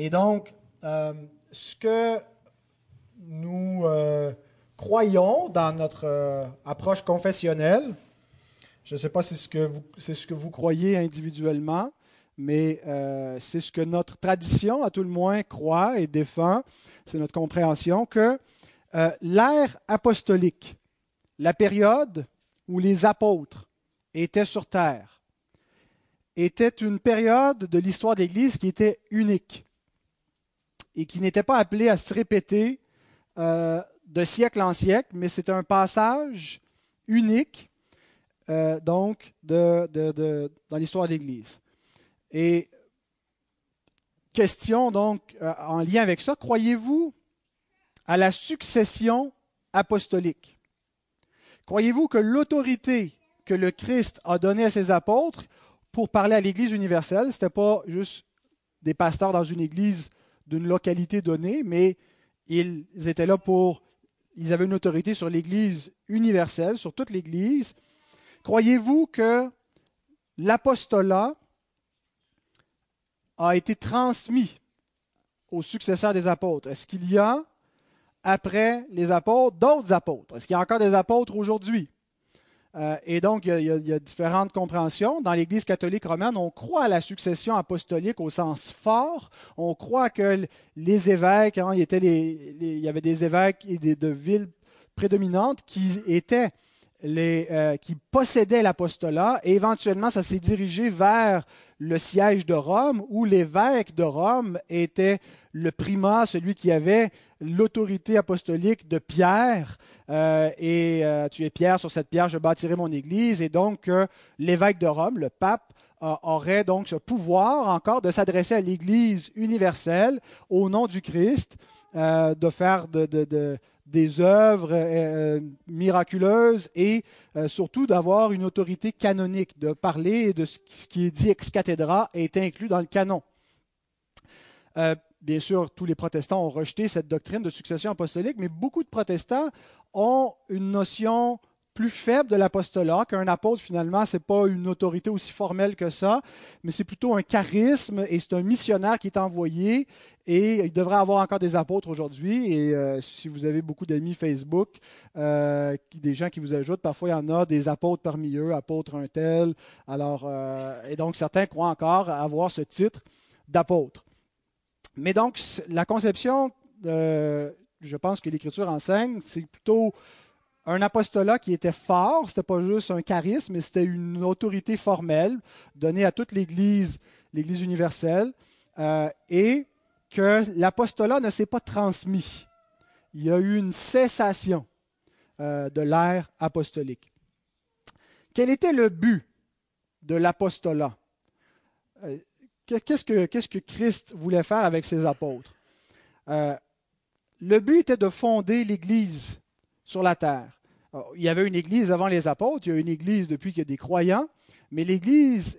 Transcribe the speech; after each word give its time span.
Et 0.00 0.10
donc, 0.10 0.54
euh, 0.84 1.12
ce 1.50 1.74
que 1.74 2.20
nous 3.18 3.84
euh, 3.84 4.32
croyons 4.76 5.48
dans 5.48 5.72
notre 5.72 6.04
euh, 6.04 6.46
approche 6.64 7.02
confessionnelle, 7.02 7.96
je 8.84 8.94
ne 8.94 8.98
sais 9.00 9.08
pas 9.08 9.22
si 9.22 9.36
c'est 9.36 9.50
ce, 9.98 10.14
ce 10.14 10.26
que 10.28 10.34
vous 10.34 10.50
croyez 10.50 10.96
individuellement, 10.96 11.90
mais 12.36 12.80
c'est 13.40 13.58
ce 13.58 13.72
que 13.72 13.80
notre 13.80 14.16
tradition, 14.18 14.84
à 14.84 14.90
tout 14.90 15.02
le 15.02 15.08
moins, 15.08 15.42
croit 15.42 15.98
et 15.98 16.06
défend, 16.06 16.62
c'est 17.04 17.18
notre 17.18 17.34
compréhension 17.34 18.06
que 18.06 18.38
l'ère 19.20 19.76
apostolique, 19.88 20.76
la 21.40 21.52
période 21.52 22.24
où 22.68 22.78
les 22.78 23.04
apôtres 23.04 23.68
étaient 24.14 24.44
sur 24.44 24.64
terre, 24.64 25.20
était 26.36 26.68
une 26.68 27.00
période 27.00 27.58
de 27.58 27.78
l'histoire 27.80 28.14
de 28.14 28.20
l'Église 28.20 28.56
qui 28.56 28.68
était 28.68 29.00
unique 29.10 29.64
et 30.94 31.06
qui 31.06 31.20
n'était 31.20 31.42
pas 31.42 31.58
appelé 31.58 31.88
à 31.88 31.96
se 31.96 32.12
répéter 32.12 32.80
euh, 33.38 33.82
de 34.06 34.24
siècle 34.24 34.60
en 34.60 34.74
siècle, 34.74 35.10
mais 35.12 35.28
c'est 35.28 35.48
un 35.48 35.62
passage 35.62 36.60
unique 37.06 37.70
euh, 38.48 38.80
donc 38.80 39.34
de, 39.42 40.50
dans 40.68 40.76
l'histoire 40.76 41.06
de 41.06 41.10
l'Église. 41.10 41.60
Et 42.30 42.68
question 44.32 44.90
donc 44.90 45.36
euh, 45.42 45.52
en 45.66 45.80
lien 45.80 46.02
avec 46.02 46.20
ça, 46.20 46.34
croyez-vous 46.36 47.14
à 48.06 48.16
la 48.16 48.32
succession 48.32 49.32
apostolique? 49.72 50.58
Croyez-vous 51.66 52.08
que 52.08 52.18
l'autorité 52.18 53.12
que 53.44 53.54
le 53.54 53.70
Christ 53.70 54.20
a 54.24 54.38
donnée 54.38 54.64
à 54.64 54.70
ses 54.70 54.90
apôtres 54.90 55.44
pour 55.92 56.08
parler 56.08 56.34
à 56.34 56.40
l'Église 56.40 56.72
universelle, 56.72 57.26
ce 57.32 57.36
n'était 57.36 57.50
pas 57.50 57.82
juste 57.86 58.24
des 58.82 58.94
pasteurs 58.94 59.32
dans 59.32 59.44
une 59.44 59.60
église 59.60 60.10
d'une 60.48 60.66
localité 60.66 61.22
donnée, 61.22 61.62
mais 61.62 61.96
ils 62.46 62.86
étaient 63.06 63.26
là 63.26 63.36
pour, 63.36 63.82
ils 64.36 64.52
avaient 64.52 64.64
une 64.64 64.74
autorité 64.74 65.14
sur 65.14 65.28
l'Église 65.28 65.92
universelle, 66.08 66.78
sur 66.78 66.92
toute 66.92 67.10
l'Église. 67.10 67.74
Croyez-vous 68.42 69.06
que 69.06 69.50
l'apostolat 70.38 71.34
a 73.36 73.56
été 73.56 73.76
transmis 73.76 74.58
aux 75.50 75.62
successeurs 75.62 76.14
des 76.14 76.26
apôtres? 76.26 76.68
Est-ce 76.70 76.86
qu'il 76.86 77.08
y 77.10 77.18
a, 77.18 77.44
après 78.22 78.86
les 78.90 79.10
apôtres, 79.10 79.56
d'autres 79.56 79.92
apôtres? 79.92 80.36
Est-ce 80.36 80.46
qu'il 80.46 80.54
y 80.54 80.56
a 80.56 80.60
encore 80.60 80.78
des 80.78 80.94
apôtres 80.94 81.36
aujourd'hui? 81.36 81.88
Euh, 82.78 82.96
et 83.04 83.20
donc, 83.20 83.46
il 83.46 83.60
y, 83.60 83.92
a, 83.92 83.98
différentes 83.98 84.52
compréhensions. 84.52 85.20
Dans 85.20 85.32
l'Église 85.32 85.64
catholique 85.64 86.04
romaine, 86.04 86.36
on 86.36 86.50
croit 86.50 86.84
à 86.84 86.88
la 86.88 87.00
succession 87.00 87.56
apostolique 87.56 88.20
au 88.20 88.30
sens 88.30 88.70
fort. 88.70 89.30
On 89.56 89.74
croit 89.74 90.10
que 90.10 90.46
les 90.76 91.10
évêques, 91.10 91.58
hein, 91.58 91.72
il, 91.74 92.78
y 92.78 92.88
avait 92.88 93.00
des 93.00 93.24
évêques 93.24 93.66
de 93.66 94.08
villes 94.08 94.48
prédominantes 94.94 95.60
qui 95.66 96.00
étaient 96.06 96.50
euh, 97.04 97.76
qui 97.76 97.94
possédaient 98.10 98.60
l'apostolat 98.60 99.40
et 99.44 99.54
éventuellement 99.54 100.10
ça 100.10 100.24
s'est 100.24 100.40
dirigé 100.40 100.88
vers 100.88 101.44
le 101.78 101.98
siège 101.98 102.44
de 102.44 102.54
Rome 102.54 103.04
où 103.08 103.24
l'évêque 103.24 103.94
de 103.94 104.02
Rome 104.02 104.58
était 104.68 105.18
le 105.52 105.72
primat, 105.72 106.26
celui 106.26 106.54
qui 106.54 106.70
avait 106.70 107.10
l'autorité 107.40 108.16
apostolique 108.16 108.88
de 108.88 108.98
Pierre. 108.98 109.78
Euh, 110.10 110.50
et 110.58 111.04
euh, 111.04 111.28
tu 111.28 111.44
es 111.44 111.50
Pierre, 111.50 111.78
sur 111.78 111.90
cette 111.90 112.08
pierre 112.08 112.28
je 112.28 112.38
bâtirai 112.38 112.76
mon 112.76 112.90
Église. 112.90 113.42
Et 113.42 113.48
donc 113.48 113.88
euh, 113.88 114.06
l'évêque 114.38 114.78
de 114.78 114.86
Rome, 114.86 115.18
le 115.18 115.30
pape, 115.30 115.72
aurait 116.00 116.62
donc 116.62 116.86
ce 116.86 116.94
pouvoir 116.94 117.70
encore 117.70 118.00
de 118.00 118.12
s'adresser 118.12 118.54
à 118.54 118.60
l'Église 118.60 119.32
universelle 119.34 120.20
au 120.48 120.70
nom 120.70 120.86
du 120.86 121.02
Christ, 121.02 121.56
de 121.92 122.50
faire 122.50 122.86
des 123.90 124.20
œuvres 124.20 125.40
miraculeuses 125.66 126.70
et 126.74 127.04
surtout 127.46 127.86
d'avoir 127.86 128.32
une 128.32 128.44
autorité 128.44 128.92
canonique, 128.92 129.58
de 129.58 129.72
parler 129.72 130.32
de 130.32 130.44
ce 130.44 130.58
qui 130.88 131.06
est 131.06 131.10
dit 131.10 131.30
ex 131.30 131.50
cathedra 131.50 132.10
est 132.14 132.36
inclus 132.36 132.68
dans 132.68 132.80
le 132.80 132.86
canon 132.86 133.22
bien 135.20 135.40
sûr, 135.40 135.70
tous 135.70 135.84
les 135.84 135.94
protestants 135.94 136.44
ont 136.44 136.48
rejeté 136.48 136.88
cette 136.88 137.08
doctrine 137.08 137.42
de 137.42 137.50
succession 137.50 137.90
apostolique, 137.90 138.36
mais 138.38 138.48
beaucoup 138.48 138.82
de 138.82 138.88
protestants 138.88 139.50
ont 139.92 140.32
une 140.48 140.70
notion 140.70 141.38
plus 141.74 141.90
faible 141.90 142.28
de 142.28 142.36
l'apostolat, 142.36 143.04
qu'un 143.08 143.28
apôtre, 143.28 143.62
finalement, 143.62 144.04
ce 144.04 144.16
n'est 144.16 144.20
pas 144.20 144.48
une 144.48 144.66
autorité 144.66 145.10
aussi 145.10 145.30
formelle 145.30 145.76
que 145.76 145.90
ça, 145.90 146.22
mais 146.64 146.72
c'est 146.72 146.82
plutôt 146.82 147.14
un 147.14 147.22
charisme 147.22 148.04
et 148.08 148.18
c'est 148.18 148.32
un 148.32 148.42
missionnaire 148.42 148.98
qui 148.98 149.06
est 149.06 149.16
envoyé. 149.16 149.86
Et 150.30 150.56
il 150.56 150.72
devrait 150.74 150.96
avoir 150.96 151.22
encore 151.22 151.38
des 151.38 151.56
apôtres 151.56 151.88
aujourd'hui. 151.88 152.52
Et 152.52 152.74
euh, 152.74 153.00
si 153.00 153.28
vous 153.28 153.46
avez 153.46 153.62
beaucoup 153.62 153.86
d'amis 153.86 154.12
Facebook, 154.12 154.76
euh, 155.16 155.74
des 155.94 156.14
gens 156.14 156.28
qui 156.28 156.38
vous 156.38 156.52
ajoutent, 156.52 156.82
parfois 156.82 157.08
il 157.08 157.12
y 157.12 157.14
en 157.14 157.30
a 157.30 157.46
des 157.46 157.66
apôtres 157.66 158.02
parmi 158.02 158.36
eux, 158.36 158.52
apôtres 158.52 158.94
un 158.94 159.06
tel. 159.06 159.54
Alors, 159.86 160.24
euh, 160.26 160.82
et 160.86 160.96
donc 160.96 161.16
certains 161.16 161.46
croient 161.46 161.70
encore 161.70 162.10
avoir 162.10 162.50
ce 162.50 162.60
titre 162.60 163.00
d'apôtre. 163.48 164.04
Mais 164.96 165.14
donc, 165.14 165.40
la 165.70 165.86
conception, 165.86 166.50
je 166.84 167.96
pense 167.98 168.20
que 168.20 168.28
l'Écriture 168.28 168.68
enseigne, 168.68 169.20
c'est 169.24 169.46
plutôt 169.46 169.94
un 170.66 170.82
apostolat 170.82 171.38
qui 171.38 171.54
était 171.54 171.72
fort, 171.72 172.24
ce 172.28 172.32
n'était 172.32 172.42
pas 172.42 172.62
juste 172.62 172.90
un 172.90 173.00
charisme, 173.00 173.54
mais 173.54 173.62
c'était 173.62 173.84
une 173.84 174.22
autorité 174.22 174.76
formelle 174.76 175.38
donnée 175.74 176.04
à 176.04 176.12
toute 176.12 176.32
l'Église, 176.32 176.98
l'Église 177.32 177.62
universelle, 177.62 178.32
et 179.30 179.67
que 180.10 180.44
l'apostolat 180.56 181.20
ne 181.20 181.30
s'est 181.30 181.46
pas 181.46 181.60
transmis. 181.60 182.46
Il 183.14 183.24
y 183.24 183.30
a 183.30 183.38
eu 183.38 183.56
une 183.56 183.72
cessation 183.72 184.66
euh, 185.40 185.70
de 185.70 185.80
l'ère 185.80 186.30
apostolique. 186.38 187.12
Quel 188.34 188.50
était 188.50 188.72
le 188.72 188.88
but 188.88 189.26
de 190.02 190.14
l'apostolat? 190.14 190.96
Euh, 192.04 192.18
Qu'est-ce 192.66 193.04
que, 193.04 193.58
Christ 193.58 194.12
voulait 194.14 194.42
faire 194.42 194.64
avec 194.64 194.84
ses 194.84 195.06
apôtres? 195.06 195.54
Euh, 196.28 196.54
le 197.40 197.60
but 197.60 197.78
était 197.78 197.96
de 197.96 198.10
fonder 198.10 198.62
l'Église 198.62 199.40
sur 199.84 200.02
la 200.02 200.14
terre. 200.14 200.60
il 201.14 201.22
y 201.22 201.30
avait 201.30 201.46
une 201.46 201.54
Église 201.54 201.90
avant 201.90 202.08
les 202.08 202.28
apôtres, 202.28 202.66
il 202.66 202.74
y 202.74 202.76
a 202.76 202.78
une 202.78 202.88
Église 202.88 203.26
depuis 203.26 203.52
qu'il 203.52 203.60
y 203.60 203.62
a 203.62 203.64
des 203.64 203.78
croyants, 203.78 204.28
mais 204.70 204.84
l'Église 204.84 205.58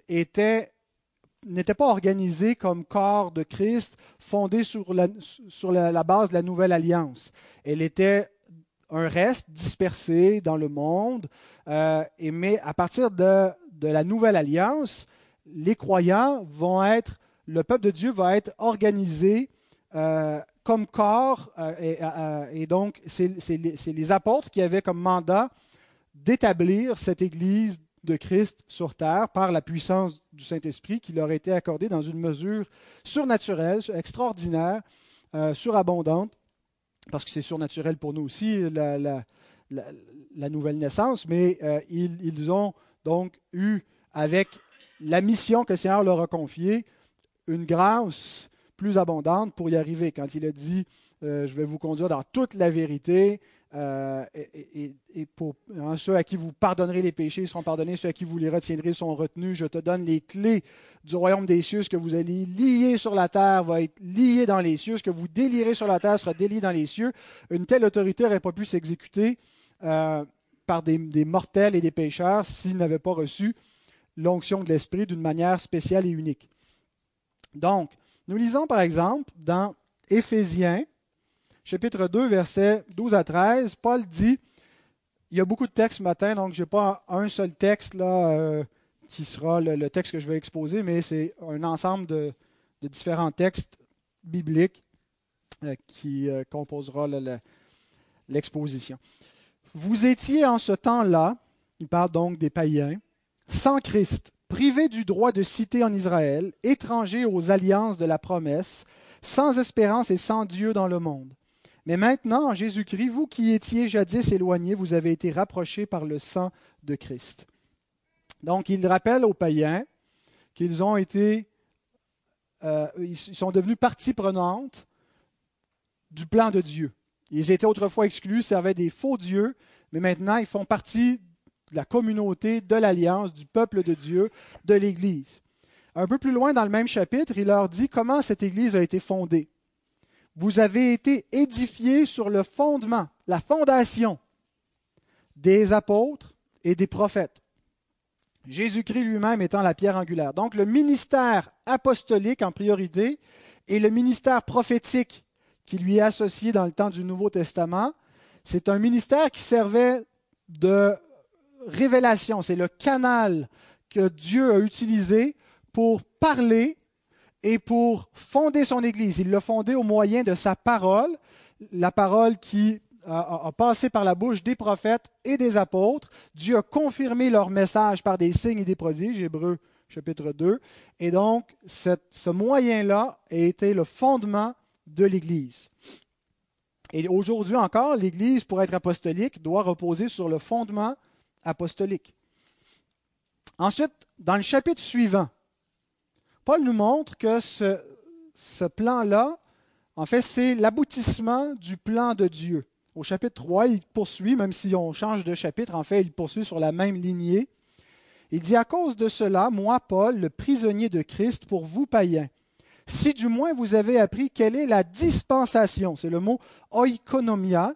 n'était 1.45 1.73
pas 1.73 1.87
organisée 1.87 2.55
comme 2.55 2.85
corps 2.85 3.31
de 3.31 3.43
Christ, 3.43 3.97
fondée 4.19 4.63
sur 4.63 4.93
la, 4.93 6.03
base 6.03 6.29
de 6.29 6.33
la 6.33 6.41
nouvelle 6.41 6.71
alliance. 6.71 7.31
Elle 7.63 7.81
était 7.81 8.29
un 8.89 9.07
reste 9.07 9.49
dispersé 9.49 10.41
dans 10.41 10.57
le 10.57 10.67
monde, 10.67 11.27
euh, 11.67 12.03
et, 12.17 12.31
mais 12.31 12.59
à 12.61 12.73
partir 12.73 13.11
de, 13.11 13.49
la 13.81 14.03
nouvelle 14.03 14.35
alliance, 14.35 15.05
les 15.45 15.75
croyants 15.75 16.43
vont 16.49 16.83
être, 16.83 17.19
le 17.45 17.63
peuple 17.63 17.85
de 17.85 17.91
Dieu 17.91 18.11
va 18.11 18.35
être 18.35 18.51
organisé 18.57 19.49
euh, 19.95 20.39
comme 20.63 20.85
corps, 20.85 21.51
euh, 21.57 22.45
et, 22.51 22.67
donc 22.67 23.01
c'est 23.07 23.33
les, 23.47 24.11
apôtres 24.11 24.49
qui 24.49 24.61
avaient 24.61 24.81
comme 24.81 24.99
mandat 24.99 25.49
d'établir 26.13 26.97
cette 26.97 27.21
Église 27.21 27.79
de 28.03 28.15
Christ 28.15 28.63
sur 28.67 28.95
terre 28.95 29.29
par 29.29 29.51
la 29.51 29.61
puissance 29.61 30.21
du 30.33 30.43
Saint-Esprit 30.43 30.99
qui 30.99 31.13
leur 31.13 31.29
a 31.29 31.33
été 31.33 31.51
accordée 31.51 31.89
dans 31.89 32.01
une 32.01 32.19
mesure 32.19 32.65
surnaturelle, 33.03 33.81
extraordinaire, 33.93 34.81
surabondante, 35.53 36.31
parce 37.11 37.23
que 37.25 37.31
c'est 37.31 37.41
surnaturel 37.41 37.97
pour 37.97 38.13
nous 38.13 38.21
aussi, 38.21 38.69
la, 38.69 39.23
nouvelle 40.49 40.77
naissance, 40.77 41.27
mais 41.27 41.59
ils, 41.89 42.17
ils, 42.25 42.51
ont 42.51 42.73
donc 43.03 43.39
eu 43.53 43.81
avec 44.13 44.47
la 45.01 45.21
mission 45.21 45.63
que 45.63 45.73
le 45.73 45.77
Seigneur 45.77 46.03
leur 46.03 46.21
a 46.21 46.27
confiée, 46.27 46.85
une 47.47 47.65
grâce 47.65 48.49
plus 48.77 48.97
abondante 48.97 49.53
pour 49.53 49.69
y 49.69 49.75
arriver. 49.75 50.11
Quand 50.11 50.33
il 50.35 50.45
a 50.45 50.51
dit, 50.51 50.85
euh, 51.23 51.47
je 51.47 51.55
vais 51.55 51.65
vous 51.65 51.77
conduire 51.77 52.09
dans 52.09 52.23
toute 52.31 52.53
la 52.53 52.69
vérité, 52.69 53.41
euh, 53.75 54.25
et, 54.33 55.25
pour 55.35 55.55
hein, 55.77 55.95
ceux 55.95 56.15
à 56.15 56.23
qui 56.23 56.35
vous 56.35 56.51
pardonnerez 56.51 57.03
les 57.03 57.11
péchés 57.11 57.45
seront 57.45 57.61
pardonnés, 57.61 57.97
ceux 57.97 58.07
à 58.07 58.13
qui 58.13 58.23
vous 58.23 58.37
les 58.37 58.49
retiendrez 58.49 58.93
sont 58.93 59.13
retenus. 59.15 59.57
Je 59.57 59.67
te 59.67 59.77
donne 59.77 60.03
les 60.03 60.21
clés 60.21 60.63
du 61.03 61.15
royaume 61.15 61.45
des 61.45 61.61
cieux. 61.61 61.83
Ce 61.83 61.89
que 61.89 61.97
vous 61.97 62.15
allez 62.15 62.45
lier 62.45 62.97
sur 62.97 63.13
la 63.13 63.29
terre 63.29 63.63
va 63.63 63.81
être 63.81 63.99
lié 63.99 64.45
dans 64.47 64.59
les 64.59 64.77
cieux. 64.77 64.97
Ce 64.97 65.03
que 65.03 65.11
vous 65.11 65.27
délirez 65.27 65.75
sur 65.75 65.87
la 65.87 65.99
terre 65.99 66.19
sera 66.19 66.33
délié 66.33 66.61
dans 66.61 66.71
les 66.71 66.87
cieux. 66.87 67.11
Une 67.51 67.65
telle 67.65 67.85
autorité 67.85 68.23
n'aurait 68.23 68.39
pas 68.39 68.51
pu 68.51 68.65
s'exécuter 68.65 69.37
euh, 69.83 70.25
par 70.65 70.81
des, 70.81 70.97
des, 70.97 71.25
mortels 71.25 71.75
et 71.75 71.81
des 71.81 71.91
pécheurs 71.91 72.45
s'ils 72.45 72.77
n'avaient 72.77 72.99
pas 72.99 73.13
reçu 73.13 73.55
l'onction 74.17 74.63
de 74.63 74.69
l'Esprit 74.69 75.05
d'une 75.05 75.21
manière 75.21 75.59
spéciale 75.59 76.05
et 76.07 76.09
unique. 76.09 76.49
Donc, 77.53 77.91
nous 78.27 78.35
lisons 78.35 78.67
par 78.67 78.81
exemple 78.81 79.31
dans 79.35 79.75
Éphésiens, 80.09 80.83
chapitre 81.69 82.07
2, 82.07 82.25
versets 82.25 82.83
12 82.95 83.13
à 83.13 83.23
13, 83.23 83.75
Paul 83.75 84.03
dit, 84.03 84.39
il 85.29 85.37
y 85.37 85.39
a 85.39 85.45
beaucoup 85.45 85.67
de 85.67 85.71
textes 85.71 85.99
ce 85.99 86.03
matin, 86.03 86.33
donc 86.33 86.51
je 86.51 86.63
n'ai 86.63 86.65
pas 86.65 87.03
un 87.07 87.29
seul 87.29 87.53
texte 87.53 87.93
là, 87.93 88.29
euh, 88.31 88.63
qui 89.07 89.23
sera 89.23 89.61
le, 89.61 89.87
texte 89.91 90.13
que 90.13 90.19
je 90.19 90.27
vais 90.27 90.35
exposer, 90.35 90.81
mais 90.81 91.03
c'est 91.03 91.35
un 91.47 91.63
ensemble 91.63 92.07
de, 92.07 92.33
différents 92.81 93.31
textes 93.31 93.77
biblique 94.23 94.83
euh, 95.63 95.75
qui 95.85 96.27
euh, 96.27 96.43
composera 96.49 97.07
l'exposition. 98.27 98.97
Vous 99.75 100.07
étiez 100.07 100.47
en 100.47 100.57
ce 100.57 100.71
temps-là, 100.71 101.37
il 101.79 101.87
parle 101.87 102.09
donc 102.09 102.39
des 102.39 102.49
païens, 102.49 102.99
sans 103.47 103.77
Christ, 103.77 104.31
privés 104.47 104.89
du 104.89 105.05
droit 105.05 105.31
de 105.31 105.43
citer 105.43 105.83
en 105.83 105.93
Israël, 105.93 106.51
étrangers 106.63 107.25
aux 107.25 107.51
alliances 107.51 107.97
de 107.97 108.05
la 108.05 108.17
promesse, 108.17 108.85
sans 109.21 109.59
espérance 109.59 110.09
et 110.09 110.17
sans 110.17 110.45
Dieu 110.45 110.73
dans 110.73 110.87
le 110.87 110.97
monde. 110.97 111.35
Mais 111.85 111.97
maintenant, 111.97 112.49
en 112.49 112.53
Jésus-Christ, 112.53 113.09
vous 113.09 113.27
qui 113.27 113.53
étiez 113.53 113.87
jadis 113.87 114.31
éloignés, 114.31 114.75
vous 114.75 114.93
avez 114.93 115.11
été 115.11 115.31
rapprochés 115.31 115.85
par 115.85 116.05
le 116.05 116.19
sang 116.19 116.51
de 116.83 116.95
Christ. 116.95 117.47
Donc, 118.43 118.69
il 118.69 118.85
rappelle 118.85 119.25
aux 119.25 119.33
païens 119.33 119.85
qu'ils 120.53 120.83
ont 120.83 120.97
été, 120.97 121.47
euh, 122.63 122.87
sont 123.15 123.51
devenus 123.51 123.77
partie 123.77 124.13
prenante 124.13 124.87
du 126.11 126.25
plan 126.25 126.51
de 126.51 126.61
Dieu. 126.61 126.91
Ils 127.31 127.51
étaient 127.51 127.65
autrefois 127.65 128.05
exclus, 128.05 128.43
servaient 128.43 128.73
des 128.73 128.89
faux 128.89 129.17
dieux, 129.17 129.55
mais 129.91 129.99
maintenant 129.99 130.37
ils 130.37 130.45
font 130.45 130.65
partie 130.65 131.19
de 131.71 131.75
la 131.75 131.85
communauté, 131.85 132.61
de 132.61 132.75
l'alliance, 132.75 133.33
du 133.33 133.45
peuple 133.45 133.83
de 133.83 133.93
Dieu, 133.93 134.29
de 134.65 134.73
l'Église. 134.73 135.41
Un 135.95 136.07
peu 136.07 136.17
plus 136.17 136.31
loin 136.31 136.53
dans 136.53 136.63
le 136.63 136.69
même 136.69 136.87
chapitre, 136.87 137.37
il 137.37 137.47
leur 137.47 137.69
dit 137.69 137.89
comment 137.89 138.21
cette 138.21 138.43
Église 138.43 138.75
a 138.75 138.81
été 138.81 138.99
fondée. 138.99 139.49
Vous 140.39 140.59
avez 140.59 140.93
été 140.93 141.25
édifiés 141.33 142.05
sur 142.05 142.29
le 142.29 142.43
fondement, 142.43 143.09
la 143.27 143.41
fondation 143.41 144.17
des 145.35 145.73
apôtres 145.73 146.33
et 146.63 146.75
des 146.75 146.87
prophètes. 146.87 147.41
Jésus-Christ 148.47 149.03
lui-même 149.03 149.41
étant 149.41 149.61
la 149.61 149.73
pierre 149.73 149.97
angulaire. 149.97 150.33
Donc 150.33 150.55
le 150.55 150.63
ministère 150.63 151.51
apostolique 151.65 152.41
en 152.41 152.53
priorité 152.53 153.19
et 153.67 153.81
le 153.81 153.89
ministère 153.89 154.41
prophétique 154.43 155.25
qui 155.65 155.77
lui 155.77 155.97
est 155.97 156.01
associé 156.01 156.53
dans 156.53 156.65
le 156.65 156.71
temps 156.71 156.89
du 156.89 157.03
Nouveau 157.03 157.29
Testament, 157.29 157.91
c'est 158.45 158.69
un 158.69 158.79
ministère 158.79 159.29
qui 159.31 159.41
servait 159.41 160.05
de 160.47 160.95
révélation. 161.67 162.41
C'est 162.41 162.55
le 162.55 162.69
canal 162.69 163.49
que 163.89 164.07
Dieu 164.07 164.53
a 164.53 164.59
utilisé 164.59 165.35
pour 165.73 166.01
parler 166.01 166.78
et 167.43 167.59
pour 167.59 168.09
fonder 168.13 168.65
son 168.65 168.83
Église. 168.83 169.19
Il 169.19 169.29
l'a 169.29 169.41
fondé 169.41 169.75
au 169.75 169.83
moyen 169.83 170.23
de 170.23 170.35
sa 170.35 170.55
parole, 170.55 171.17
la 171.71 171.91
parole 171.91 172.37
qui 172.37 172.81
a, 173.05 173.51
passé 173.55 173.89
par 173.89 174.03
la 174.03 174.15
bouche 174.15 174.43
des 174.43 174.55
prophètes 174.55 175.09
et 175.23 175.37
des 175.37 175.57
apôtres. 175.57 176.09
Dieu 176.35 176.57
a 176.57 176.61
confirmé 176.61 177.29
leur 177.29 177.49
message 177.49 178.03
par 178.03 178.17
des 178.17 178.33
signes 178.33 178.59
et 178.59 178.65
des 178.65 178.75
prodiges, 178.75 179.21
Hébreu 179.21 179.57
chapitre 179.87 180.31
2. 180.31 180.59
Et 180.99 181.11
donc, 181.11 181.55
ce 181.65 182.29
moyen-là 182.29 183.19
a 183.31 183.35
été 183.35 183.73
le 183.73 183.83
fondement 183.83 184.53
de 184.85 185.05
l'Église. 185.05 185.69
Et 186.93 187.07
aujourd'hui 187.07 187.55
encore, 187.55 187.95
l'Église, 187.95 188.43
pour 188.43 188.61
être 188.61 188.73
apostolique, 188.73 189.41
doit 189.41 189.63
reposer 189.63 190.07
sur 190.07 190.29
le 190.29 190.39
fondement 190.39 190.95
apostolique. 191.43 192.13
Ensuite, 193.57 193.91
dans 194.17 194.37
le 194.37 194.41
chapitre 194.41 194.81
suivant, 194.81 195.29
Paul 196.49 196.63
nous 196.63 196.73
montre 196.73 197.15
que 197.15 197.39
ce, 197.41 198.65
plan-là, 198.65 199.37
en 199.95 200.07
fait, 200.07 200.23
c'est 200.23 200.55
l'aboutissement 200.55 201.53
du 201.53 201.77
plan 201.77 202.15
de 202.15 202.27
Dieu. 202.27 202.65
Au 202.95 203.03
chapitre 203.03 203.43
3, 203.43 203.67
il 203.67 203.81
poursuit, 203.83 204.35
même 204.35 204.51
si 204.51 204.73
on 204.73 204.91
change 204.91 205.23
de 205.23 205.35
chapitre, 205.35 205.75
en 205.75 205.83
fait, 205.83 206.01
il 206.01 206.11
poursuit 206.11 206.43
sur 206.43 206.59
la 206.59 206.71
même 206.71 206.95
lignée. 206.95 207.49
Il 208.31 208.41
dit, 208.41 208.55
à 208.55 208.65
cause 208.65 208.95
de 208.95 209.09
cela, 209.09 209.51
moi, 209.51 209.79
Paul, 209.79 210.19
le 210.19 210.31
prisonnier 210.31 210.89
de 210.89 211.03
Christ, 211.03 211.45
pour 211.45 211.65
vous 211.65 211.85
païens, 211.85 212.29
si 212.87 213.13
du 213.13 213.27
moins 213.27 213.53
vous 213.53 213.75
avez 213.75 213.99
appris 213.99 214.31
quelle 214.31 214.55
est 214.55 214.65
la 214.65 214.81
dispensation, 214.81 215.95
c'est 215.95 216.09
le 216.09 216.19
mot 216.19 216.39
oikonomia, 216.71 217.75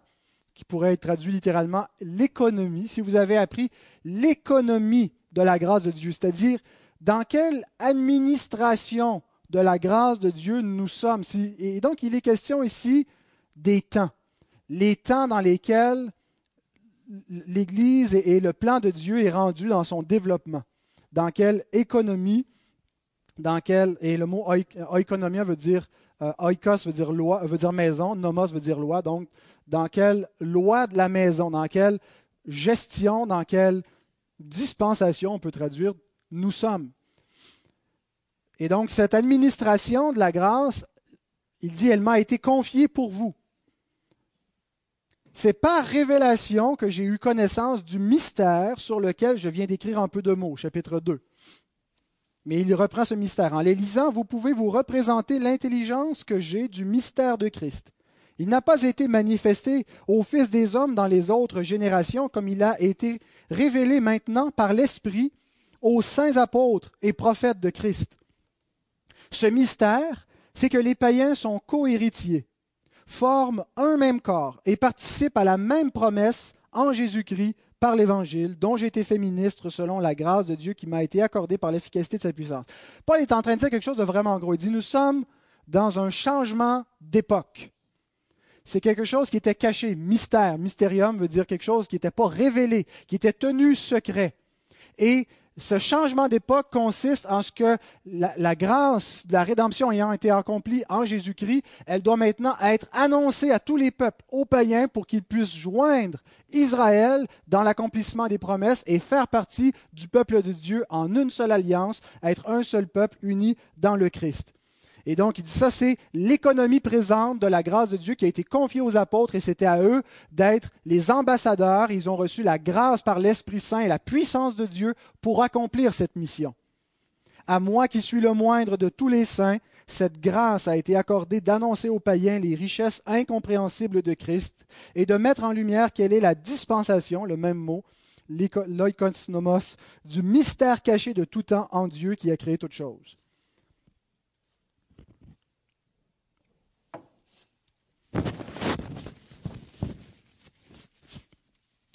qui 0.52 0.64
pourrait 0.64 0.94
être 0.94 1.02
traduit 1.02 1.30
littéralement 1.30 1.86
l'économie, 2.00 2.88
si 2.88 3.00
vous 3.00 3.14
avez 3.14 3.36
appris 3.36 3.70
l'économie 4.04 5.12
de 5.30 5.42
la 5.42 5.60
grâce 5.60 5.84
de 5.84 5.92
Dieu, 5.92 6.10
c'est-à-dire 6.10 6.58
dans 7.04 7.22
quelle 7.22 7.64
administration 7.78 9.22
de 9.50 9.58
la 9.58 9.78
grâce 9.78 10.18
de 10.18 10.30
Dieu 10.30 10.62
nous 10.62 10.88
sommes? 10.88 11.22
Et 11.58 11.80
donc 11.80 12.02
il 12.02 12.14
est 12.14 12.22
question 12.22 12.62
ici 12.62 13.06
des 13.56 13.82
temps. 13.82 14.10
Les 14.70 14.96
temps 14.96 15.28
dans 15.28 15.40
lesquels 15.40 16.10
l'Église 17.28 18.14
et 18.14 18.40
le 18.40 18.54
plan 18.54 18.80
de 18.80 18.88
Dieu 18.90 19.22
est 19.22 19.30
rendu 19.30 19.68
dans 19.68 19.84
son 19.84 20.02
développement, 20.02 20.62
dans 21.12 21.28
quelle 21.28 21.64
économie, 21.74 22.46
dans 23.38 23.60
quelle, 23.60 23.98
et 24.00 24.16
le 24.16 24.24
mot 24.24 24.46
oikonomia 24.90 25.44
veut 25.44 25.56
dire, 25.56 25.86
euh, 26.22 26.32
oikos 26.38 26.86
veut 26.86 26.92
dire 26.92 27.12
loi, 27.12 27.44
veut 27.44 27.58
dire 27.58 27.72
maison, 27.72 28.14
nomos 28.14 28.46
veut 28.46 28.60
dire 28.60 28.80
loi, 28.80 29.02
donc 29.02 29.28
dans 29.66 29.88
quelle 29.88 30.26
loi 30.40 30.86
de 30.86 30.96
la 30.96 31.10
maison, 31.10 31.50
dans 31.50 31.66
quelle 31.66 31.98
gestion, 32.46 33.26
dans 33.26 33.44
quelle 33.44 33.82
dispensation, 34.40 35.34
on 35.34 35.38
peut 35.38 35.50
traduire, 35.50 35.92
nous 36.34 36.50
sommes. 36.52 36.90
Et 38.58 38.68
donc 38.68 38.90
cette 38.90 39.14
administration 39.14 40.12
de 40.12 40.18
la 40.18 40.32
grâce, 40.32 40.86
il 41.60 41.72
dit, 41.72 41.88
elle 41.88 42.00
m'a 42.00 42.20
été 42.20 42.38
confiée 42.38 42.88
pour 42.88 43.10
vous. 43.10 43.34
C'est 45.32 45.52
par 45.52 45.84
révélation 45.84 46.76
que 46.76 46.88
j'ai 46.88 47.04
eu 47.04 47.18
connaissance 47.18 47.84
du 47.84 47.98
mystère 47.98 48.78
sur 48.78 49.00
lequel 49.00 49.36
je 49.36 49.48
viens 49.48 49.66
d'écrire 49.66 49.98
un 49.98 50.08
peu 50.08 50.22
de 50.22 50.32
mots, 50.32 50.56
chapitre 50.56 51.00
2. 51.00 51.20
Mais 52.44 52.60
il 52.60 52.74
reprend 52.74 53.04
ce 53.04 53.14
mystère. 53.14 53.54
En 53.54 53.60
les 53.60 53.74
lisant, 53.74 54.10
vous 54.10 54.24
pouvez 54.24 54.52
vous 54.52 54.70
représenter 54.70 55.38
l'intelligence 55.38 56.22
que 56.22 56.38
j'ai 56.38 56.68
du 56.68 56.84
mystère 56.84 57.38
de 57.38 57.48
Christ. 57.48 57.90
Il 58.38 58.48
n'a 58.48 58.60
pas 58.60 58.82
été 58.82 59.08
manifesté 59.08 59.86
aux 60.06 60.22
fils 60.22 60.50
des 60.50 60.76
hommes 60.76 60.94
dans 60.94 61.06
les 61.06 61.30
autres 61.30 61.62
générations 61.62 62.28
comme 62.28 62.48
il 62.48 62.62
a 62.62 62.80
été 62.80 63.20
révélé 63.50 64.00
maintenant 64.00 64.50
par 64.50 64.72
l'Esprit 64.72 65.32
aux 65.84 66.02
saints 66.02 66.36
apôtres 66.38 66.90
et 67.02 67.12
prophètes 67.12 67.60
de 67.60 67.70
Christ. 67.70 68.16
Ce 69.30 69.46
mystère, 69.46 70.26
c'est 70.54 70.70
que 70.70 70.78
les 70.78 70.96
païens 70.96 71.36
sont 71.36 71.60
co-héritiers 71.60 72.48
forment 73.06 73.64
un 73.76 73.96
même 73.96 74.20
corps 74.20 74.60
et 74.64 74.76
participent 74.76 75.36
à 75.36 75.44
la 75.44 75.58
même 75.58 75.92
promesse 75.92 76.54
en 76.72 76.92
Jésus-Christ 76.92 77.54
par 77.80 77.96
l'Évangile, 77.96 78.56
dont 78.58 78.76
j'ai 78.76 78.86
été 78.86 79.04
fait 79.04 79.18
ministre 79.18 79.68
selon 79.68 80.00
la 80.00 80.14
grâce 80.14 80.46
de 80.46 80.54
Dieu 80.54 80.72
qui 80.72 80.86
m'a 80.86 81.02
été 81.02 81.20
accordée 81.20 81.58
par 81.58 81.70
l'efficacité 81.70 82.16
de 82.16 82.22
sa 82.22 82.32
puissance. 82.32 82.64
Paul 83.04 83.20
est 83.20 83.32
en 83.32 83.42
train 83.42 83.54
de 83.54 83.60
dire 83.60 83.68
quelque 83.68 83.82
chose 83.82 83.98
de 83.98 84.04
vraiment 84.04 84.38
gros. 84.38 84.54
Il 84.54 84.58
dit, 84.58 84.70
nous 84.70 84.80
sommes 84.80 85.24
dans 85.68 85.98
un 85.98 86.08
changement 86.08 86.84
d'époque. 87.00 87.72
C'est 88.64 88.80
quelque 88.80 89.04
chose 89.04 89.28
qui 89.28 89.36
était 89.36 89.54
caché, 89.54 89.94
mystère. 89.94 90.56
Mystérium 90.56 91.18
veut 91.18 91.28
dire 91.28 91.46
quelque 91.46 91.62
chose 91.62 91.86
qui 91.86 91.96
n'était 91.96 92.10
pas 92.10 92.26
révélé, 92.26 92.86
qui 93.06 93.16
était 93.16 93.34
tenu 93.34 93.74
secret. 93.74 94.34
Et 94.96 95.28
ce 95.56 95.78
changement 95.78 96.28
d'époque 96.28 96.70
consiste 96.72 97.26
en 97.26 97.42
ce 97.42 97.52
que 97.52 97.76
la, 98.06 98.54
grâce 98.56 99.26
de 99.26 99.32
la 99.32 99.44
rédemption 99.44 99.92
ayant 99.92 100.12
été 100.12 100.30
accomplie 100.30 100.84
en 100.88 101.04
Jésus-Christ, 101.04 101.62
elle 101.86 102.02
doit 102.02 102.16
maintenant 102.16 102.56
être 102.60 102.86
annoncée 102.92 103.50
à 103.50 103.60
tous 103.60 103.76
les 103.76 103.90
peuples, 103.90 104.24
aux 104.30 104.44
païens, 104.44 104.88
pour 104.88 105.06
qu'ils 105.06 105.22
puissent 105.22 105.54
joindre 105.54 106.18
Israël 106.52 107.26
dans 107.46 107.62
l'accomplissement 107.62 108.26
des 108.26 108.38
promesses 108.38 108.82
et 108.86 108.98
faire 108.98 109.28
partie 109.28 109.72
du 109.92 110.08
peuple 110.08 110.42
de 110.42 110.52
Dieu 110.52 110.84
en 110.88 111.14
une 111.14 111.30
seule 111.30 111.52
alliance, 111.52 112.00
être 112.22 112.48
un 112.48 112.62
seul 112.62 112.88
peuple 112.88 113.18
uni 113.22 113.56
dans 113.76 113.96
le 113.96 114.08
Christ. 114.08 114.54
Et 115.06 115.16
donc, 115.16 115.38
il 115.38 115.44
dit 115.44 115.50
ça, 115.50 115.70
c'est 115.70 115.98
l'économie 116.14 116.80
présente 116.80 117.38
de 117.38 117.46
la 117.46 117.62
grâce 117.62 117.90
de 117.90 117.96
Dieu 117.96 118.14
qui 118.14 118.24
a 118.24 118.28
été 118.28 118.42
confiée 118.42 118.80
aux 118.80 118.96
apôtres 118.96 119.34
et 119.34 119.40
c'était 119.40 119.66
à 119.66 119.82
eux 119.82 120.02
d'être 120.32 120.70
les 120.86 121.10
ambassadeurs. 121.10 121.90
Ils 121.90 122.08
ont 122.08 122.16
reçu 122.16 122.42
la 122.42 122.58
grâce 122.58 123.02
par 123.02 123.18
l'Esprit 123.18 123.60
Saint 123.60 123.80
et 123.80 123.88
la 123.88 123.98
puissance 123.98 124.56
de 124.56 124.66
Dieu 124.66 124.94
pour 125.20 125.42
accomplir 125.42 125.92
cette 125.92 126.16
mission. 126.16 126.54
À 127.46 127.60
moi 127.60 127.88
qui 127.88 128.00
suis 128.00 128.22
le 128.22 128.32
moindre 128.32 128.78
de 128.78 128.88
tous 128.88 129.08
les 129.08 129.26
saints, 129.26 129.58
cette 129.86 130.18
grâce 130.18 130.66
a 130.66 130.78
été 130.78 130.96
accordée 130.96 131.42
d'annoncer 131.42 131.90
aux 131.90 132.00
païens 132.00 132.38
les 132.38 132.54
richesses 132.54 133.02
incompréhensibles 133.04 134.00
de 134.00 134.14
Christ 134.14 134.64
et 134.94 135.04
de 135.04 135.16
mettre 135.16 135.44
en 135.44 135.52
lumière 135.52 135.92
quelle 135.92 136.14
est 136.14 136.20
la 136.20 136.34
dispensation, 136.34 137.26
le 137.26 137.36
même 137.36 137.58
mot, 137.58 137.84
l'oikosnomos, 138.30 139.76
du 140.06 140.22
mystère 140.22 140.80
caché 140.80 141.12
de 141.12 141.24
tout 141.24 141.42
temps 141.42 141.68
en 141.70 141.88
Dieu 141.88 142.14
qui 142.14 142.30
a 142.30 142.36
créé 142.38 142.56
toutes 142.56 142.72
choses. 142.72 143.18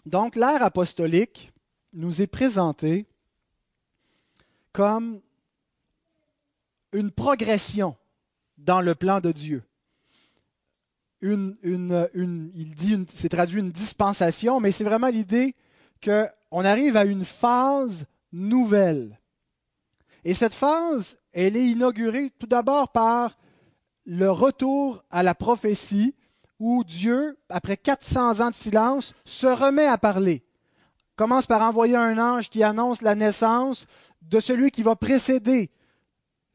Donc 0.06 0.36
l'ère 0.36 0.64
apostolique 0.64 1.52
nous 1.94 2.22
est 2.22 2.28
présentée 2.28 3.06
comme 4.72 5.22
une 6.94 7.12
progression 7.12 7.96
dans 8.58 8.82
le 8.82 8.96
plan 8.96 9.20
de 9.20 9.32
Dieu. 9.32 9.64
Une, 11.22 11.58
il 12.56 12.74
dit, 12.76 13.06
c'est 13.14 13.30
traduit 13.30 13.60
une 13.60 13.72
dispensation, 13.72 14.60
mais 14.60 14.72
c'est 14.72 14.84
vraiment 14.84 15.10
l'idée 15.10 15.54
qu'on 16.04 16.66
arrive 16.66 16.98
à 16.98 17.06
une 17.06 17.26
phase 17.26 18.06
nouvelle. 18.32 19.20
Et 20.24 20.34
cette 20.34 20.54
phase, 20.54 21.18
elle 21.34 21.56
est 21.56 21.68
inaugurée 21.68 22.32
tout 22.40 22.48
d'abord 22.48 22.92
par 22.92 23.38
le 24.10 24.32
retour 24.32 25.04
à 25.12 25.22
la 25.22 25.36
prophétie 25.36 26.16
où 26.60 26.84
Dieu, 26.84 27.38
après 27.48 27.78
400 27.78 28.40
ans 28.40 28.50
de 28.50 28.56
silence, 28.56 29.14
se 29.24 29.46
remet 29.46 29.86
à 29.86 30.00
parler. 30.00 30.44
Commence 31.16 31.46
par 31.46 31.62
envoyer 31.62 31.96
un 31.96 32.18
ange 32.18 32.50
qui 32.50 32.64
annonce 32.64 33.04
la 33.04 33.14
naissance 33.14 33.86
de 34.24 34.40
celui 34.40 34.72
qui 34.72 34.82
va 34.82 34.96
précéder 34.96 35.70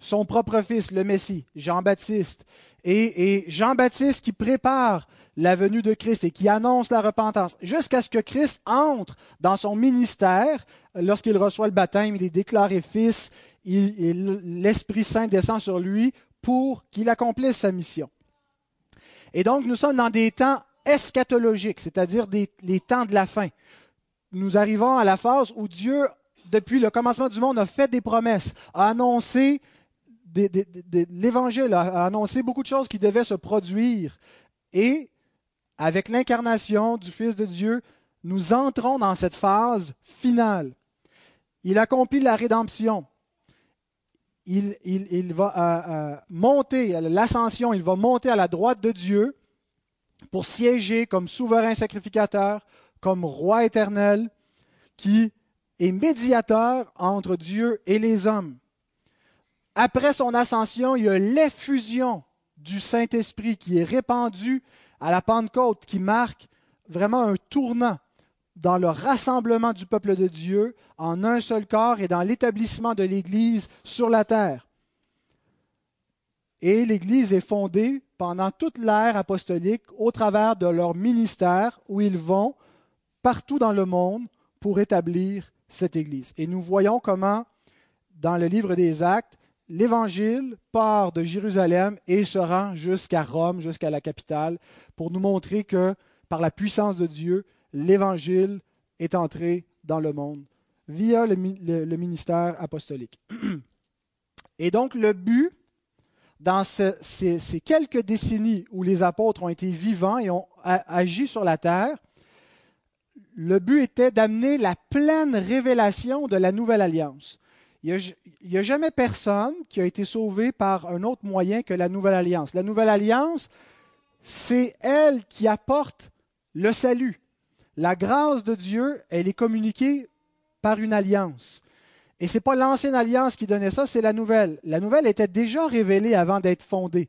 son 0.01 0.25
propre 0.25 0.63
fils, 0.63 0.91
le 0.91 1.05
Messie, 1.05 1.47
Jean-Baptiste. 1.55 2.45
Et, 2.83 3.45
Jean-Baptiste 3.47 4.25
qui 4.25 4.33
prépare 4.33 5.07
la 5.37 5.55
venue 5.55 5.81
de 5.81 5.95
Christ 5.95 6.25
et 6.25 6.33
qui 6.33 6.49
annonce 6.49 6.91
la 6.91 7.01
repentance, 7.01 7.57
jusqu'à 7.63 8.03
ce 8.03 8.11
que 8.11 8.19
Christ 8.19 8.63
entre 8.67 9.17
dans 9.41 9.57
son 9.57 9.77
ministère. 9.77 10.67
Lorsqu'il 10.97 11.39
reçoit 11.39 11.67
le 11.67 11.73
baptême, 11.73 12.17
il 12.17 12.23
est 12.25 12.31
déclaré 12.31 12.81
fils, 12.81 13.31
l'Esprit 13.65 15.05
Saint 15.05 15.29
descend 15.29 15.61
sur 15.61 15.79
lui 15.79 16.13
pour 16.45 16.85
qu'il 16.91 17.09
accomplisse 17.09 17.57
sa 17.57 17.73
mission. 17.73 18.11
Et 19.33 19.43
donc, 19.43 19.65
nous 19.65 19.77
sommes 19.77 19.97
dans 19.97 20.11
des 20.11 20.31
temps 20.31 20.63
eschatologiques, 20.85 21.81
c'est-à-dire 21.81 22.27
les 22.31 22.81
temps 22.81 23.07
de 23.07 23.15
la 23.15 23.27
fin. 23.27 23.49
Nous 24.31 24.57
arrivons 24.59 24.99
à 24.99 25.05
la 25.05 25.17
phase 25.17 25.53
où 25.57 25.67
Dieu, 25.67 26.07
depuis 26.53 26.79
le 26.79 26.91
commencement 26.91 27.31
du 27.31 27.41
monde, 27.41 27.59
a 27.59 27.67
fait 27.67 27.91
des 27.91 28.03
promesses, 28.03 28.53
a 28.75 28.89
annoncé 28.91 29.63
l'Évangile, 30.35 31.73
a 31.73 32.05
annoncé 32.05 32.43
beaucoup 32.43 32.63
de 32.63 32.69
choses 32.69 32.89
qui 32.89 32.99
devaient 32.99 33.25
se 33.25 33.35
produire. 33.35 34.19
Et 34.73 35.09
avec 35.79 36.09
l'incarnation 36.09 36.99
du 36.99 37.11
Fils 37.11 37.35
de 37.35 37.47
Dieu, 37.47 37.81
nous 38.23 38.53
entrons 38.53 38.99
dans 38.99 39.15
cette 39.15 39.35
phase 39.35 39.95
finale. 40.03 40.75
Il 41.63 41.79
accomplit 41.79 42.21
la 42.21 42.37
rédemption 42.37 43.07
il, 44.47 45.33
va 45.33 45.55
euh, 45.57 45.93
euh, 45.93 46.17
monter, 46.29 47.01
l'ascension, 47.01 47.73
il 47.73 47.83
va 47.83 47.97
monter 47.97 48.29
à 48.29 48.37
la 48.37 48.49
droite 48.49 48.81
de 48.81 48.93
Dieu 48.93 49.37
pour 50.31 50.47
siéger 50.47 51.07
comme 51.07 51.29
souverain 51.29 51.75
sacrificateur, 51.75 52.67
comme 53.01 53.25
roi 53.25 53.65
éternel, 53.65 54.31
qui 54.97 55.33
est 55.79 55.93
médiateur 55.93 56.93
entre 56.97 57.37
Dieu 57.37 57.81
et 57.87 57.99
les 57.99 58.27
hommes. 58.27 58.57
Après 59.75 60.13
son 60.13 60.35
ascension, 60.35 60.95
il 60.95 61.05
y 61.05 61.09
a 61.09 61.19
l'effusion 61.19 62.23
du 62.57 62.81
Saint-Esprit 62.81 63.57
qui 63.57 63.79
est 63.79 63.85
répandue 63.85 64.63
à 65.01 65.11
la 65.11 65.21
Pentecôte, 65.21 65.85
qui 65.85 65.99
marque 65.99 66.49
vraiment 66.89 67.23
un 67.23 67.35
tournant 67.51 67.99
dans 68.57 68.79
le 68.79 68.89
rassemblement 68.89 69.73
du 69.73 69.87
peuple 69.87 70.17
de 70.17 70.29
Dieu 70.29 70.75
en 70.97 71.25
un 71.25 71.41
seul 71.41 71.67
corps 71.67 72.01
et 72.01 72.09
dans 72.09 72.23
l'établissement 72.23 72.95
de 72.95 73.03
l'Église 73.03 73.69
sur 73.83 74.09
la 74.09 74.25
terre. 74.25 74.69
Et 76.61 76.87
l'Église 76.87 77.33
est 77.33 77.47
fondée 77.47 78.03
pendant 78.17 78.51
toute 78.51 78.79
l'ère 78.79 79.17
apostolique 79.17 79.83
au 79.99 80.11
travers 80.11 80.57
de 80.57 80.67
leur 80.67 80.95
ministère 80.95 81.81
où 81.89 82.01
ils 82.01 82.17
vont 82.17 82.55
partout 83.23 83.59
dans 83.59 83.73
le 83.73 83.85
monde 83.85 84.27
pour 84.61 84.81
établir 84.81 85.53
cette 85.69 85.97
Église. 85.97 86.33
Et 86.39 86.47
nous 86.47 86.63
voyons 86.63 87.01
comment, 87.01 87.45
dans 88.15 88.39
le 88.39 88.47
livre 88.47 88.77
des 88.77 89.03
Actes, 89.03 89.37
l'Évangile 89.69 90.57
part 90.73 91.13
de 91.13 91.25
Jérusalem 91.25 91.99
et 92.07 92.25
se 92.25 92.39
rend 92.39 92.75
jusqu'à 92.75 93.23
Rome, 93.23 93.61
jusqu'à 93.61 93.91
la 93.91 94.01
capitale, 94.01 94.59
pour 94.97 95.11
nous 95.11 95.21
montrer 95.21 95.65
que, 95.65 95.95
par 96.29 96.41
la 96.41 96.51
puissance 96.51 96.97
de 96.97 97.07
Dieu, 97.07 97.45
l'Évangile 97.75 98.61
est 99.01 99.15
entré 99.15 99.67
dans 99.83 100.01
le 100.01 100.15
monde 100.15 100.45
via 100.89 101.27
le, 101.27 101.35
ministère 101.97 102.57
apostolique. 102.59 103.21
Et 104.59 104.71
donc 104.71 104.95
le 104.95 105.13
but, 105.13 105.51
dans 106.41 106.63
ces, 106.65 106.95
quelques 107.65 108.03
décennies 108.03 108.65
où 108.71 108.83
les 108.83 109.03
apôtres 109.03 109.43
ont 109.43 109.49
été 109.49 109.71
vivants 109.71 110.19
et 110.19 110.31
ont 110.31 110.47
agi 110.63 111.27
sur 111.27 111.43
la 111.43 111.59
terre, 111.59 111.97
le 113.35 113.59
but 113.59 113.83
était 113.83 114.11
d'amener 114.13 114.59
la 114.59 114.77
pleine 114.77 115.35
révélation 115.35 116.29
de 116.29 116.37
la 116.37 116.53
nouvelle 116.53 116.83
alliance. 116.83 117.41
Il 117.83 117.97
n'y 118.45 118.57
a, 118.57 118.61
a, 118.61 118.63
jamais 118.63 118.91
personne 118.91 119.55
qui 119.69 119.81
a 119.81 119.85
été 119.85 120.05
sauvé 120.05 120.53
par 120.53 120.87
un 120.87 121.03
autre 121.03 121.25
moyen 121.25 121.63
que 121.63 121.75
la 121.75 121.89
nouvelle 121.89 122.15
alliance. 122.15 122.55
La 122.55 122.63
nouvelle 122.63 122.89
alliance, 122.89 123.49
c'est 124.23 124.75
elle 124.81 125.25
qui 125.25 125.49
apporte 125.49 126.11
le 126.55 126.73
salut. 126.73 127.21
La 127.77 127.97
grâce 127.97 128.45
de 128.45 128.55
Dieu, 128.55 129.03
elle 129.11 129.29
est 129.29 129.33
communiquée 129.33 130.09
par 130.63 130.79
une 130.79 130.93
alliance. 130.93 131.63
Et 132.21 132.29
ce 132.29 132.35
n'est 132.35 132.41
pas 132.41 132.55
l'ancienne 132.55 132.95
alliance 132.95 133.37
qui 133.37 133.47
donnait 133.47 133.71
ça, 133.71 133.87
c'est 133.87 134.01
la 134.01 134.13
nouvelle. 134.13 134.59
La 134.63 134.81
nouvelle 134.81 135.07
était 135.07 135.29
déjà 135.29 135.67
révélée 135.67 136.15
avant 136.15 136.41
d'être 136.41 136.63
fondée. 136.63 137.09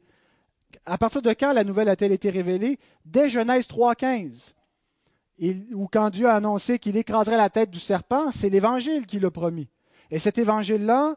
À 0.86 0.98
partir 0.98 1.22
de 1.22 1.31
quand 1.34 1.53
la 1.53 1.63
nouvelle 1.63 1.89
a-t-elle 1.89 2.12
été 2.12 2.29
révélée? 2.29 2.79
Dès 3.05 3.29
Genèse 3.29 3.67
3.15, 3.67 4.53
où 5.74 5.88
quand 5.88 6.10
Dieu 6.10 6.27
a 6.27 6.36
annoncé 6.36 6.79
qu'il 6.79 6.98
écraserait 6.98 7.38
la 7.38 7.50
tête 7.50 7.69
du 7.69 7.79
serpent, 7.79 8.31
c'est 8.31 8.50
l'Évangile 8.50 9.05
qui 9.05 9.19
l'a 9.19 9.31
promis. 9.31 9.69
Et 10.12 10.19
cet 10.19 10.38
Évangile-là, 10.38 11.15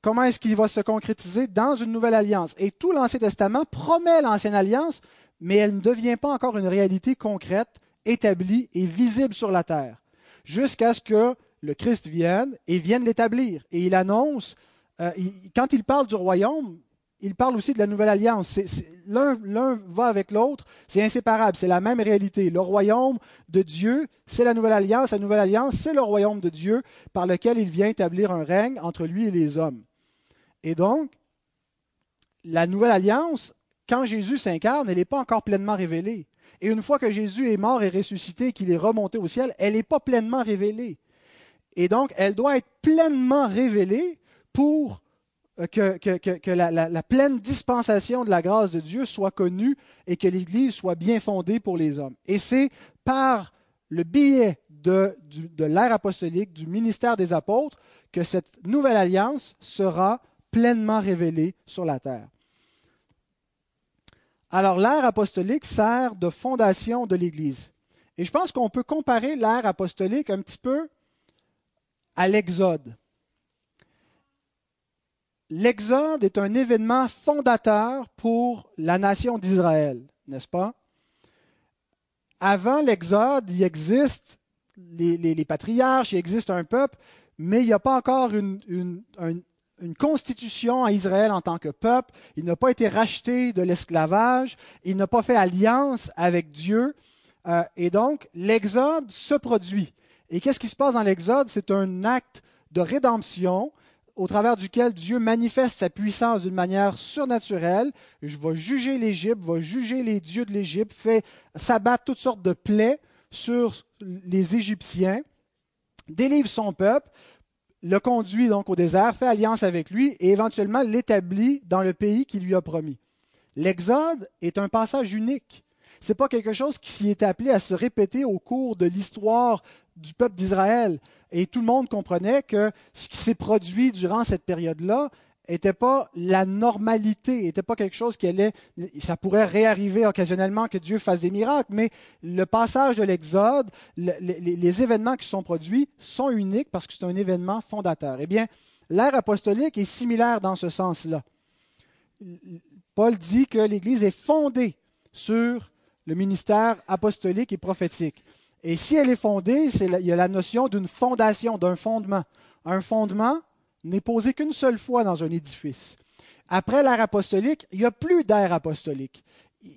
comment 0.00 0.22
est-ce 0.22 0.38
qu'il 0.38 0.56
va 0.56 0.68
se 0.68 0.80
concrétiser? 0.80 1.46
Dans 1.46 1.74
une 1.74 1.92
nouvelle 1.92 2.14
alliance 2.14 2.54
Et 2.58 2.70
tout 2.70 2.92
l'Ancien 2.92 3.20
Testament 3.20 3.64
promet 3.70 4.22
l'ancienne 4.22 4.54
alliance, 4.54 5.00
mais 5.40 5.56
elle 5.56 5.74
ne 5.74 5.80
devient 5.80 6.16
pas 6.16 6.32
encore 6.32 6.56
une 6.56 6.66
réalité 6.66 7.14
concrète 7.14 7.80
établi 8.04 8.68
et 8.74 8.86
visible 8.86 9.34
sur 9.34 9.50
la 9.50 9.64
terre, 9.64 10.02
jusqu'à 10.44 10.94
ce 10.94 11.00
que 11.00 11.34
le 11.60 11.74
Christ 11.74 12.06
vienne 12.06 12.56
et 12.66 12.78
vienne 12.78 13.04
l'établir. 13.04 13.64
Et 13.72 13.86
il 13.86 13.94
annonce, 13.94 14.54
euh, 15.00 15.10
quand 15.54 15.72
il 15.72 15.84
parle 15.84 16.06
du 16.06 16.14
royaume, 16.14 16.78
il 17.20 17.34
parle 17.34 17.56
aussi 17.56 17.72
de 17.72 17.78
la 17.78 17.86
nouvelle 17.86 18.10
alliance. 18.10 18.60
L'un 19.06 19.80
va 19.86 20.06
avec 20.06 20.30
l'autre, 20.30 20.66
c'est 20.86 21.02
inséparable, 21.02 21.56
c'est 21.56 21.66
la 21.66 21.80
même 21.80 22.00
réalité. 22.00 22.50
Le 22.50 22.60
royaume 22.60 23.18
de 23.48 23.62
Dieu, 23.62 24.08
c'est 24.26 24.44
la 24.44 24.52
nouvelle 24.52 24.74
alliance. 24.74 25.12
La 25.12 25.18
nouvelle 25.18 25.38
alliance, 25.38 25.74
c'est 25.74 25.94
le 25.94 26.02
royaume 26.02 26.40
de 26.40 26.50
Dieu 26.50 26.82
par 27.14 27.26
lequel 27.26 27.58
il 27.58 27.70
vient 27.70 27.86
établir 27.86 28.30
un 28.30 28.44
règne 28.44 28.78
entre 28.80 29.06
lui 29.06 29.26
et 29.26 29.30
les 29.30 29.56
hommes. 29.56 29.82
Et 30.62 30.74
donc, 30.74 31.12
la 32.44 32.66
nouvelle 32.66 32.90
alliance, 32.90 33.54
quand 33.88 34.04
Jésus 34.04 34.36
s'incarne, 34.36 34.90
elle 34.90 34.96
n'est 34.96 35.06
pas 35.06 35.20
encore 35.20 35.42
pleinement 35.42 35.76
révélée. 35.76 36.26
Et 36.64 36.68
une 36.68 36.80
fois 36.80 36.98
que 36.98 37.10
Jésus 37.10 37.52
est 37.52 37.58
mort 37.58 37.82
et 37.82 37.90
ressuscité, 37.90 38.50
qu'il 38.52 38.70
est 38.70 38.78
remonté 38.78 39.18
au 39.18 39.26
ciel, 39.26 39.54
elle 39.58 39.74
n'est 39.74 39.82
pas 39.82 40.00
pleinement 40.00 40.42
révélée. 40.42 40.96
Et 41.76 41.88
donc, 41.88 42.14
elle 42.16 42.34
doit 42.34 42.56
être 42.56 42.70
pleinement 42.80 43.46
révélée 43.48 44.18
pour 44.50 45.02
euh, 45.60 45.66
que, 45.66 46.50
la, 46.50 47.02
pleine 47.02 47.38
dispensation 47.38 48.24
de 48.24 48.30
la 48.30 48.40
grâce 48.40 48.70
de 48.70 48.80
Dieu 48.80 49.04
soit 49.04 49.30
connue 49.30 49.76
et 50.06 50.16
que 50.16 50.26
l'Église 50.26 50.72
soit 50.72 50.94
bien 50.94 51.20
fondée 51.20 51.60
pour 51.60 51.76
les 51.76 51.98
hommes. 51.98 52.14
Et 52.24 52.38
c'est 52.38 52.70
par 53.04 53.52
le 53.90 54.02
biais 54.02 54.58
de, 54.70 55.18
de 55.28 55.64
l'ère 55.66 55.92
apostolique, 55.92 56.54
du 56.54 56.66
ministère 56.66 57.18
des 57.18 57.34
apôtres, 57.34 57.78
que 58.10 58.22
cette 58.22 58.66
nouvelle 58.66 58.96
alliance 58.96 59.54
sera 59.60 60.22
pleinement 60.50 61.00
révélée 61.00 61.56
sur 61.66 61.84
la 61.84 62.00
terre. 62.00 62.28
Alors 64.54 64.78
l'ère 64.78 65.04
apostolique 65.04 65.64
sert 65.64 66.14
de 66.14 66.30
fondation 66.30 67.08
de 67.08 67.16
l'Église. 67.16 67.72
Et 68.16 68.24
je 68.24 68.30
pense 68.30 68.52
qu'on 68.52 68.70
peut 68.70 68.84
comparer 68.84 69.34
l'ère 69.34 69.66
apostolique 69.66 70.30
un 70.30 70.40
petit 70.42 70.58
peu 70.58 70.88
à 72.14 72.28
l'Exode. 72.28 72.96
L'Exode 75.50 76.22
est 76.22 76.38
un 76.38 76.54
événement 76.54 77.08
fondateur 77.08 78.08
pour 78.10 78.70
la 78.78 78.96
nation 78.96 79.38
d'Israël, 79.38 80.06
n'est-ce 80.28 80.46
pas? 80.46 80.72
Avant 82.38 82.80
l'Exode, 82.80 83.50
il 83.50 83.64
existe 83.64 84.38
les, 84.76 85.44
patriarches, 85.44 86.12
il 86.12 86.18
existe 86.18 86.50
un 86.50 86.62
peuple, 86.62 86.96
mais 87.38 87.62
il 87.62 87.66
n'y 87.66 87.72
a 87.72 87.80
pas 87.80 87.96
encore 87.96 88.32
une, 88.32 89.02
constitution 89.98 90.84
à 90.84 90.92
Israël 90.92 91.32
en 91.32 91.40
tant 91.40 91.58
que 91.58 91.68
peuple, 91.68 92.12
il 92.36 92.44
n'a 92.44 92.56
pas 92.56 92.70
été 92.70 92.88
racheté 92.88 93.52
de 93.52 93.62
l'esclavage, 93.62 94.56
il 94.84 94.96
n'a 94.96 95.06
pas 95.06 95.22
fait 95.22 95.36
alliance 95.36 96.10
avec 96.16 96.50
Dieu, 96.52 96.94
euh, 97.46 97.62
et 97.76 97.90
donc 97.90 98.28
l'Exode 98.34 99.10
se 99.10 99.34
produit. 99.34 99.92
Et 100.30 100.40
qu'est-ce 100.40 100.58
qui 100.58 100.68
se 100.68 100.76
passe 100.76 100.94
dans 100.94 101.02
l'Exode? 101.02 101.48
C'est 101.48 101.70
un 101.70 102.04
acte 102.04 102.42
de 102.70 102.80
rédemption 102.80 103.72
au 104.16 104.26
travers 104.26 104.56
duquel 104.56 104.92
Dieu 104.92 105.18
manifeste 105.18 105.78
sa 105.78 105.90
puissance 105.90 106.42
d'une 106.42 106.54
manière 106.54 106.96
surnaturelle. 106.96 107.90
Je 108.22 108.36
vais 108.36 108.54
juger 108.54 108.96
l'Égypte, 108.96 109.42
va 109.42 109.60
juger 109.60 110.02
les 110.02 110.20
dieux 110.20 110.44
de 110.44 110.52
l'Égypte, 110.52 110.92
fait 110.92 111.24
s'abattre 111.56 112.04
toutes 112.04 112.18
sortes 112.18 112.42
de 112.42 112.52
plaies 112.52 113.00
sur 113.30 113.84
les 114.00 114.54
Égyptiens, 114.54 115.20
délivre 116.08 116.48
son 116.48 116.72
peuple, 116.72 117.10
le 117.84 118.00
conduit 118.00 118.48
donc 118.48 118.70
au 118.70 118.76
désert, 118.76 119.14
fait 119.14 119.26
alliance 119.26 119.62
avec 119.62 119.90
lui 119.90 120.16
et 120.18 120.30
éventuellement 120.30 120.80
l'établit 120.80 121.62
dans 121.66 121.82
le 121.82 121.92
pays 121.92 122.24
qu'il 122.24 122.42
lui 122.42 122.54
a 122.54 122.62
promis. 122.62 122.96
L'Exode 123.56 124.26
est 124.40 124.56
un 124.56 124.70
passage 124.70 125.12
unique. 125.12 125.64
Ce 126.00 126.10
n'est 126.10 126.16
pas 126.16 126.28
quelque 126.28 126.54
chose 126.54 126.78
qui 126.78 126.90
s'y 126.90 127.10
est 127.10 127.22
appelé 127.22 127.50
à 127.50 127.60
se 127.60 127.74
répéter 127.74 128.24
au 128.24 128.38
cours 128.38 128.76
de 128.76 128.86
l'histoire 128.86 129.62
du 129.96 130.14
peuple 130.14 130.34
d'Israël. 130.34 130.98
Et 131.30 131.46
tout 131.46 131.60
le 131.60 131.66
monde 131.66 131.90
comprenait 131.90 132.42
que 132.42 132.72
ce 132.94 133.06
qui 133.06 133.18
s'est 133.18 133.34
produit 133.34 133.92
durant 133.92 134.24
cette 134.24 134.44
période-là 134.44 135.10
n'était 135.48 135.72
pas 135.72 136.10
la 136.14 136.46
normalité, 136.46 137.42
n'était 137.42 137.62
pas 137.62 137.76
quelque 137.76 137.96
chose 137.96 138.16
qui 138.16 138.26
allait, 138.26 138.52
ça 138.98 139.16
pourrait 139.16 139.44
réarriver 139.44 140.06
occasionnellement 140.06 140.68
que 140.68 140.78
Dieu 140.78 140.98
fasse 140.98 141.20
des 141.20 141.30
miracles, 141.30 141.72
mais 141.72 141.90
le 142.22 142.44
passage 142.46 142.96
de 142.96 143.02
l'Exode, 143.02 143.70
les, 143.96 144.82
événements 144.82 145.16
qui 145.16 145.28
sont 145.28 145.42
produits 145.42 145.88
sont 145.98 146.30
uniques 146.30 146.70
parce 146.70 146.86
que 146.86 146.94
c'est 146.94 147.04
un 147.04 147.14
événement 147.16 147.60
fondateur. 147.60 148.18
Eh 148.20 148.26
bien, 148.26 148.46
l'ère 148.88 149.14
apostolique 149.14 149.76
est 149.78 149.84
similaire 149.84 150.40
dans 150.40 150.56
ce 150.56 150.70
sens-là. 150.70 151.22
Paul 152.94 153.18
dit 153.18 153.46
que 153.46 153.58
l'Église 153.58 154.02
est 154.02 154.16
fondée 154.16 154.76
sur 155.12 155.70
le 156.06 156.14
ministère 156.14 156.76
apostolique 156.86 157.52
et 157.52 157.58
prophétique. 157.58 158.24
Et 158.62 158.76
si 158.76 158.96
elle 158.96 159.10
est 159.10 159.16
fondée, 159.16 159.68
il 159.80 160.06
y 160.06 160.12
a 160.12 160.16
la 160.16 160.28
notion 160.28 160.68
d'une 160.68 160.88
fondation, 160.88 161.58
d'un 161.58 161.76
fondement. 161.76 162.24
Un 162.64 162.80
fondement 162.80 163.40
n'est 163.84 164.00
posé 164.00 164.34
qu'une 164.34 164.52
seule 164.52 164.78
fois 164.78 165.04
dans 165.04 165.22
un 165.22 165.30
édifice. 165.30 165.96
Après 166.48 166.82
l'ère 166.82 167.00
apostolique, 167.00 167.66
il 167.72 167.80
n'y 167.80 167.84
a 167.84 167.90
plus 167.90 168.24
d'ère 168.24 168.52
apostolique. 168.52 169.24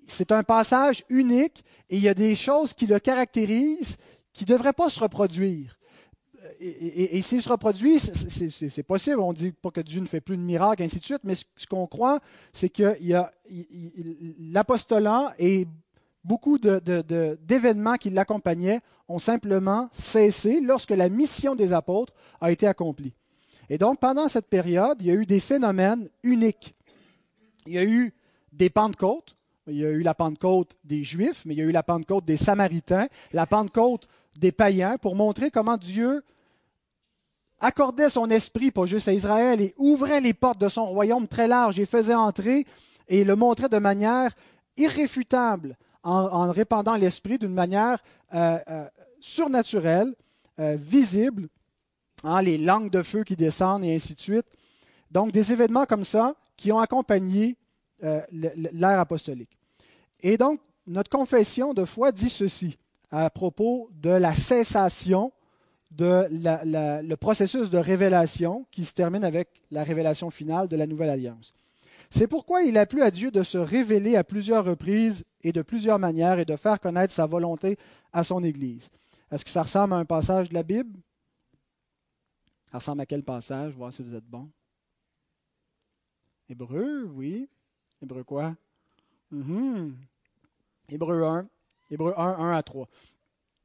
C'est 0.08 0.32
un 0.32 0.44
passage 0.44 1.04
unique 1.10 1.64
et 1.90 1.98
il 1.98 2.04
y 2.04 2.10
a 2.10 2.14
des 2.14 2.36
choses 2.36 2.74
qui 2.74 2.88
le 2.88 3.00
caractérisent 3.00 3.98
qui 4.34 4.44
ne 4.44 4.50
devraient 4.50 4.74
pas 4.74 4.90
se 4.90 5.00
reproduire. 5.00 5.78
Et, 6.60 7.22
s'il 7.22 7.42
se 7.42 7.50
reproduit, 7.50 8.00
c'est 8.00 8.84
possible. 8.84 9.20
On 9.20 9.32
ne 9.32 9.38
dit 9.38 9.52
pas 9.52 9.72
que 9.72 9.82
Dieu 9.82 10.02
ne 10.02 10.06
fait 10.06 10.22
plus 10.22 10.38
de 10.38 10.42
miracles, 10.42 10.84
ainsi 10.84 11.00
de 11.00 11.04
suite, 11.04 11.22
mais 11.24 11.36
ce, 11.36 11.68
qu'on 11.68 11.88
croit, 11.88 12.20
c'est 12.54 12.70
que 12.70 12.96
l'apostolat 14.40 15.34
et 15.40 15.68
beaucoup 16.24 16.58
d'événements 16.58 17.96
qui 17.96 18.10
l'accompagnaient 18.10 18.82
ont 19.08 19.20
simplement 19.20 19.90
cessé 19.94 20.62
lorsque 20.62 20.92
la 20.92 21.10
mission 21.10 21.56
des 21.56 21.74
apôtres 21.74 22.14
a 22.42 22.52
été 22.52 22.68
accomplie. 22.68 23.14
Et 23.70 23.78
donc, 23.78 24.00
pendant 24.00 24.28
cette 24.28 24.48
période, 24.48 24.98
il 25.02 25.08
y 25.08 25.12
a 25.12 25.16
eu 25.16 25.26
des 25.26 25.40
phénomènes 25.40 26.10
uniques. 26.24 26.76
Il 27.66 27.74
y 27.74 27.78
a 27.78 27.84
eu 27.84 28.14
des 28.54 28.70
Pentecôtes. 28.70 29.36
Il 29.68 29.76
y 29.76 29.86
a 29.86 29.90
eu 29.90 30.02
la 30.02 30.14
Pentecôte 30.14 30.78
des 30.86 31.04
Juifs, 31.04 31.44
mais 31.46 31.54
il 31.54 31.58
y 31.58 31.62
a 31.62 31.66
eu 31.66 31.72
la 31.72 31.84
Pentecôte 31.84 32.24
des 32.24 32.38
Samaritains, 32.38 33.08
la 33.34 33.46
Pentecôte 33.46 34.08
des 34.40 34.54
païens, 34.54 34.98
pour 34.98 35.16
montrer 35.16 35.52
comment 35.52 35.76
Dieu 35.76 36.24
accordait 37.60 38.10
son 38.10 38.30
esprit, 38.30 38.72
pas 38.72 38.86
juste 38.86 39.10
à 39.10 39.14
Israël, 39.14 39.60
et 39.60 39.74
ouvrait 39.78 40.22
les 40.22 40.34
portes 40.34 40.62
de 40.62 40.70
son 40.70 40.86
royaume 40.86 41.28
très 41.28 41.48
large 41.48 41.80
et 41.80 41.86
faisait 41.86 42.16
entrer 42.16 42.66
et 43.10 43.24
le 43.24 43.36
montrait 43.36 43.70
de 43.70 43.78
manière 43.78 44.32
irréfutable 44.78 45.76
en, 46.04 46.52
répandant 46.52 46.96
l'esprit 46.96 47.38
d'une 47.38 47.54
manière 47.54 48.02
euh, 48.34 48.58
euh, 48.70 48.88
surnaturelle, 49.20 50.14
euh, 50.60 50.78
visible, 50.80 51.50
Hein, 52.24 52.42
les 52.42 52.58
langues 52.58 52.90
de 52.90 53.04
feu 53.04 53.24
qui 53.24 53.36
descendent 53.36 53.84
et 53.84 53.96
ainsi 53.96 54.16
de 54.16 54.20
suite. 54.20 54.46
Donc 55.12 55.32
des 55.32 55.52
événements 55.52 55.86
comme 55.86 56.04
ça 56.04 56.36
qui 56.56 56.72
ont 56.72 56.80
accompagné 56.80 57.56
euh, 58.04 58.22
l'ère 58.32 59.00
apostolique. 59.00 59.58
Et 60.22 60.38
donc 60.38 60.60
notre 60.88 61.10
confession 61.10 61.74
de 61.74 61.86
foi 61.86 62.12
dit 62.12 62.30
ceci 62.30 62.78
à 63.12 63.30
propos 63.30 63.90
de 64.02 64.10
la 64.10 64.34
cessation 64.34 65.32
de 65.92 66.28
le 66.30 67.16
processus 67.16 67.70
de 67.70 67.78
révélation 67.78 68.66
qui 68.72 68.84
se 68.84 68.94
termine 68.94 69.24
avec 69.24 69.50
la 69.72 69.84
révélation 69.84 70.30
finale 70.30 70.68
de 70.68 70.76
la 70.76 70.86
nouvelle 70.88 71.10
alliance. 71.10 71.54
C'est 72.10 72.28
pourquoi 72.28 72.64
il 72.64 72.78
a 72.78 72.86
plu 72.86 73.02
à 73.02 73.12
Dieu 73.12 73.32
de 73.32 73.44
se 73.44 73.58
révéler 73.58 74.16
à 74.16 74.24
plusieurs 74.24 74.66
reprises 74.66 75.24
et 75.44 75.52
de 75.52 75.62
plusieurs 75.62 76.00
manières 76.00 76.40
et 76.40 76.46
de 76.46 76.56
faire 76.56 76.80
connaître 76.80 77.14
sa 77.14 77.26
volonté 77.26 77.78
à 78.12 78.24
son 78.24 78.44
Église. 78.44 78.90
Est-ce 79.32 79.46
que 79.46 79.52
ça 79.52 79.64
ressemble 79.64 79.94
à 79.94 79.98
un 79.98 80.06
passage 80.06 80.50
de 80.50 80.54
la 80.54 80.64
Bible? 80.64 81.00
Ça 82.72 82.80
ressemble 82.80 83.02
à 83.02 83.06
quel 83.06 83.24
passage? 83.24 83.74
Voir 83.74 83.94
si 83.94 84.04
vous 84.04 84.16
êtes 84.16 84.26
bon. 84.26 84.50
Hébreu, 86.50 87.10
oui. 87.14 87.48
Hébreu 88.02 88.24
quoi? 88.24 88.56
Mm 89.32 89.92
Hébreu 90.90 91.24
1. 91.24 91.48
Hébreu 91.92 92.14
1, 92.18 92.24
1 92.24 92.52
à 92.54 92.64
3. 92.64 92.88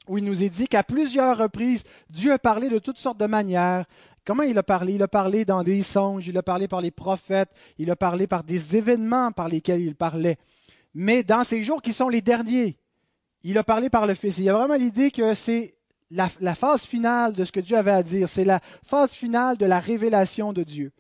Où 0.09 0.19
il 0.19 0.25
nous 0.25 0.43
est 0.43 0.49
dit 0.49 0.67
qu'à 0.67 0.83
plusieurs 0.83 1.39
reprises, 1.39 1.85
Dieu 2.11 2.33
a 2.33 2.39
parlé 2.39 2.69
de 2.69 2.79
toutes 2.79 2.99
sortes 2.99 3.19
de 3.19 3.27
manières. 3.27 3.87
Comment 4.25 4.43
il 4.43 4.59
a 4.59 4.63
parlé? 4.63 4.95
Il 4.95 5.03
a 5.03 5.09
parlé 5.09 5.45
dans 5.45 5.63
des 5.63 5.83
songes, 5.83 6.27
il 6.27 6.37
a 6.39 6.43
parlé 6.43 6.67
par 6.67 6.81
les 6.81 6.91
prophètes, 6.91 7.51
il 7.79 7.91
a 7.91 7.97
parlé 7.97 8.27
par 8.27 8.43
des 8.43 8.77
événements 8.77 9.33
par 9.33 9.49
lesquels 9.49 9.81
il 9.81 9.95
parlait. 9.95 10.39
Mais 10.95 11.23
dans 11.23 11.45
ces 11.45 11.63
jours 11.63 11.83
qui 11.83 11.93
sont 11.93 12.09
les 12.09 12.23
derniers, 12.23 12.79
il 13.43 13.59
a 13.59 13.65
parlé 13.65 13.91
par 13.91 14.07
le 14.07 14.15
Fils. 14.15 14.39
Il 14.39 14.45
y 14.45 14.49
a 14.49 14.55
vraiment 14.55 14.75
l'idée 14.75 15.11
que 15.11 15.35
c'est 15.35 15.77
la, 16.13 16.55
phase 16.55 16.85
finale 16.85 17.33
de 17.33 17.45
ce 17.45 17.53
que 17.53 17.61
Dieu 17.61 17.77
avait 17.77 17.91
à 17.91 18.03
dire. 18.03 18.29
C'est 18.29 18.45
la 18.45 18.61
phase 18.85 19.13
finale 19.13 19.57
de 19.57 19.67
la 19.67 19.81
révélation 19.81 20.53
de 20.53 20.63
Dieu. 20.63 20.93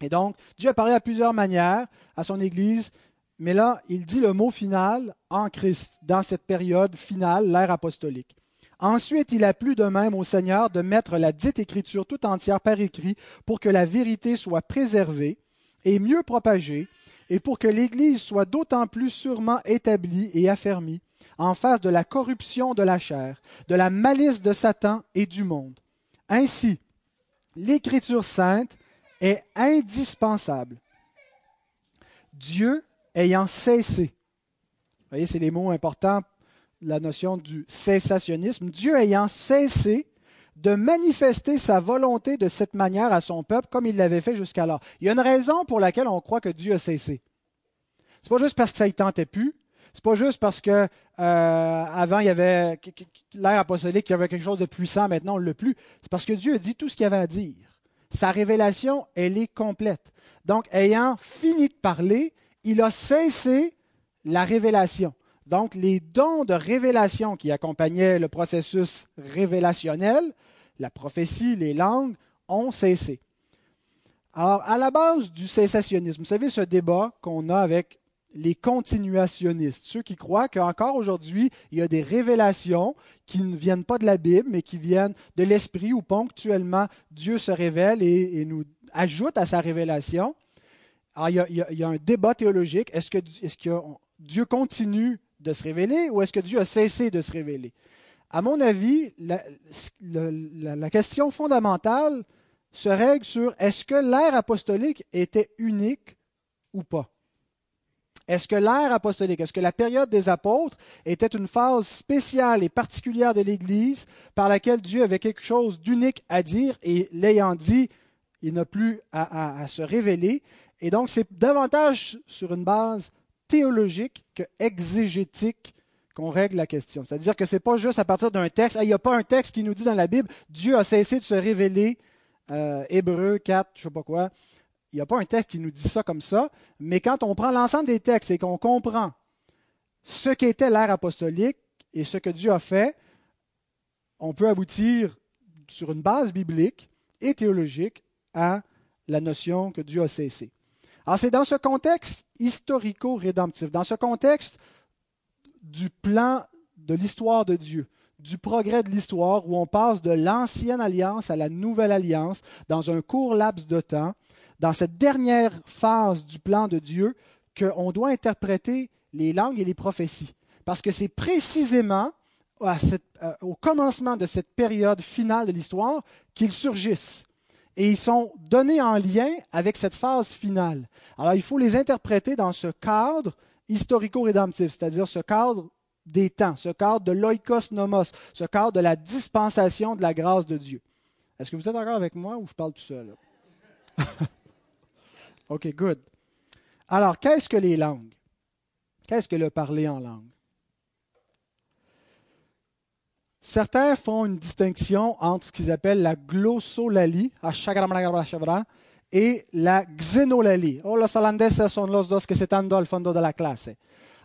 Et 0.00 0.08
donc, 0.08 0.36
Dieu 0.58 0.70
a 0.70 0.74
parlé 0.74 0.92
à 0.92 1.00
plusieurs 1.00 1.32
manières 1.32 1.86
à 2.16 2.24
son 2.24 2.40
Église, 2.40 2.90
mais 3.38 3.54
là, 3.54 3.80
il 3.88 4.04
dit 4.04 4.20
le 4.20 4.32
mot 4.32 4.50
final 4.50 5.14
en 5.30 5.48
Christ, 5.48 5.92
dans 6.02 6.22
cette 6.22 6.46
période 6.46 6.96
finale, 6.96 7.50
l'ère 7.50 7.70
apostolique. 7.70 8.36
Ensuite, 8.80 9.32
il 9.32 9.44
a 9.44 9.54
plu 9.54 9.76
de 9.76 9.84
même 9.84 10.14
au 10.14 10.24
Seigneur 10.24 10.68
de 10.68 10.82
mettre 10.82 11.16
la 11.16 11.32
dite 11.32 11.58
écriture 11.58 12.06
tout 12.06 12.26
entière 12.26 12.60
par 12.60 12.80
écrit 12.80 13.16
pour 13.46 13.60
que 13.60 13.68
la 13.68 13.84
vérité 13.84 14.36
soit 14.36 14.62
préservée 14.62 15.38
et 15.84 15.98
mieux 15.98 16.22
propagée, 16.22 16.88
et 17.30 17.40
pour 17.40 17.58
que 17.58 17.68
l'Église 17.68 18.20
soit 18.20 18.44
d'autant 18.44 18.86
plus 18.86 19.10
sûrement 19.10 19.60
établie 19.64 20.30
et 20.34 20.48
affermie 20.48 21.00
en 21.38 21.54
face 21.54 21.80
de 21.80 21.88
la 21.88 22.04
corruption 22.04 22.74
de 22.74 22.82
la 22.82 22.98
chair, 22.98 23.40
de 23.68 23.74
la 23.74 23.90
malice 23.90 24.42
de 24.42 24.52
Satan 24.52 25.02
et 25.14 25.26
du 25.26 25.44
monde. 25.44 25.80
Ainsi, 26.28 26.78
l'Écriture 27.56 28.24
sainte 28.24 28.76
est 29.20 29.42
indispensable. 29.54 30.76
Dieu 32.32 32.84
ayant 33.14 33.46
cessé, 33.46 34.04
vous 34.04 35.10
voyez, 35.10 35.26
c'est 35.26 35.38
les 35.38 35.50
mots 35.50 35.70
importants, 35.70 36.22
la 36.82 37.00
notion 37.00 37.36
du 37.36 37.64
cessationnisme, 37.68 38.70
Dieu 38.70 38.96
ayant 38.96 39.28
cessé 39.28 40.06
de 40.56 40.74
manifester 40.74 41.58
sa 41.58 41.80
volonté 41.80 42.36
de 42.36 42.48
cette 42.48 42.74
manière 42.74 43.12
à 43.12 43.20
son 43.20 43.42
peuple 43.42 43.68
comme 43.70 43.86
il 43.86 43.96
l'avait 43.96 44.20
fait 44.20 44.36
jusqu'alors. 44.36 44.80
Il 45.00 45.06
y 45.06 45.10
a 45.10 45.12
une 45.12 45.20
raison 45.20 45.64
pour 45.64 45.80
laquelle 45.80 46.08
on 46.08 46.20
croit 46.20 46.40
que 46.40 46.48
Dieu 46.48 46.74
a 46.74 46.78
cessé. 46.78 47.22
Ce 48.22 48.28
n'est 48.32 48.38
pas 48.38 48.44
juste 48.44 48.56
parce 48.56 48.72
que 48.72 48.78
ça 48.78 48.86
ne 48.86 48.92
tentait 48.92 49.26
plus, 49.26 49.54
c'est 49.94 50.02
pas 50.02 50.16
juste 50.16 50.40
parce 50.40 50.60
que 50.60 50.70
euh, 50.70 50.88
avant 51.18 52.18
il 52.18 52.26
y 52.26 52.28
avait 52.28 52.80
l'ère 53.32 53.60
apostolique, 53.60 54.08
il 54.08 54.12
y 54.12 54.14
avait 54.14 54.28
quelque 54.28 54.42
chose 54.42 54.58
de 54.58 54.66
puissant, 54.66 55.08
maintenant 55.08 55.36
on 55.36 55.38
l'a 55.38 55.54
plus. 55.54 55.76
C'est 56.02 56.10
parce 56.10 56.24
que 56.24 56.32
Dieu 56.32 56.54
a 56.54 56.58
dit 56.58 56.74
tout 56.74 56.88
ce 56.88 56.96
qu'il 56.96 57.06
avait 57.06 57.16
à 57.16 57.28
dire. 57.28 57.54
Sa 58.10 58.32
révélation, 58.32 59.06
elle 59.14 59.38
est 59.38 59.52
complète. 59.52 60.12
Donc, 60.44 60.66
ayant 60.72 61.16
fini 61.16 61.68
de 61.68 61.74
parler, 61.74 62.34
il 62.64 62.82
a 62.82 62.90
cessé 62.90 63.74
la 64.24 64.44
révélation. 64.44 65.14
Donc, 65.46 65.74
les 65.74 66.00
dons 66.00 66.44
de 66.44 66.54
révélation 66.54 67.36
qui 67.36 67.52
accompagnaient 67.52 68.18
le 68.18 68.28
processus 68.28 69.06
révélationnel, 69.16 70.32
la 70.80 70.90
prophétie, 70.90 71.54
les 71.54 71.74
langues, 71.74 72.14
ont 72.48 72.70
cessé. 72.70 73.20
Alors, 74.32 74.62
à 74.62 74.76
la 74.76 74.90
base 74.90 75.30
du 75.30 75.46
cessationnisme, 75.46 76.22
vous 76.22 76.26
savez 76.26 76.50
ce 76.50 76.62
débat 76.62 77.12
qu'on 77.20 77.48
a 77.48 77.58
avec 77.58 78.00
les 78.34 78.54
continuationnistes, 78.54 79.84
ceux 79.86 80.02
qui 80.02 80.16
croient 80.16 80.48
qu'encore 80.48 80.96
aujourd'hui, 80.96 81.50
il 81.70 81.78
y 81.78 81.82
a 81.82 81.88
des 81.88 82.02
révélations 82.02 82.94
qui 83.26 83.42
ne 83.42 83.56
viennent 83.56 83.84
pas 83.84 83.98
de 83.98 84.04
la 84.04 84.16
Bible, 84.16 84.48
mais 84.50 84.62
qui 84.62 84.76
viennent 84.76 85.14
de 85.36 85.44
l'Esprit, 85.44 85.92
où 85.92 86.02
ponctuellement 86.02 86.86
Dieu 87.10 87.38
se 87.38 87.52
révèle 87.52 88.02
et, 88.02 88.44
nous 88.44 88.64
ajoute 88.92 89.38
à 89.38 89.46
sa 89.46 89.60
révélation. 89.60 90.34
Alors, 91.14 91.46
il 91.48 91.64
y 91.70 91.82
a, 91.82 91.88
un 91.88 91.96
débat 91.96 92.34
théologique. 92.34 92.90
Est-ce 92.92 93.10
que, 93.10 93.80
Dieu 94.18 94.44
continue 94.44 95.18
de 95.40 95.52
se 95.52 95.62
révéler 95.62 96.08
ou 96.10 96.22
est-ce 96.22 96.32
que 96.32 96.40
Dieu 96.40 96.58
a 96.58 96.64
cessé 96.64 97.10
de 97.10 97.20
se 97.20 97.32
révéler? 97.32 97.72
À 98.30 98.42
mon 98.42 98.60
avis, 98.60 99.12
la 99.20 100.90
question 100.90 101.30
fondamentale 101.30 102.24
se 102.72 102.88
règle 102.88 103.24
sur 103.24 103.54
est-ce 103.58 103.84
que 103.84 103.94
l'ère 103.94 104.34
apostolique 104.34 105.04
était 105.12 105.50
unique 105.58 106.16
ou 106.72 106.82
pas? 106.82 107.13
Est-ce 108.26 108.48
que 108.48 108.56
l'ère 108.56 108.92
apostolique, 108.92 109.40
est-ce 109.40 109.52
que 109.52 109.60
la 109.60 109.72
période 109.72 110.08
des 110.08 110.28
apôtres 110.28 110.78
était 111.04 111.26
une 111.26 111.46
phase 111.46 111.86
spéciale 111.86 112.62
et 112.62 112.70
particulière 112.70 113.34
de 113.34 113.42
l'Église 113.42 114.06
par 114.34 114.48
laquelle 114.48 114.80
Dieu 114.80 115.02
avait 115.02 115.18
quelque 115.18 115.44
chose 115.44 115.78
d'unique 115.78 116.24
à 116.30 116.42
dire 116.42 116.78
et 116.82 117.08
l'ayant 117.12 117.54
dit, 117.54 117.90
il 118.40 118.54
n'a 118.54 118.64
plus 118.64 119.00
à, 119.12 119.66
se 119.66 119.82
révéler? 119.82 120.42
Et 120.80 120.90
donc 120.90 121.10
c'est 121.10 121.26
davantage 121.32 122.18
sur 122.26 122.54
une 122.54 122.64
base 122.64 123.10
théologique 123.46 124.24
que 124.34 124.44
exégétique 124.58 125.74
qu'on 126.14 126.30
règle 126.30 126.56
la 126.56 126.66
question. 126.66 127.04
C'est-à-dire 127.04 127.36
que 127.36 127.44
ce 127.44 127.56
n'est 127.56 127.60
pas 127.60 127.76
juste 127.76 127.98
à 127.98 128.04
partir 128.04 128.30
d'un 128.30 128.48
texte. 128.48 128.78
Il 128.80 128.86
n'y 128.86 128.92
a 128.92 128.98
pas 128.98 129.16
un 129.16 129.22
texte 129.22 129.54
qui 129.54 129.64
nous 129.64 129.74
dit 129.74 129.84
dans 129.84 129.94
la 129.94 130.06
Bible, 130.06 130.28
Dieu 130.48 130.78
a 130.78 130.84
cessé 130.84 131.18
de 131.18 131.24
se 131.24 131.34
révéler, 131.34 131.98
euh, 132.50 132.84
Hébreu 132.88 133.38
4, 133.38 133.70
je 133.74 133.80
ne 133.80 133.82
sais 133.84 133.90
pas 133.92 134.02
quoi, 134.02 134.30
il 134.94 134.98
n'y 134.98 135.00
a 135.00 135.06
pas 135.06 135.18
un 135.18 135.24
texte 135.24 135.50
qui 135.50 135.58
nous 135.58 135.72
dit 135.72 135.88
ça 135.88 136.04
comme 136.04 136.20
ça, 136.20 136.52
mais 136.78 137.00
quand 137.00 137.24
on 137.24 137.34
prend 137.34 137.50
l'ensemble 137.50 137.86
des 137.86 137.98
textes 137.98 138.30
et 138.30 138.38
qu'on 138.38 138.58
comprend 138.58 139.12
ce 140.04 140.30
qu'était 140.30 140.70
l'ère 140.70 140.92
apostolique 140.92 141.56
et 141.92 142.04
ce 142.04 142.16
que 142.16 142.30
Dieu 142.30 142.52
a 142.52 142.60
fait, 142.60 142.96
on 144.20 144.32
peut 144.34 144.48
aboutir 144.48 145.16
sur 145.66 145.90
une 145.90 146.00
base 146.00 146.32
biblique 146.32 146.88
et 147.20 147.34
théologique 147.34 148.04
à 148.34 148.62
la 149.08 149.20
notion 149.20 149.72
que 149.72 149.80
Dieu 149.80 150.00
a 150.00 150.06
cessé. 150.06 150.52
Alors 151.06 151.18
c'est 151.18 151.32
dans 151.32 151.44
ce 151.44 151.56
contexte 151.56 152.24
historico-rédemptif, 152.38 153.72
dans 153.72 153.82
ce 153.82 153.94
contexte 153.94 154.58
du 155.60 155.90
plan 155.90 156.44
de 156.76 156.94
l'histoire 156.94 157.44
de 157.44 157.56
Dieu, 157.56 157.88
du 158.20 158.38
progrès 158.38 158.84
de 158.84 158.90
l'histoire 158.90 159.44
où 159.48 159.56
on 159.56 159.66
passe 159.66 160.02
de 160.02 160.12
l'ancienne 160.12 160.80
alliance 160.80 161.30
à 161.30 161.36
la 161.36 161.48
nouvelle 161.48 161.90
alliance 161.90 162.42
dans 162.68 162.92
un 162.92 163.02
court 163.02 163.34
laps 163.34 163.66
de 163.66 163.80
temps, 163.80 164.14
dans 164.60 164.72
cette 164.72 164.96
dernière 164.96 165.52
phase 165.64 166.24
du 166.24 166.38
plan 166.38 166.68
de 166.68 166.78
Dieu, 166.78 167.14
qu'on 167.58 167.92
doit 167.92 168.10
interpréter 168.10 168.90
les 169.12 169.32
langues 169.32 169.58
et 169.58 169.64
les 169.64 169.74
prophéties. 169.74 170.34
Parce 170.64 170.82
que 170.82 170.90
c'est 170.90 171.08
précisément 171.08 172.12
euh, 172.62 173.32
au 173.42 173.54
commencement 173.54 174.16
de 174.16 174.26
cette 174.26 174.50
période 174.54 175.00
finale 175.00 175.46
de 175.46 175.52
l'histoire 175.52 176.02
qu'ils 176.34 176.52
surgissent. 176.52 177.24
Et 177.76 177.90
ils 177.90 177.96
sont 177.96 178.32
donnés 178.48 178.80
en 178.80 178.96
lien 178.96 179.28
avec 179.52 179.76
cette 179.76 179.94
phase 179.94 180.28
finale. 180.28 180.88
Alors 181.18 181.34
il 181.34 181.42
faut 181.42 181.58
les 181.58 181.76
interpréter 181.76 182.36
dans 182.36 182.52
ce 182.52 182.68
cadre 182.68 183.36
historico-rédemptif, 183.68 184.72
c'est-à-dire 184.72 185.08
ce 185.08 185.18
cadre 185.18 185.68
des 186.06 186.30
temps, 186.30 186.54
ce 186.54 186.68
cadre 186.68 187.00
de 187.00 187.12
l'oikos 187.12 187.72
nomos, 187.72 188.12
ce 188.32 188.44
cadre 188.44 188.72
de 188.72 188.80
la 188.80 188.94
dispensation 188.94 189.96
de 189.96 190.02
la 190.02 190.14
grâce 190.14 190.46
de 190.46 190.56
Dieu. 190.56 190.80
Est-ce 191.38 191.50
que 191.50 191.56
vous 191.56 191.68
êtes 191.68 191.74
d'accord 191.74 191.96
avec 191.96 192.14
moi 192.14 192.36
ou 192.36 192.46
je 192.46 192.54
parle 192.54 192.72
tout 192.72 192.82
seul? 192.82 193.14
OK, 195.48 195.74
good. 195.74 195.98
Alors, 196.88 197.18
qu'est-ce 197.18 197.48
que 197.48 197.56
les 197.56 197.76
langues? 197.76 198.14
Qu'est-ce 199.06 199.28
que 199.28 199.36
le 199.36 199.50
parler 199.50 199.88
en 199.88 199.98
langue? 199.98 200.30
Certains 203.40 203.94
font 203.94 204.24
une 204.24 204.38
distinction 204.38 205.22
entre 205.22 205.48
ce 205.48 205.52
qu'ils 205.52 205.70
appellent 205.70 206.00
la 206.00 206.16
glossolalie 206.16 207.30
et 209.12 209.46
la 209.52 209.84
xénolalie. 209.84 210.80
Oh, 210.82 210.96
los 210.96 211.14
holandeses 211.14 211.68
son 211.68 211.86
los 211.86 212.08
dos 212.08 212.26
que 212.26 212.34
se 212.34 212.46
al 212.50 212.86
fondo 212.86 213.12
de 213.12 213.20
la 213.20 213.34
clase. 213.34 213.76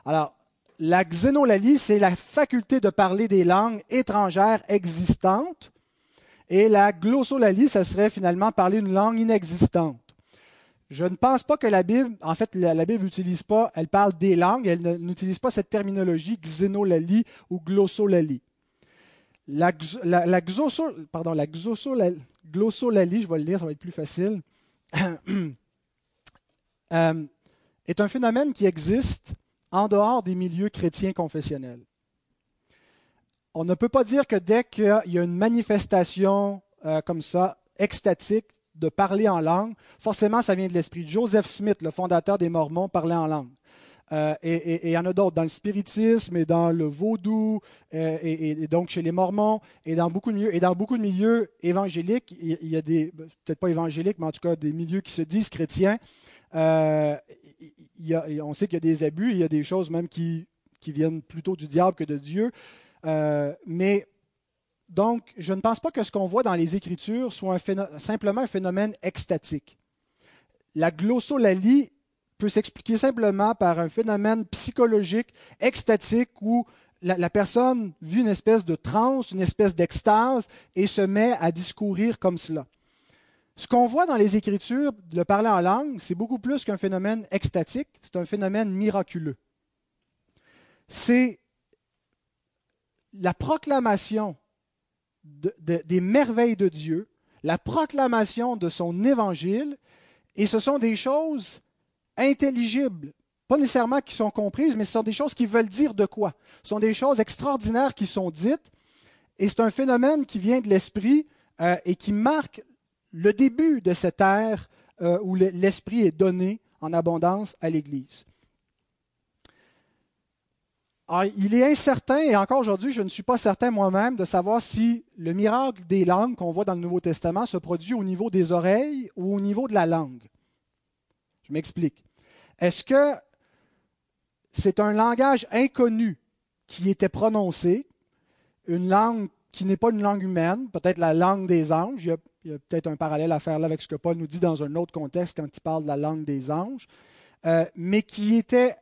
Alors, 0.06 0.34
la 0.80 1.04
xénolalie, 1.04 1.78
c'est 1.78 2.00
la 2.00 2.16
faculté 2.16 2.80
de 2.80 2.90
parler 2.90 3.28
des 3.28 3.44
langues 3.44 3.84
étrangères 3.90 4.62
existantes. 4.70 5.74
Et 6.48 6.70
la 6.70 6.94
glossolalie, 6.94 7.68
ce 7.68 7.84
serait 7.84 8.10
finalement 8.10 8.54
parler 8.54 8.78
une 8.78 8.94
langue 8.94 9.20
inexistante. 9.20 10.09
Je 10.90 11.06
ne 11.06 11.16
pense 11.16 11.44
pas 11.44 11.58
que 11.58 11.68
la 11.68 11.84
Bible, 11.84 12.18
en 12.22 12.34
fait, 12.34 12.56
la, 12.56 12.86
Bible 12.86 13.04
n'utilise 13.04 13.44
pas, 13.44 13.72
elle 13.76 13.88
parle 13.88 14.18
des 14.18 14.36
langues, 14.36 14.66
elle 14.66 14.98
n'utilise 15.00 15.38
pas 15.38 15.52
cette 15.52 15.70
terminologie 15.70 16.38
xénolalie 16.38 17.26
ou 17.52 17.60
glossolalie. 17.60 18.42
La, 19.48 19.72
glossolalie, 19.72 20.98
je 23.22 23.28
vais 23.28 23.38
le 23.38 23.44
lire, 23.44 23.60
ça 23.60 23.66
va 23.66 23.72
être 23.72 23.78
plus 23.78 23.92
facile, 23.92 24.42
euh, 26.94 27.24
est 27.86 28.02
un 28.02 28.08
phénomène 28.08 28.54
qui 28.54 28.66
existe 28.66 29.34
en 29.72 29.88
dehors 29.88 30.24
des 30.24 30.34
milieux 30.34 30.70
chrétiens 30.70 31.14
confessionnels. 31.14 31.82
On 33.54 33.64
ne 33.64 33.76
peut 33.76 33.90
pas 33.90 34.04
dire 34.04 34.26
que 34.26 34.38
dès 34.38 34.64
qu'il 34.64 35.02
y 35.06 35.20
a 35.20 35.24
une 35.24 35.36
manifestation 35.36 36.64
euh, 36.86 37.02
comme 37.02 37.22
ça, 37.22 37.60
extatique, 37.78 38.48
de 38.80 38.90
parler 38.90 39.28
en 39.28 39.40
langue, 39.40 39.74
forcément, 40.00 40.42
ça 40.42 40.56
vient 40.56 40.68
de 40.68 40.74
l'esprit. 40.74 41.08
Joseph 41.08 41.46
Smith, 41.46 41.82
le 41.82 41.92
fondateur 41.92 42.38
des 42.38 42.50
Mormons, 42.50 42.90
parlait 42.90 43.16
en 43.16 43.28
langue. 43.28 43.50
Euh, 44.12 44.34
et 44.42 44.88
il 44.88 44.92
y 44.92 44.98
en 44.98 45.06
a 45.06 45.14
d'autres 45.14 45.36
dans 45.36 45.44
le 45.44 45.50
spiritisme 45.50 46.36
et 46.38 46.46
dans 46.46 46.72
le 46.72 46.86
vaudou, 46.86 47.60
euh, 47.94 48.18
et, 48.24 48.68
donc 48.68 48.90
chez 48.90 49.02
les 49.02 49.12
Mormons, 49.12 49.60
et 49.86 49.96
dans 49.96 50.10
beaucoup 50.10 50.32
de 50.32 50.38
milieux, 50.38 50.56
et 50.56 50.60
dans 50.60 50.74
beaucoup 50.74 50.98
de 50.98 51.02
milieux 51.02 51.52
évangéliques, 51.62 52.36
il, 52.42 52.68
y 52.68 52.76
a 52.76 52.82
des, 52.82 53.12
peut-être 53.46 53.60
pas 53.60 53.70
évangéliques, 53.70 54.18
mais 54.18 54.26
en 54.26 54.32
tout 54.32 54.42
cas 54.42 54.56
des 54.56 54.74
milieux 54.74 55.02
qui 55.02 55.12
se 55.12 55.22
disent 55.22 55.50
chrétiens. 55.50 55.98
Euh, 56.56 57.16
on 58.42 58.54
sait 58.54 58.68
qu'il 58.68 58.76
y 58.76 58.78
a 58.78 58.80
des 58.80 59.04
abus, 59.04 59.32
il 59.32 59.38
y 59.38 59.44
a 59.44 59.48
des 59.48 59.64
choses 59.64 59.92
même 59.92 60.08
qui, 60.08 60.48
qui 60.80 60.92
viennent 60.92 61.22
plutôt 61.22 61.56
du 61.56 61.68
diable 61.68 61.96
que 61.96 62.04
de 62.04 62.18
Dieu. 62.18 62.52
mais 63.04 64.08
donc, 64.90 65.22
je 65.38 65.54
ne 65.54 65.62
pense 65.62 65.80
pas 65.80 65.92
que 65.92 66.04
ce 66.04 66.12
qu'on 66.12 66.26
voit 66.26 66.42
dans 66.42 66.56
les 66.56 66.76
Écritures 66.76 67.32
soit 67.32 67.60
simplement 68.00 68.42
un 68.42 68.48
phénomène 68.48 68.94
extatique. 69.04 69.78
La 70.74 70.90
glossolalie 70.90 71.92
peut 72.40 72.50
s'expliquer 72.50 72.98
simplement 72.98 73.54
par 73.54 73.80
un 73.80 73.90
phénomène 73.90 74.46
psychologique 74.46 75.32
extatique 75.60 76.30
où 76.42 76.66
la, 77.02 77.30
personne 77.30 77.94
vit 78.02 78.22
une 78.22 78.28
espèce 78.28 78.66
de 78.66 78.76
transe, 78.76 79.32
une 79.32 79.42
espèce 79.42 79.76
d'extase 79.76 80.48
et 80.76 80.88
se 80.88 81.02
met 81.02 81.38
à 81.40 81.52
discourir 81.52 82.18
comme 82.18 82.38
cela. 82.38 82.66
Ce 83.56 83.68
qu'on 83.68 83.88
voit 83.88 84.06
dans 84.06 84.16
les 84.16 84.38
Écritures, 84.38 84.92
le 85.14 85.24
parler 85.24 85.50
en 85.50 85.62
langue, 85.62 86.00
c'est 86.00 86.16
beaucoup 86.16 86.40
plus 86.40 86.66
qu'un 86.66 86.78
phénomène 86.78 87.28
extatique, 87.30 87.90
c'est 88.02 88.16
un 88.16 88.26
phénomène 88.26 88.72
miraculeux. 88.72 89.36
C'est 90.88 91.40
la 93.14 93.34
proclamation 93.34 94.36
des 95.60 96.02
merveilles 96.02 96.56
de 96.56 96.68
Dieu, 96.68 97.08
la 97.44 97.58
proclamation 97.58 98.56
de 98.56 98.70
son 98.70 99.04
évangile, 99.04 99.78
et 100.36 100.48
ce 100.48 100.60
sont 100.60 100.78
des 100.78 100.96
choses 100.96 101.62
intelligibles, 102.18 103.14
pas 103.48 103.58
nécessairement 103.58 104.02
qui 104.02 104.16
sont 104.16 104.30
comprises, 104.30 104.76
mais 104.76 104.86
ce 104.86 104.94
sont 104.94 105.04
des 105.04 105.14
choses 105.14 105.34
qui 105.34 105.46
veulent 105.46 105.68
dire 105.68 105.94
de 105.94 106.06
quoi. 106.06 106.34
Ce 106.64 106.70
sont 106.70 106.80
des 106.80 106.94
choses 106.94 107.20
extraordinaires 107.20 107.96
qui 107.96 108.06
sont 108.06 108.30
dites, 108.30 108.72
et 109.38 109.48
c'est 109.48 109.62
un 109.62 109.70
phénomène 109.70 110.26
qui 110.26 110.38
vient 110.38 110.60
de 110.60 110.70
l'esprit 110.70 111.28
euh, 111.62 111.78
et 111.86 111.96
qui 111.96 112.12
marque 112.12 112.62
le 113.12 113.34
début 113.34 113.82
de 113.82 113.94
cette 113.94 114.22
ère 114.22 114.70
euh, 115.02 115.18
où 115.24 115.36
l'esprit 115.36 116.02
est 116.02 116.12
donné 116.12 116.62
en 116.82 116.94
abondance 116.94 117.56
à 117.62 117.70
l'Église. 117.70 118.26
Ah, 121.12 121.26
il 121.26 121.56
est 121.56 121.66
incertain, 121.66 122.20
et 122.20 122.36
encore 122.36 122.60
aujourd'hui, 122.60 122.94
je 122.94 123.02
ne 123.02 123.10
suis 123.10 123.24
pas 123.24 123.40
certain 123.40 123.72
moi-même 123.72 124.16
de 124.16 124.26
savoir 124.26 124.62
si 124.62 125.04
le 125.18 125.34
miracle 125.34 125.84
des 125.88 126.06
langues 126.06 126.36
qu'on 126.36 126.52
voit 126.52 126.66
dans 126.66 126.76
le 126.76 126.82
Nouveau 126.82 127.00
Testament 127.00 127.48
se 127.48 127.58
produit 127.58 127.96
au 127.96 128.04
niveau 128.04 128.30
des 128.30 128.52
oreilles 128.52 129.10
ou 129.16 129.36
au 129.36 129.42
niveau 129.42 129.68
de 129.68 129.74
la 129.74 129.88
langue. 129.88 130.22
Je 131.48 131.52
m'explique. 131.52 132.06
Est-ce 132.60 132.84
que 132.84 133.16
c'est 134.52 134.80
un 134.80 134.94
langage 134.94 135.48
inconnu 135.50 136.20
qui 136.68 136.92
était 136.92 137.10
prononcé, 137.10 137.88
une 138.68 138.88
langue 138.88 139.30
qui 139.52 139.66
n'est 139.66 139.78
pas 139.78 139.90
une 139.90 140.04
langue 140.04 140.22
humaine, 140.22 140.70
peut-être 140.70 141.00
la 141.00 141.16
langue 141.16 141.48
des 141.48 141.72
anges, 141.72 142.04
il 142.04 142.10
y 142.52 142.54
a, 142.54 142.60
peut-être 142.70 142.86
un 142.86 142.98
parallèle 142.98 143.32
à 143.32 143.40
faire 143.40 143.58
là 143.58 143.66
avec 143.66 143.82
ce 143.82 143.88
que 143.88 143.96
Paul 143.96 144.16
nous 144.16 144.28
dit 144.28 144.40
dans 144.40 144.62
un 144.62 144.76
autre 144.76 144.94
contexte 144.94 145.38
quand 145.38 145.48
il 145.52 145.62
parle 145.62 145.82
de 145.82 145.88
la 145.88 145.98
langue 145.98 146.24
des 146.24 146.52
anges, 146.52 146.88
euh, 147.48 147.66
mais 147.76 148.04
qui 148.04 148.36
était 148.36 148.76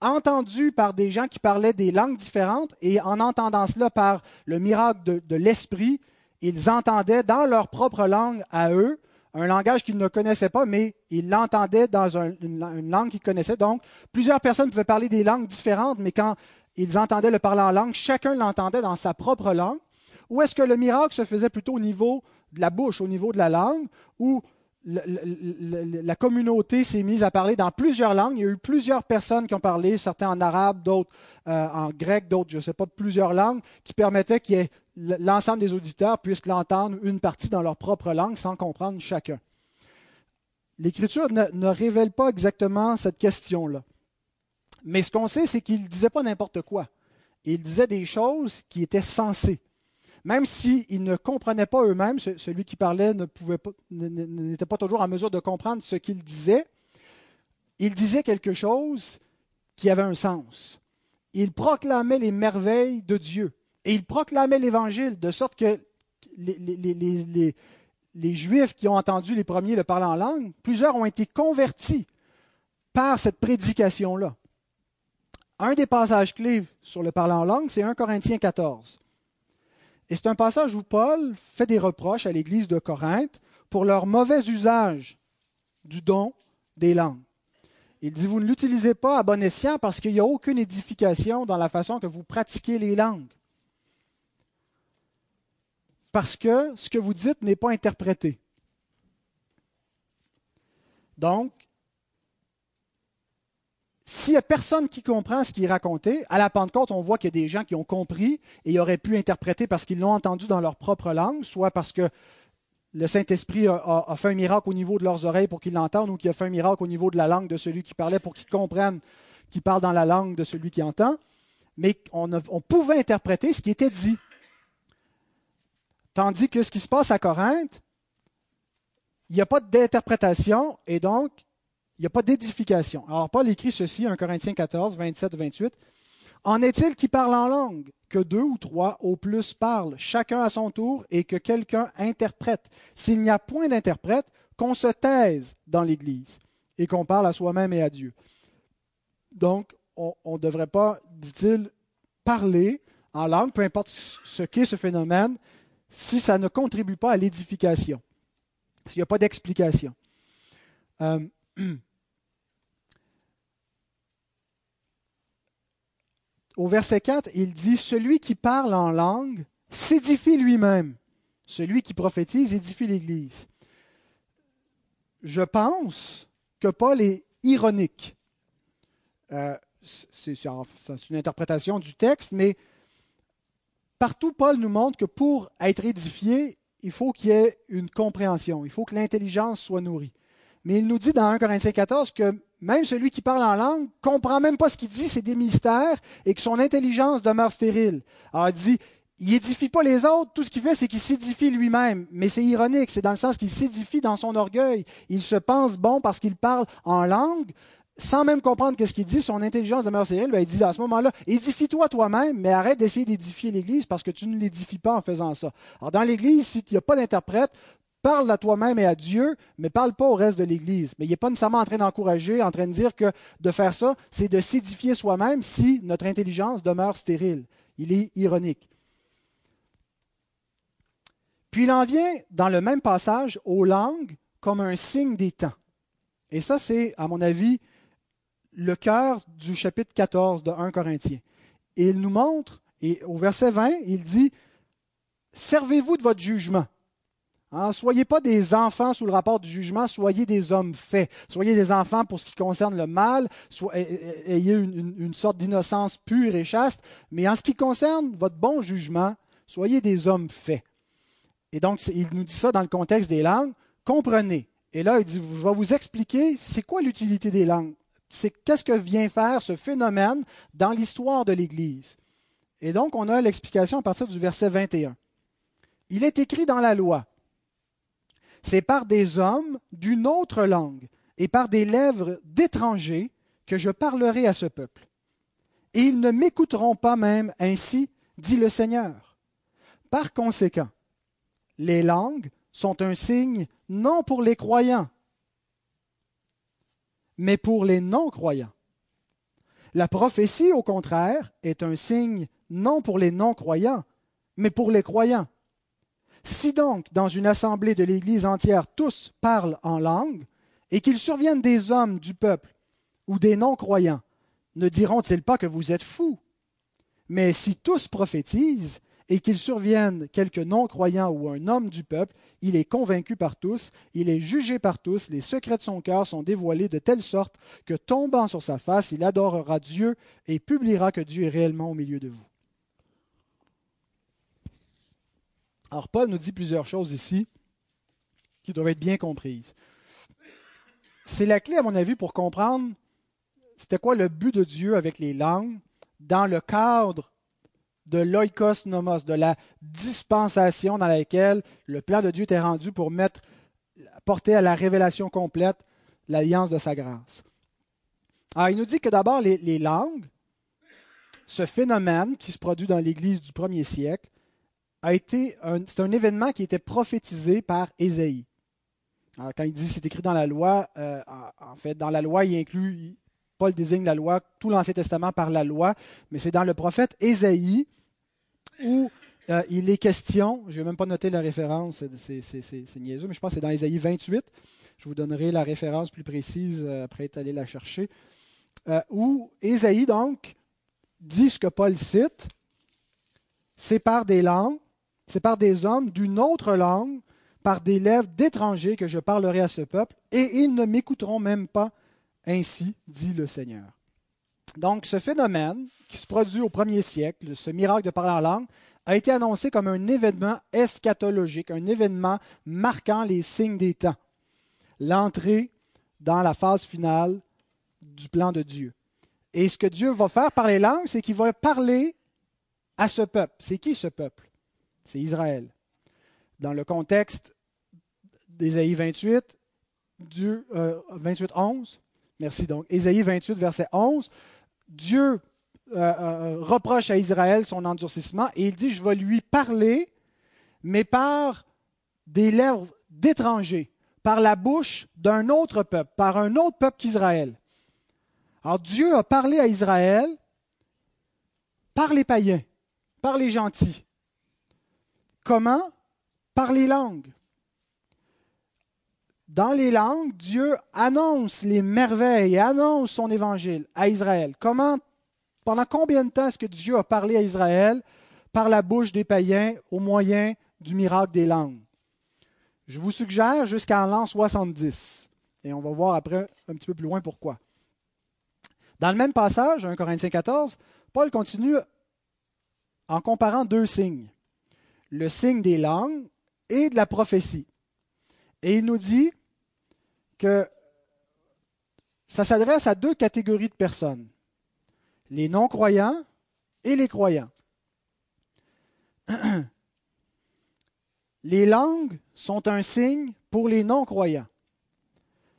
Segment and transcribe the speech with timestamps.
[0.00, 4.58] entendu par des gens qui parlaient des langues différentes et en entendant cela par le
[4.58, 6.00] miracle de, l'esprit,
[6.40, 9.00] ils entendaient dans leur propre langue à eux
[9.34, 13.56] un langage qu'ils ne connaissaient pas, mais ils l'entendaient dans une, langue qu'ils connaissaient.
[13.56, 13.82] Donc,
[14.12, 16.34] plusieurs personnes pouvaient parler des langues différentes, mais quand
[16.76, 19.78] ils entendaient le parler en langue, chacun l'entendait dans sa propre langue.
[20.30, 23.32] Ou est-ce que le miracle se faisait plutôt au niveau de la bouche, au niveau
[23.32, 23.86] de la langue,
[24.18, 24.42] ou
[24.88, 28.34] la, communauté s'est mise à parler dans plusieurs langues.
[28.36, 31.10] Il y a eu plusieurs personnes qui ont parlé, certains en arabe, d'autres
[31.46, 35.74] euh, en grec, d'autres, je ne sais pas, plusieurs langues, qui permettaient que l'ensemble des
[35.74, 39.38] auditeurs puissent l'entendre une partie dans leur propre langue sans comprendre chacun.
[40.78, 43.82] L'Écriture ne, ne, révèle pas exactement cette question-là.
[44.84, 46.88] Mais ce qu'on sait, c'est qu'il ne disait pas n'importe quoi.
[47.44, 49.60] Il disait des choses qui étaient sensées
[50.24, 53.14] même s'ils ne comprenaient pas eux-mêmes, celui qui parlait
[53.90, 56.66] n'était pas toujours en mesure de comprendre ce qu'il disait,
[57.78, 59.18] il disait quelque chose
[59.76, 60.80] qui avait un sens.
[61.32, 63.52] Il proclamait les merveilles de Dieu
[63.84, 65.78] et il proclamait l'Évangile de sorte que
[66.36, 67.54] les,
[68.14, 72.06] les, Juifs qui ont entendu les premiers le parler en langue, plusieurs ont été convertis
[72.92, 74.34] par cette prédication-là.
[75.60, 79.00] Un des passages clés sur le parler en langue, c'est 1 Corinthiens 14.
[80.10, 84.06] Et c'est un passage où Paul fait des reproches à l'Église de Corinthe pour leur
[84.06, 85.18] mauvais usage
[85.84, 86.32] du don
[86.76, 87.22] des langues.
[88.00, 91.44] Il dit, vous ne l'utilisez pas à bon escient parce qu'il n'y a aucune édification
[91.46, 93.26] dans la façon que vous pratiquez les langues.
[96.12, 98.38] Parce que ce que vous dites n'est pas interprété.
[101.18, 101.52] Donc,
[104.10, 107.18] s'il n'y a personne qui comprend ce qui est raconté, à la Pentecôte, on voit
[107.18, 110.12] qu'il y a des gens qui ont compris et auraient pu interpréter parce qu'ils l'ont
[110.12, 112.08] entendu dans leur propre langue, soit parce que
[112.94, 116.16] le Saint-Esprit a, fait un miracle au niveau de leurs oreilles pour qu'ils l'entendent ou
[116.16, 118.32] qu'il a fait un miracle au niveau de la langue de celui qui parlait pour
[118.32, 119.00] qu'ils comprennent
[119.50, 121.18] qu'il parle dans la langue de celui qui entend.
[121.76, 124.16] Mais on, on pouvait interpréter ce qui était dit.
[126.14, 127.82] Tandis que ce qui se passe à Corinthe,
[129.28, 131.30] il n'y a pas d'interprétation et donc
[131.98, 133.04] il n'y a pas d'édification.
[133.08, 135.74] Alors, Paul écrit ceci, 1 Corinthiens 14, 27, 28.
[136.44, 137.90] En est-il qui parle en langue?
[138.08, 142.70] Que deux ou trois au plus parlent, chacun à son tour, et que quelqu'un interprète.
[142.94, 146.38] S'il n'y a point d'interprète, qu'on se taise dans l'Église
[146.78, 148.12] et qu'on parle à soi-même et à Dieu.
[149.32, 151.70] Donc, on ne devrait pas, dit-il,
[152.24, 152.80] parler
[153.12, 155.36] en langue, peu importe ce qu'est ce phénomène,
[155.90, 158.00] si ça ne contribue pas à l'édification,
[158.86, 159.94] s'il n'y a pas d'explication.
[161.02, 161.26] Euh,
[166.58, 170.96] au verset 4, il dit, Celui qui parle en langue s'édifie lui-même.
[171.46, 173.46] Celui qui prophétise édifie l'Église.
[175.22, 178.16] Je pense que Paul est ironique.
[179.32, 182.56] Euh, c'est une interprétation du texte, mais
[184.00, 188.64] partout, Paul nous montre que pour être édifié, il faut qu'il y ait une compréhension,
[188.64, 190.12] il faut que l'intelligence soit nourrie.
[190.64, 193.88] Mais il nous dit dans 1 Corinthiens 14 que même celui qui parle en langue
[194.00, 198.02] comprend même pas ce qu'il dit, c'est des mystères, et que son intelligence demeure stérile.
[198.32, 198.78] Alors il dit,
[199.20, 202.06] il édifie pas les autres, tout ce qu'il fait, c'est qu'il s'édifie lui-même.
[202.10, 204.84] Mais c'est ironique, c'est dans le sens qu'il s'édifie dans son orgueil.
[205.08, 207.50] Il se pense bon parce qu'il parle en langue,
[207.96, 210.30] sans même comprendre ce qu'il dit, son intelligence demeure stérile.
[210.30, 214.12] Ben, il dit à ce moment-là, édifie-toi toi-même, mais arrête d'essayer d'édifier l'Église parce que
[214.12, 215.50] tu ne l'édifies pas en faisant ça.
[215.80, 217.50] Alors dans l'Église, s'il n'y a pas d'interprète,
[218.02, 220.94] Parle à toi-même et à Dieu, mais parle pas au reste de l'Église.
[220.98, 223.74] Mais il n'est pas nécessairement en train d'encourager, en train de dire que de faire
[223.74, 227.44] ça, c'est de s'édifier soi-même si notre intelligence demeure stérile.
[227.76, 228.68] Il est ironique.
[231.50, 235.54] Puis il en vient, dans le même passage, aux langues comme un signe des temps.
[236.30, 237.58] Et ça, c'est, à mon avis,
[238.52, 241.20] le cœur du chapitre 14 de 1 Corinthiens.
[241.76, 244.32] Et il nous montre, et au verset 20, il dit,
[245.32, 246.66] Servez-vous de votre jugement.
[247.50, 251.10] Hein, soyez pas des enfants sous le rapport du jugement, soyez des hommes faits.
[251.30, 253.28] Soyez des enfants pour ce qui concerne le mal,
[254.26, 259.16] ayez une, sorte d'innocence pure et chaste, mais en ce qui concerne votre bon jugement,
[259.46, 260.62] soyez des hommes faits.
[261.52, 263.52] Et donc, il nous dit ça dans le contexte des langues.
[263.84, 264.46] Comprenez.
[264.74, 267.72] Et là, il dit, je vais vous expliquer, c'est quoi l'utilité des langues?
[268.10, 271.96] C'est qu'est-ce que vient faire ce phénomène dans l'histoire de l'Église?
[272.60, 274.94] Et donc, on a l'explication à partir du verset 21.
[275.88, 277.06] Il est écrit dans la loi,
[278.42, 283.10] c'est par des hommes d'une autre langue et par des lèvres d'étrangers
[283.46, 284.88] que je parlerai à ce peuple.
[285.74, 289.16] Et ils ne m'écouteront pas même ainsi, dit le Seigneur.
[289.90, 290.68] Par conséquent,
[291.58, 294.88] les langues sont un signe non pour les croyants,
[297.16, 298.52] mais pour les non-croyants.
[299.74, 303.84] La prophétie, au contraire, est un signe non pour les non-croyants,
[304.36, 305.26] mais pour les croyants.
[306.24, 310.24] Si donc, dans une assemblée de l'Église entière, tous parlent en langue,
[310.70, 312.54] et qu'il survienne des hommes du peuple
[313.06, 314.02] ou des non-croyants,
[314.56, 316.18] ne diront-ils pas que vous êtes fous?
[317.08, 322.56] Mais si tous prophétisent, et qu'il survienne quelque non-croyant ou un homme du peuple, il
[322.56, 326.22] est convaincu par tous, il est jugé par tous, les secrets de son cœur sont
[326.22, 331.00] dévoilés de telle sorte que, tombant sur sa face, il adorera Dieu et publiera que
[331.00, 332.27] Dieu est réellement au milieu de vous.
[335.70, 337.28] Alors Paul nous dit plusieurs choses ici
[338.42, 339.54] qui doivent être bien comprises.
[341.04, 342.72] C'est la clé, à mon avis, pour comprendre
[343.56, 345.58] c'était quoi le but de Dieu avec les langues
[346.00, 347.12] dans le cadre
[347.86, 352.90] de l'oikos nomos, de la dispensation dans laquelle le plan de Dieu était rendu pour
[352.90, 353.20] mettre,
[354.04, 355.56] porter à la révélation complète
[356.08, 357.24] l'alliance de sa grâce.
[358.34, 360.04] Alors, il nous dit que d'abord, les, les langues,
[361.26, 364.08] ce phénomène qui se produit dans l'Église du premier siècle,
[364.82, 368.24] a été un, c'est un événement qui était prophétisé par Ésaïe.
[369.16, 371.02] quand il dit c'est écrit dans la loi, euh,
[371.40, 372.96] en, fait, dans la loi, il inclut,
[373.38, 375.74] Paul désigne la loi, tout l'Ancien Testament par la loi,
[376.10, 377.66] mais c'est dans le prophète Ésaïe
[378.64, 378.90] où
[379.30, 383.14] euh, il est question, je ne vais même pas noter la référence, c'est niaiseux, mais
[383.14, 384.24] je pense que c'est dans Ésaïe 28.
[384.78, 387.88] Je vous donnerai la référence plus précise euh, après être allé la chercher.
[388.90, 390.36] Où Ésaïe, donc,
[391.00, 392.28] dit ce que Paul cite
[393.58, 394.58] c'est par des langues,
[395.08, 397.00] c'est par des hommes d'une autre langue,
[397.42, 401.48] par des lèvres d'étrangers que je parlerai à ce peuple, et ils ne m'écouteront même
[401.48, 401.72] pas.
[402.26, 403.64] Ainsi dit le Seigneur.
[404.56, 408.46] Donc, ce phénomène qui se produit au premier siècle, ce miracle de parler en langue,
[408.84, 413.96] a été annoncé comme un événement eschatologique, un événement marquant les signes des temps,
[414.80, 415.50] l'entrée
[416.00, 417.20] dans la phase finale
[417.82, 418.72] du plan de Dieu.
[419.32, 421.94] Et ce que Dieu va faire par les langues, c'est qu'il va parler
[422.76, 423.34] à ce peuple.
[423.38, 424.27] C'est qui ce peuple?
[424.88, 425.46] C'est Israël.
[426.40, 427.34] Dans le contexte
[428.26, 429.36] d'Ésaïe 28,
[429.98, 430.46] Dieu,
[430.92, 431.78] 28, 11,
[432.18, 434.08] merci donc, Ésaïe 28, verset 11,
[434.66, 435.20] Dieu
[435.72, 439.90] euh, euh, reproche à Israël son endurcissement et il dit, je vais lui parler,
[440.62, 441.44] mais par
[442.06, 443.70] des lèvres d'étrangers,
[444.02, 447.38] par la bouche d'un autre peuple, par un autre peuple qu'Israël.
[448.42, 450.08] Alors Dieu a parlé à Israël
[451.74, 452.40] par les païens,
[453.02, 453.84] par les gentils.
[455.28, 455.70] Comment
[456.34, 457.12] Par les langues.
[459.28, 464.32] Dans les langues, Dieu annonce les merveilles, annonce son évangile à Israël.
[464.38, 464.78] Comment
[465.44, 467.82] pendant combien de temps est-ce que Dieu a parlé à Israël?
[468.32, 471.60] Par la bouche des païens au moyen du miracle des langues?
[472.66, 475.10] Je vous suggère jusqu'en l'an 70.
[475.44, 477.38] Et on va voir après un petit peu plus loin pourquoi.
[478.80, 480.56] Dans le même passage, 1 Corinthiens 14,
[480.90, 481.58] Paul continue
[482.88, 484.08] en comparant deux signes.
[484.90, 486.08] Le signe des langues
[486.48, 487.46] et de la prophétie.
[488.42, 489.12] Et il nous dit
[490.16, 490.48] que
[492.06, 494.08] ça s'adresse à deux catégories de personnes
[495.10, 496.04] les non-croyants
[496.64, 497.30] et les croyants.
[501.24, 504.28] Les langues sont un signe pour les non-croyants,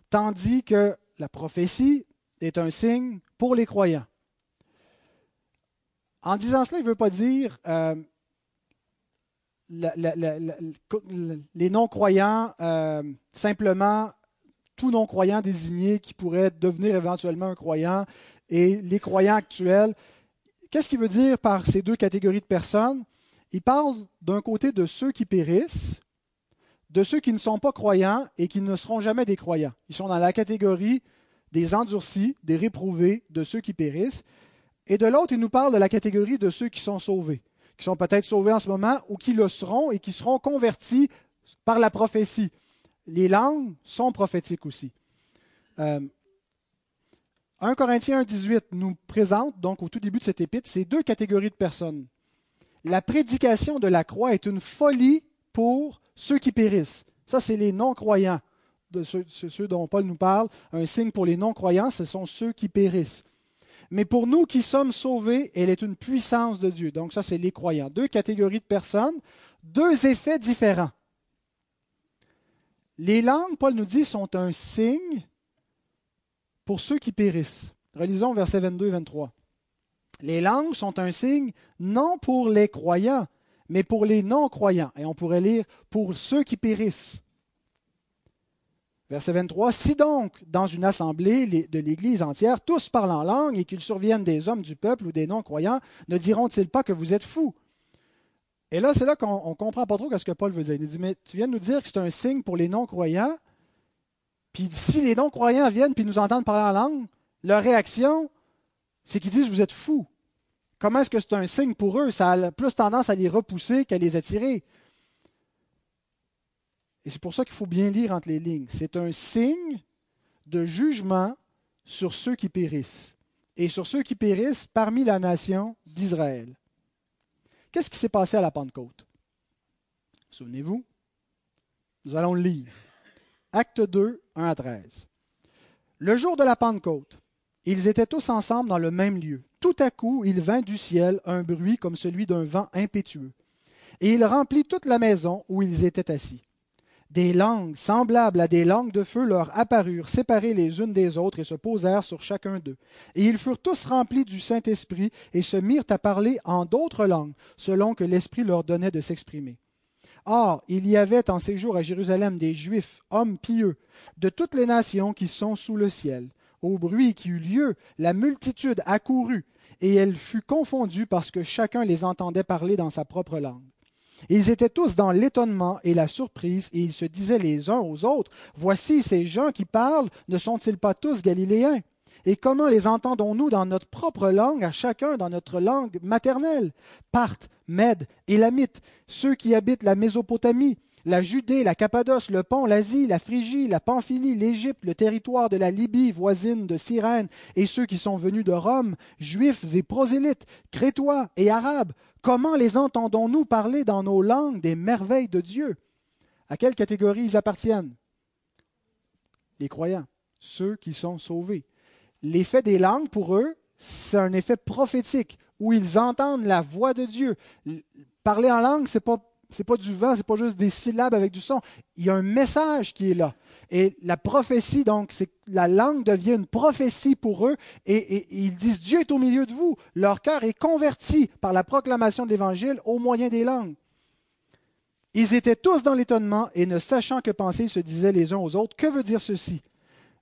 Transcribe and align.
tandis 0.10 0.62
que 0.62 0.98
la 1.18 1.30
prophétie 1.30 2.06
est 2.42 2.58
un 2.58 2.70
signe 2.70 3.20
pour 3.38 3.56
les 3.56 3.66
croyants. 3.66 4.06
En 6.22 6.36
disant 6.36 6.66
cela, 6.66 6.80
il 6.80 6.84
ne 6.84 6.90
veut 6.90 6.96
pas 6.96 7.10
dire 7.10 7.58
euh, 7.66 7.96
les 9.70 11.70
non-croyants, 11.70 12.54
euh, 12.60 13.04
simplement 13.32 14.12
tout 14.76 14.92
non-croyant 14.92 15.42
désigné 15.42 16.00
qui 16.00 16.14
pourrait 16.14 16.52
devenir 16.52 16.96
éventuellement 16.96 17.48
un 17.48 17.56
croyant 17.56 18.06
et 18.50 18.82
les 18.82 19.00
croyants 19.00 19.36
actuels. 19.36 19.94
Qu'est-ce 20.72 20.90
qu'il 20.90 21.00
veut 21.00 21.10
dire 21.10 21.38
par 21.38 21.66
ces 21.66 21.82
deux 21.82 21.96
catégories 21.96 22.40
de 22.40 22.46
personnes? 22.46 23.04
Il 23.52 23.62
parle 23.62 23.96
d'un 24.22 24.42
côté 24.42 24.72
de 24.72 24.86
ceux 24.86 25.12
qui 25.12 25.26
périssent, 25.26 26.00
de 26.90 27.04
ceux 27.04 27.20
qui 27.20 27.34
ne 27.34 27.38
sont 27.38 27.60
pas 27.60 27.72
croyants 27.72 28.28
et 28.38 28.48
qui 28.48 28.62
ne 28.62 28.76
seront 28.76 29.00
jamais 29.00 29.26
des 29.26 29.36
croyants. 29.36 29.74
Ils 29.90 29.96
sont 29.96 30.08
dans 30.08 30.18
la 30.18 30.34
catégorie 30.34 31.02
des 31.52 31.74
endurcis, 31.74 32.36
des 32.44 32.56
réprouvés, 32.56 33.24
de 33.30 33.44
ceux 33.44 33.62
qui 33.62 33.74
périssent. 33.74 34.24
Et 34.88 34.98
de 34.98 35.06
l'autre, 35.06 35.34
il 35.34 35.40
nous 35.40 35.50
parle 35.50 35.74
de 35.74 35.78
la 35.78 35.90
catégorie 35.90 36.38
de 36.38 36.50
ceux 36.50 36.70
qui 36.70 36.80
sont 36.80 37.00
sauvés, 37.00 37.42
qui 37.80 37.86
sont 37.86 37.96
peut-être 37.96 38.26
sauvés 38.26 38.52
en 38.52 38.60
ce 38.60 38.68
moment 38.68 39.00
ou 39.08 39.16
qui 39.16 39.32
le 39.32 39.48
seront 39.48 39.90
et 39.90 40.00
qui 40.00 40.12
seront 40.12 40.38
convertis 40.38 41.10
par 41.64 41.80
la 41.80 41.90
prophétie. 41.90 42.52
Les 43.08 43.30
langues 43.30 43.74
sont 43.84 44.12
prophétiques 44.12 44.66
aussi. 44.66 44.92
Euh, 45.80 46.02
1 47.62 47.76
Corinthiens 47.76 48.22
1,18 48.22 48.62
nous 48.74 48.96
présente, 49.08 49.58
donc 49.62 49.82
au 49.82 49.88
tout 49.88 50.02
début 50.02 50.20
de 50.20 50.26
cet 50.26 50.42
épître, 50.42 50.68
ces 50.68 50.84
deux 50.84 51.04
catégories 51.04 51.50
de 51.50 51.56
personnes. 51.56 52.06
La 52.84 53.02
prédication 53.02 53.80
de 53.80 53.88
la 53.88 54.04
croix 54.04 54.34
est 54.34 54.46
une 54.46 54.60
folie 54.60 55.24
pour 55.54 56.02
ceux 56.16 56.38
qui 56.38 56.52
périssent. 56.52 57.06
Ça, 57.26 57.40
c'est 57.40 57.58
les 57.58 57.72
non-croyants, 57.72 58.42
ceux, 59.04 59.68
dont 59.70 59.88
Paul 59.88 60.04
nous 60.04 60.16
parle. 60.16 60.50
Un 60.74 60.86
signe 60.86 61.12
pour 61.12 61.26
les 61.26 61.38
non-croyants, 61.38 61.92
ce 61.92 62.04
sont 62.04 62.26
ceux 62.26 62.52
qui 62.52 62.68
périssent. 62.68 63.24
Mais 63.92 64.06
pour 64.06 64.28
nous 64.28 64.46
qui 64.46 64.62
sommes 64.62 64.92
sauvés, 64.92 65.52
elle 65.56 65.70
est 65.70 65.82
une 65.82 65.96
puissance 65.96 66.60
de 66.60 66.70
Dieu. 66.70 66.92
Donc 66.92 67.14
ça, 67.14 67.24
c'est 67.24 67.38
les 67.38 67.52
croyants. 67.52 67.90
Deux 67.90 68.08
catégories 68.08 68.60
de 68.60 68.64
personnes, 68.64 69.16
deux 69.64 70.06
effets 70.06 70.40
différents. 70.40 70.92
Les 72.98 73.22
langues, 73.22 73.58
Paul 73.58 73.74
nous 73.74 73.86
dit, 73.86 74.06
sont 74.06 74.36
un 74.36 74.52
signe 74.52 75.26
pour 76.66 76.80
ceux 76.82 77.00
qui 77.00 77.12
périssent. 77.12 77.74
Relisons 77.96 78.34
versets 78.34 78.60
22 78.60 78.88
et 78.88 78.92
23. 78.92 79.32
Les 80.22 80.42
langues 80.42 80.74
sont 80.74 81.00
un 81.00 81.12
signe 81.12 81.52
non 81.80 82.18
pour 82.18 82.50
les 82.50 82.68
croyants, 82.68 83.26
mais 83.70 83.84
pour 83.84 84.06
les 84.06 84.22
non-croyants. 84.22 84.92
Et 84.98 85.06
on 85.06 85.16
pourrait 85.16 85.42
lire 85.42 85.66
pour 85.90 86.16
ceux 86.16 86.44
qui 86.44 86.58
périssent. 86.58 87.22
Verset 89.10 89.32
23. 89.32 89.72
Si 89.72 89.96
donc, 89.96 90.44
dans 90.46 90.68
une 90.68 90.86
assemblée 90.86 91.68
de 91.68 91.80
l'Église 91.80 92.22
entière, 92.22 92.62
tous 92.62 92.90
parlent 92.90 93.12
en 93.12 93.24
langue 93.24 93.58
et 93.58 93.66
qu'ils 93.66 93.80
surviennent 93.80 94.24
des 94.24 94.48
hommes 94.48 94.62
du 94.62 94.76
peuple 94.76 95.08
ou 95.08 95.12
des 95.12 95.26
non-croyants, 95.26 95.80
ne 96.10 96.18
diront-ils 96.18 96.70
pas 96.70 96.84
que 96.84 96.94
vous 96.94 97.14
êtes 97.14 97.24
fous 97.24 97.56
Et 98.72 98.80
là, 98.80 98.94
c'est 98.94 99.06
là 99.06 99.16
qu'on 99.16 99.50
ne 99.50 99.56
comprend 99.56 99.88
pas 99.88 99.98
trop 99.98 100.16
ce 100.16 100.24
que 100.24 100.32
Paul 100.32 100.52
veut 100.52 100.62
dire. 100.62 100.76
Il 100.76 100.88
dit 100.88 101.00
Mais 101.00 101.16
tu 101.24 101.38
viens 101.38 101.48
de 101.48 101.54
nous 101.54 101.60
dire 101.60 101.82
que 101.82 101.88
c'est 101.88 101.98
un 101.98 102.12
signe 102.12 102.44
pour 102.44 102.56
les 102.56 102.70
non-croyants, 102.70 103.36
puis 104.54 104.70
si 104.72 105.02
les 105.02 105.16
non-croyants 105.16 105.70
viennent 105.70 105.96
puis 105.96 106.06
nous 106.06 106.20
entendent 106.20 106.46
parler 106.46 106.78
en 106.78 106.84
langue, 106.84 107.06
leur 107.44 107.64
réaction, 107.64 108.30
c'est 109.04 109.20
qu'ils 109.20 109.32
disent 109.32 109.50
Vous 109.50 109.62
êtes 109.62 109.72
fous. 109.72 110.06
Comment 110.78 111.00
est-ce 111.00 111.10
que 111.10 111.20
c'est 111.20 111.34
un 111.34 111.48
signe 111.48 111.74
pour 111.74 112.00
eux? 112.00 112.12
Ça 112.12 112.32
a 112.34 112.52
plus 112.52 112.76
tendance 112.76 113.10
à 113.10 113.16
les 113.16 113.28
repousser 113.28 113.86
qu'à 113.86 113.98
les 113.98 114.16
attirer. 114.16 114.64
Et 117.10 117.12
c'est 117.12 117.22
pour 117.24 117.34
ça 117.34 117.44
qu'il 117.44 117.56
faut 117.56 117.66
bien 117.66 117.90
lire 117.90 118.12
entre 118.12 118.30
les 118.30 118.40
lignes. 118.40 118.68
C'est 118.70 118.96
un 118.96 119.12
signe 119.12 119.80
de 120.46 120.64
jugement 120.68 121.36
sur 121.84 122.14
ceux 122.14 122.36
qui 122.36 122.50
périssent 122.50 123.16
et 123.58 123.68
sur 123.68 123.88
ceux 123.88 124.04
qui 124.04 124.14
périssent 124.14 124.68
parmi 124.68 125.04
la 125.04 125.18
nation 125.18 125.76
d'Israël. 125.88 126.56
Qu'est-ce 127.72 127.90
qui 127.90 127.98
s'est 127.98 128.10
passé 128.10 128.38
à 128.38 128.42
la 128.42 128.52
Pentecôte? 128.52 129.08
Souvenez-vous, 130.30 130.86
nous 132.06 132.16
allons 132.16 132.36
le 132.36 132.44
lire. 132.44 132.72
Acte 133.54 133.82
2, 133.82 134.22
1 134.36 134.46
à 134.46 134.54
13. 134.54 135.08
Le 135.98 136.16
jour 136.16 136.38
de 136.38 136.44
la 136.44 136.56
Pentecôte, 136.56 137.18
ils 137.66 137.88
étaient 137.88 138.06
tous 138.06 138.30
ensemble 138.30 138.70
dans 138.70 138.78
le 138.78 138.92
même 138.92 139.20
lieu. 139.20 139.42
Tout 139.60 139.76
à 139.80 139.90
coup, 139.90 140.26
il 140.26 140.42
vint 140.42 140.62
du 140.62 140.78
ciel 140.78 141.22
un 141.26 141.42
bruit 141.42 141.80
comme 141.80 141.96
celui 141.96 142.28
d'un 142.28 142.44
vent 142.44 142.70
impétueux, 142.72 143.32
et 144.00 144.14
il 144.14 144.24
remplit 144.24 144.64
toute 144.64 144.86
la 144.86 145.00
maison 145.00 145.44
où 145.50 145.64
ils 145.64 145.86
étaient 145.86 146.12
assis. 146.12 146.44
Des 147.10 147.34
langues 147.34 147.76
semblables 147.76 148.40
à 148.40 148.48
des 148.48 148.66
langues 148.66 148.92
de 148.92 149.04
feu 149.04 149.26
leur 149.26 149.58
apparurent, 149.58 150.10
séparées 150.10 150.54
les 150.54 150.80
unes 150.80 150.94
des 150.94 151.18
autres, 151.18 151.40
et 151.40 151.44
se 151.44 151.56
posèrent 151.56 152.04
sur 152.04 152.22
chacun 152.22 152.60
d'eux. 152.60 152.78
Et 153.16 153.26
ils 153.26 153.40
furent 153.40 153.58
tous 153.58 153.88
remplis 153.88 154.26
du 154.26 154.40
Saint-Esprit, 154.40 155.10
et 155.34 155.42
se 155.42 155.58
mirent 155.58 155.86
à 155.90 155.98
parler 155.98 156.38
en 156.46 156.66
d'autres 156.66 157.08
langues, 157.08 157.34
selon 157.58 157.96
que 157.96 158.04
l'Esprit 158.04 158.44
leur 158.44 158.64
donnait 158.64 158.92
de 158.92 159.02
s'exprimer. 159.02 159.58
Or, 160.26 160.64
il 160.68 160.88
y 160.88 160.98
avait 160.98 161.32
en 161.32 161.40
séjour 161.40 161.78
à 161.78 161.82
Jérusalem 161.82 162.38
des 162.38 162.54
Juifs, 162.54 163.00
hommes 163.10 163.40
pieux, 163.40 163.80
de 164.18 164.30
toutes 164.30 164.54
les 164.54 164.68
nations 164.68 165.12
qui 165.14 165.28
sont 165.28 165.56
sous 165.56 165.78
le 165.78 165.90
ciel. 165.90 166.30
Au 166.62 166.78
bruit 166.78 167.16
qui 167.16 167.30
eut 167.30 167.40
lieu, 167.40 167.76
la 167.98 168.14
multitude 168.14 168.84
accourut, 168.86 169.46
et 169.82 169.96
elle 169.96 170.16
fut 170.16 170.44
confondue 170.44 171.08
parce 171.08 171.32
que 171.32 171.42
chacun 171.42 171.86
les 171.86 172.04
entendait 172.04 172.44
parler 172.44 172.78
dans 172.78 172.92
sa 172.92 173.06
propre 173.06 173.40
langue. 173.40 173.64
Ils 174.28 174.50
étaient 174.50 174.70
tous 174.70 174.96
dans 174.96 175.12
l'étonnement 175.12 175.80
et 175.84 175.94
la 175.94 176.08
surprise, 176.08 176.70
et 176.74 176.80
ils 176.80 176.94
se 176.94 177.06
disaient 177.06 177.40
les 177.40 177.70
uns 177.70 177.80
aux 177.80 178.06
autres, 178.06 178.32
Voici 178.56 179.02
ces 179.02 179.26
gens 179.26 179.52
qui 179.52 179.66
parlent, 179.66 180.10
ne 180.28 180.38
sont-ils 180.38 180.78
pas 180.78 180.94
tous 180.94 181.22
galiléens? 181.22 181.80
Et 182.26 182.36
comment 182.36 182.68
les 182.68 182.86
entendons-nous 182.86 183.50
dans 183.50 183.66
notre 183.66 183.88
propre 183.88 184.30
langue, 184.30 184.64
à 184.64 184.72
chacun 184.72 185.18
dans 185.18 185.30
notre 185.30 185.60
langue 185.60 185.98
maternelle 186.04 186.72
Parthes, 187.12 187.50
Mèdes, 187.68 188.08
Élamites, 188.28 188.82
ceux 189.08 189.36
qui 189.36 189.56
habitent 189.56 189.84
la 189.84 189.96
Mésopotamie, 189.96 190.78
la 191.06 191.22
Judée, 191.22 191.64
la 191.64 191.76
Cappadoce, 191.76 192.30
le 192.30 192.44
Pont, 192.44 192.66
l'Asie, 192.66 193.08
la 193.08 193.20
Phrygie, 193.20 193.68
la 193.68 193.80
Pamphylie, 193.80 194.36
l'Égypte, 194.36 194.84
le 194.84 194.96
territoire 194.96 195.50
de 195.50 195.58
la 195.58 195.72
Libye 195.72 196.12
voisine 196.12 196.68
de 196.68 196.78
Cyrène, 196.78 197.28
et 197.56 197.66
ceux 197.66 197.86
qui 197.86 197.98
sont 197.98 198.18
venus 198.18 198.44
de 198.44 198.52
Rome, 198.52 198.96
juifs 199.20 199.76
et 199.76 199.84
prosélytes, 199.84 200.46
crétois 200.72 201.30
et 201.38 201.50
arabes, 201.50 201.94
comment 202.22 202.56
les 202.56 202.78
entendons-nous 202.78 203.46
parler 203.46 203.84
dans 203.84 204.04
nos 204.04 204.22
langues 204.22 204.62
des 204.62 204.76
merveilles 204.76 205.30
de 205.30 205.42
Dieu? 205.42 205.76
À 206.50 206.58
quelle 206.58 206.76
catégorie 206.76 207.26
ils 207.26 207.38
appartiennent? 207.38 207.96
Les 209.60 209.70
croyants, 209.70 210.06
ceux 210.40 210.76
qui 210.76 210.94
sont 210.94 211.18
sauvés. 211.18 211.66
L'effet 212.22 212.62
des 212.62 212.80
langues, 212.80 213.10
pour 213.10 213.36
eux, 213.36 213.56
c'est 213.78 214.18
un 214.18 214.34
effet 214.34 214.58
prophétique, 214.58 215.40
où 215.60 215.74
ils 215.74 216.00
entendent 216.00 216.46
la 216.46 216.62
voix 216.62 216.94
de 216.94 217.06
Dieu. 217.06 217.36
Parler 218.24 218.52
en 218.52 218.62
langue, 218.62 218.88
c'est 218.88 219.00
pas 219.00 219.18
c'est 219.50 219.64
pas 219.64 219.78
du 219.78 219.94
vent, 219.94 220.16
c'est 220.16 220.26
pas 220.26 220.36
juste 220.36 220.58
des 220.58 220.70
syllabes 220.70 221.14
avec 221.14 221.32
du 221.32 221.42
son. 221.42 221.60
Il 221.98 222.06
y 222.06 222.10
a 222.10 222.16
un 222.16 222.22
message 222.22 222.94
qui 222.94 223.12
est 223.12 223.16
là. 223.16 223.34
Et 223.72 223.98
la 224.02 224.18
prophétie, 224.18 224.84
donc, 224.84 225.12
c'est 225.12 225.30
la 225.48 225.68
langue 225.68 226.04
devient 226.04 226.34
une 226.34 226.48
prophétie 226.48 227.16
pour 227.16 227.48
eux 227.48 227.56
et, 227.86 228.28
ils 228.32 228.56
disent 228.56 228.80
Dieu 228.80 229.02
est 229.02 229.12
au 229.12 229.18
milieu 229.18 229.46
de 229.46 229.54
vous. 229.54 229.76
Leur 229.96 230.22
cœur 230.22 230.44
est 230.44 230.58
converti 230.58 231.30
par 231.42 231.54
la 231.54 231.64
proclamation 231.64 232.26
de 232.26 232.32
l'Évangile 232.32 232.80
au 232.86 233.00
moyen 233.00 233.30
des 233.30 233.44
langues. 233.44 233.76
Ils 235.14 235.34
étaient 235.34 235.56
tous 235.56 235.82
dans 235.82 235.96
l'étonnement 235.96 236.50
et 236.54 236.66
ne 236.66 236.78
sachant 236.78 237.22
que 237.22 237.32
penser, 237.32 237.68
se 237.68 237.80
disaient 237.80 238.12
les 238.12 238.34
uns 238.34 238.38
aux 238.38 238.56
autres 238.56 238.76
Que 238.76 238.88
veut 238.88 239.04
dire 239.04 239.22
ceci? 239.22 239.62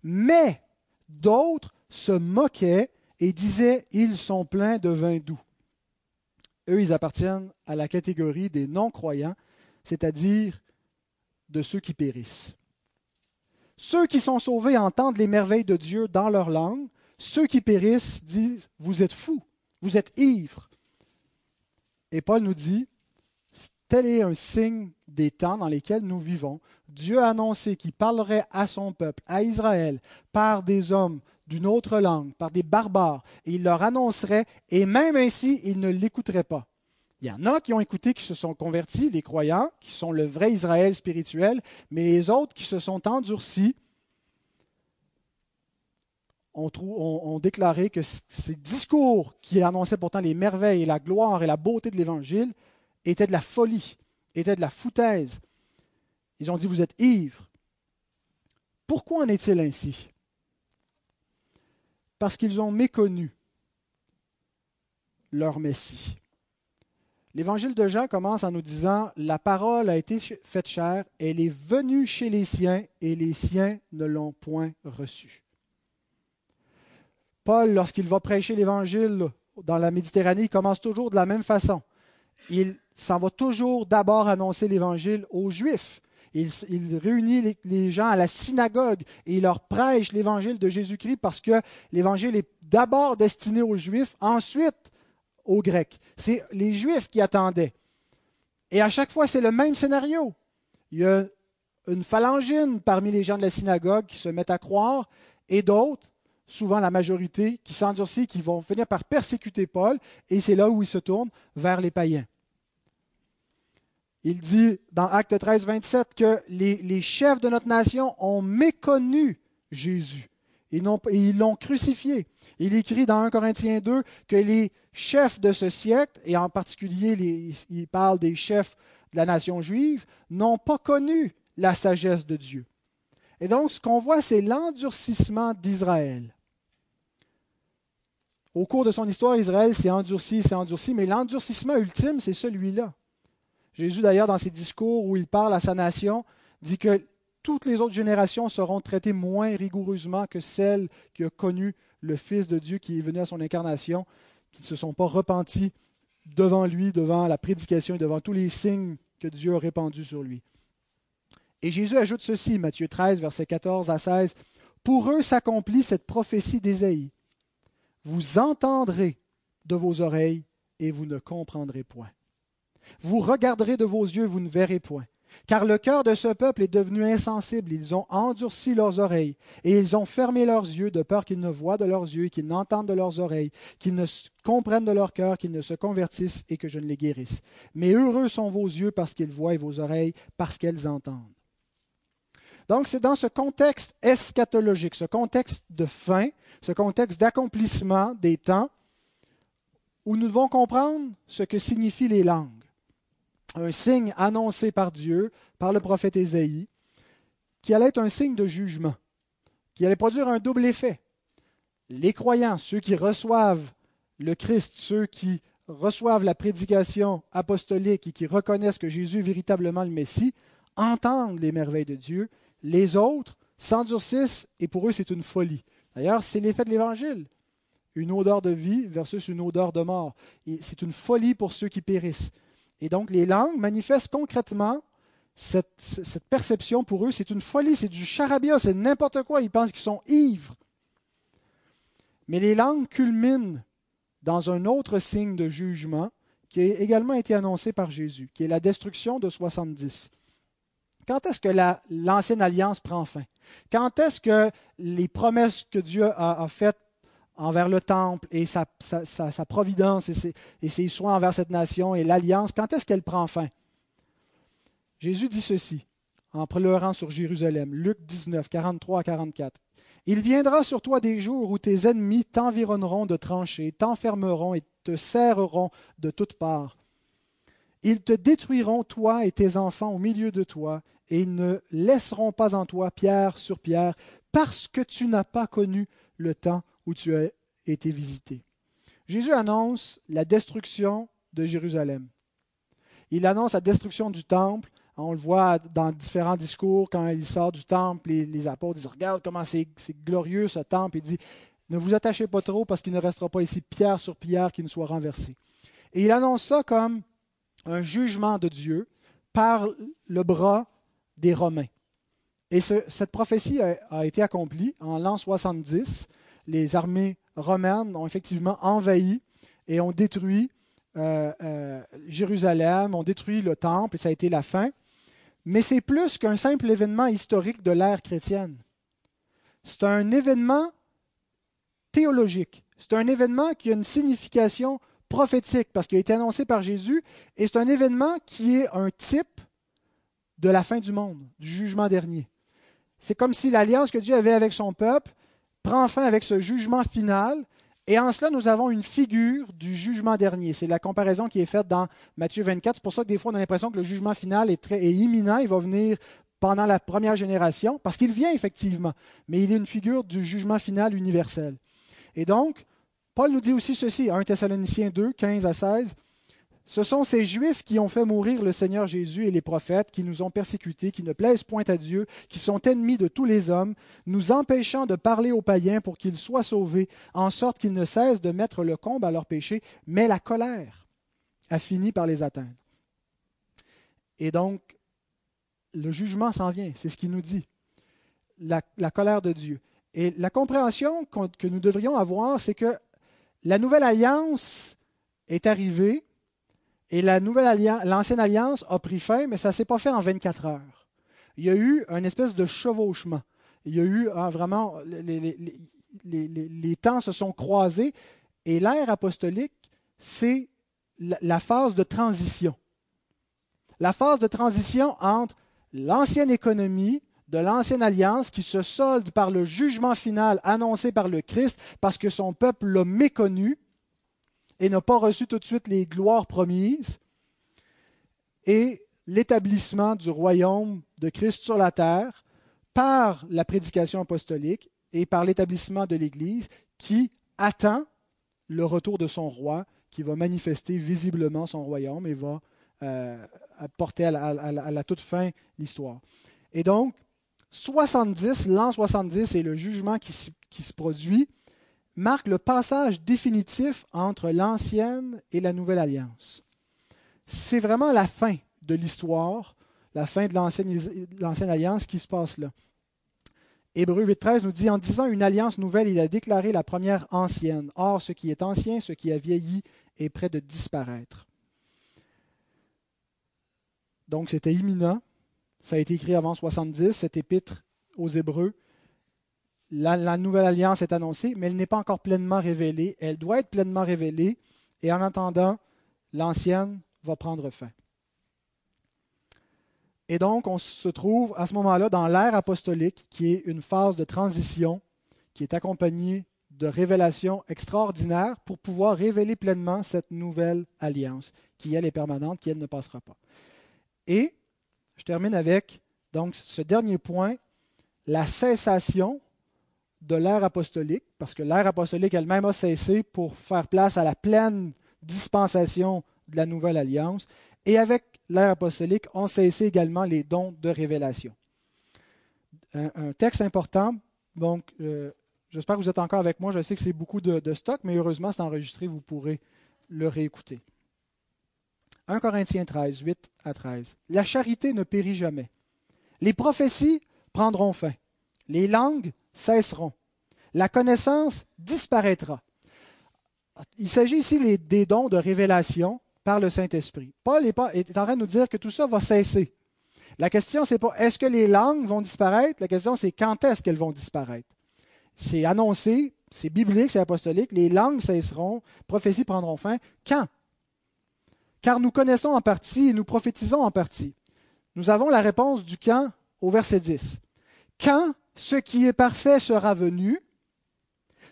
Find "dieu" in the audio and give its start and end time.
15.78-16.08, 26.90-27.20, 132.36-132.66, 152.58-152.80, 159.28-159.54, 204.92-205.32, 221.96-222.30, 255.80-256.06, 308.48-308.88, 343.98-344.16, 371.78-372.06, 389.32-389.62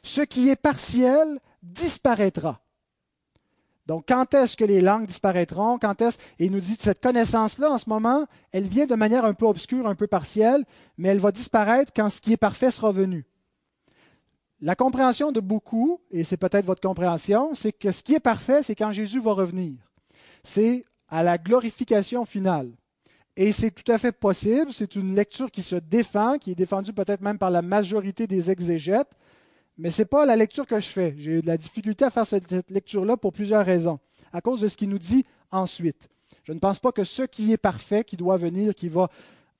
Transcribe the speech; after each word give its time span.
ce 0.03 0.21
qui 0.21 0.49
est 0.49 0.55
partiel 0.55 1.39
disparaîtra. 1.63 2.61
Donc, 3.85 4.05
quand 4.07 4.33
est-ce 4.33 4.57
que 4.57 4.65
les 4.65 4.81
langues 4.81 5.05
disparaîtront? 5.05 5.77
Quand 5.77 6.01
est-ce? 6.01 6.17
Et 6.39 6.45
il 6.45 6.51
nous 6.51 6.59
dit 6.59 6.75
que 6.75 6.83
cette 6.83 7.01
connaissance-là, 7.01 7.71
en 7.71 7.77
ce 7.77 7.87
moment, 7.87 8.25
elle 8.51 8.63
vient 8.63 8.87
de 8.87 8.95
manière 8.95 9.25
un 9.25 9.35
peu 9.35 9.45
obscure, 9.45 9.87
un 9.87 9.93
peu 9.93 10.07
partielle, 10.07 10.65
mais 10.97 11.09
elle 11.09 11.19
va 11.19 11.31
disparaître 11.31 11.93
quand 11.95 12.09
ce 12.09 12.19
qui 12.19 12.33
est 12.33 12.37
parfait 12.37 12.71
sera 12.71 12.91
venu. 12.91 13.27
La 14.61 14.75
compréhension 14.75 15.31
de 15.31 15.39
beaucoup, 15.39 16.01
et 16.09 16.23
c'est 16.23 16.37
peut-être 16.37 16.65
votre 16.65 16.81
compréhension, 16.81 17.53
c'est 17.53 17.73
que 17.73 17.91
ce 17.91 18.01
qui 18.01 18.15
est 18.15 18.19
parfait, 18.19 18.63
c'est 18.63 18.73
quand 18.73 18.91
Jésus 18.91 19.19
va 19.19 19.33
revenir. 19.33 19.75
C'est 20.43 20.83
à 21.07 21.21
la 21.21 21.37
glorification 21.37 22.25
finale. 22.25 22.71
Et 23.37 23.51
c'est 23.51 23.71
tout 23.71 23.91
à 23.91 23.97
fait 23.97 24.13
possible, 24.13 24.71
c'est 24.71 24.95
une 24.95 25.13
lecture 25.13 25.51
qui 25.51 25.61
se 25.61 25.75
défend, 25.75 26.37
qui 26.37 26.51
est 26.51 26.55
défendue 26.55 26.93
peut-être 26.93 27.21
même 27.21 27.37
par 27.37 27.51
la 27.51 27.61
majorité 27.61 28.27
des 28.27 28.49
exégètes, 28.49 29.11
mais 29.77 29.91
ce 29.91 30.01
n'est 30.01 30.05
pas 30.05 30.25
la 30.25 30.37
lecture 30.37 30.65
que 30.65 30.79
je 30.79 30.87
fais. 30.87 31.15
J'ai 31.17 31.41
de 31.41 31.47
la 31.47 31.57
difficulté 31.57 32.05
à 32.05 32.09
faire 32.09 32.25
cette 32.25 32.69
lecture-là 32.69 33.17
pour 33.17 33.33
plusieurs 33.33 33.65
raisons, 33.65 33.99
à 34.31 34.39
cause 34.39 34.61
de 34.61 34.69
ce 34.69 34.77
qu'il 34.77 34.89
nous 34.89 34.99
dit 34.99 35.25
ensuite. 35.51 36.07
Je 36.43 36.53
ne 36.53 36.59
pense 36.59 36.79
pas 36.79 36.93
que 36.93 37.03
ce 37.03 37.23
qui 37.23 37.51
est 37.51 37.57
parfait, 37.57 38.05
qui 38.05 38.15
doit 38.15 38.37
venir, 38.37 38.73
qui 38.73 38.87
va 38.87 39.09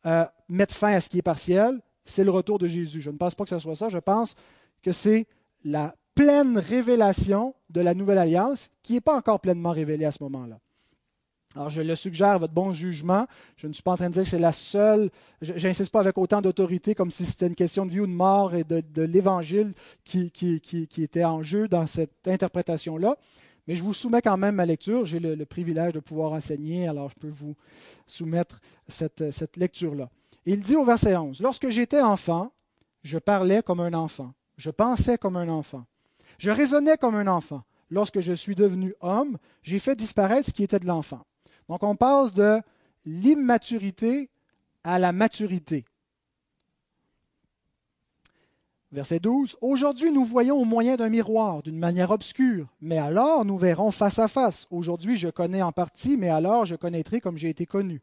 euh, 0.05 0.25
mettre 0.47 0.73
fin 0.73 0.93
à 0.93 1.01
ce 1.01 1.09
qui 1.09 1.17
est 1.17 1.23
partiel, 1.23 1.81
c'est 2.05 2.23
le 2.23 2.31
retour 2.31 2.59
de 2.59 2.67
Jésus. 2.67 3.01
Je 3.01 3.09
ne 3.09 3.17
pense 3.17 3.35
pas 3.35 3.43
que 3.43 3.49
ce 3.49 3.59
soit 3.59 3.75
ça. 3.75 3.89
Je 3.89 3.97
pense 3.97 4.35
que 4.83 4.91
c'est 4.91 5.27
la 5.63 5.95
pleine 6.13 6.57
révélation 6.57 7.55
de 7.69 7.81
la 7.81 7.93
nouvelle 7.93 8.19
alliance 8.19 8.69
qui 8.83 8.93
n'est 8.93 9.01
pas 9.01 9.17
encore 9.17 9.41
pleinement 9.41 9.71
révélée 9.71 10.05
à 10.05 10.11
ce 10.11 10.23
moment-là. 10.23 10.59
Alors, 11.55 11.69
je 11.69 11.81
le 11.81 11.95
suggère 11.95 12.37
votre 12.37 12.53
bon 12.53 12.73
jugement. 12.73 13.27
Je 13.55 13.67
ne 13.67 13.73
suis 13.73 13.81
pas 13.81 13.93
en 13.93 13.95
train 13.95 14.09
de 14.09 14.13
dire 14.13 14.23
que 14.23 14.29
c'est 14.29 14.39
la 14.39 14.51
seule. 14.51 15.09
Je 15.41 15.53
n'insiste 15.67 15.91
pas 15.91 16.01
avec 16.01 16.17
autant 16.17 16.41
d'autorité 16.41 16.95
comme 16.95 17.11
si 17.11 17.25
c'était 17.25 17.47
une 17.47 17.55
question 17.55 17.85
de 17.85 17.91
vie 17.91 18.01
ou 18.01 18.07
de 18.07 18.11
mort 18.11 18.53
et 18.53 18.65
de, 18.65 19.01
l'Évangile 19.03 19.73
qui, 20.03 20.31
était 20.97 21.23
en 21.23 21.43
jeu 21.43 21.69
dans 21.69 21.85
cette 21.85 22.27
interprétation-là. 22.27 23.15
Mais 23.67 23.75
je 23.75 23.83
vous 23.83 23.93
soumets 23.93 24.21
quand 24.21 24.37
même 24.37 24.55
ma 24.55 24.65
lecture. 24.65 25.05
J'ai 25.05 25.19
le, 25.19 25.45
privilège 25.45 25.93
de 25.93 25.99
pouvoir 26.01 26.33
enseigner, 26.33 26.87
alors 26.87 27.09
je 27.09 27.15
peux 27.15 27.33
vous 27.33 27.55
soumettre 28.05 28.59
cette, 28.87 29.31
cette 29.31 29.55
lecture-là. 29.55 30.09
Il 30.45 30.59
dit 30.59 30.75
au 30.75 30.83
verset 30.83 31.15
11 31.15 31.39
Lorsque 31.41 31.69
j'étais 31.69 32.01
enfant, 32.01 32.51
je 33.03 33.17
parlais 33.17 33.63
comme 33.63 33.79
un 33.79 33.93
enfant. 33.93 34.33
Je 34.57 34.71
pensais 34.71 35.17
comme 35.17 35.37
un 35.37 35.49
enfant. 35.49 35.85
Je 36.37 36.51
raisonnais 36.51 36.97
comme 36.97 37.15
un 37.15 37.27
enfant. 37.27 37.63
Lorsque 37.89 38.19
je 38.19 38.33
suis 38.33 38.55
devenu 38.55 38.93
homme, 38.99 39.37
j'ai 39.63 39.79
fait 39.79 39.95
disparaître 39.95 40.49
ce 40.49 40.53
qui 40.53 40.63
était 40.63 40.79
de 40.79 40.87
l'enfant. 40.87 41.21
Donc 41.69 41.83
on 41.83 41.95
passe 41.95 42.31
de 42.33 42.61
l'immaturité 43.05 44.29
à 44.83 44.99
la 44.99 45.11
maturité. 45.11 45.85
Verset 48.91 49.19
12. 49.19 49.57
Aujourd'hui 49.61 50.11
nous 50.11 50.23
voyons 50.23 50.57
au 50.57 50.65
moyen 50.65 50.95
d'un 50.95 51.09
miroir, 51.09 51.63
d'une 51.63 51.77
manière 51.77 52.11
obscure, 52.11 52.67
mais 52.81 52.97
alors 52.97 53.43
nous 53.43 53.57
verrons 53.57 53.91
face 53.91 54.19
à 54.19 54.27
face. 54.27 54.67
Aujourd'hui 54.69 55.17
je 55.17 55.27
connais 55.27 55.61
en 55.61 55.71
partie, 55.71 56.17
mais 56.17 56.29
alors 56.29 56.65
je 56.65 56.75
connaîtrai 56.75 57.19
comme 57.19 57.37
j'ai 57.37 57.49
été 57.49 57.65
connu. 57.65 58.01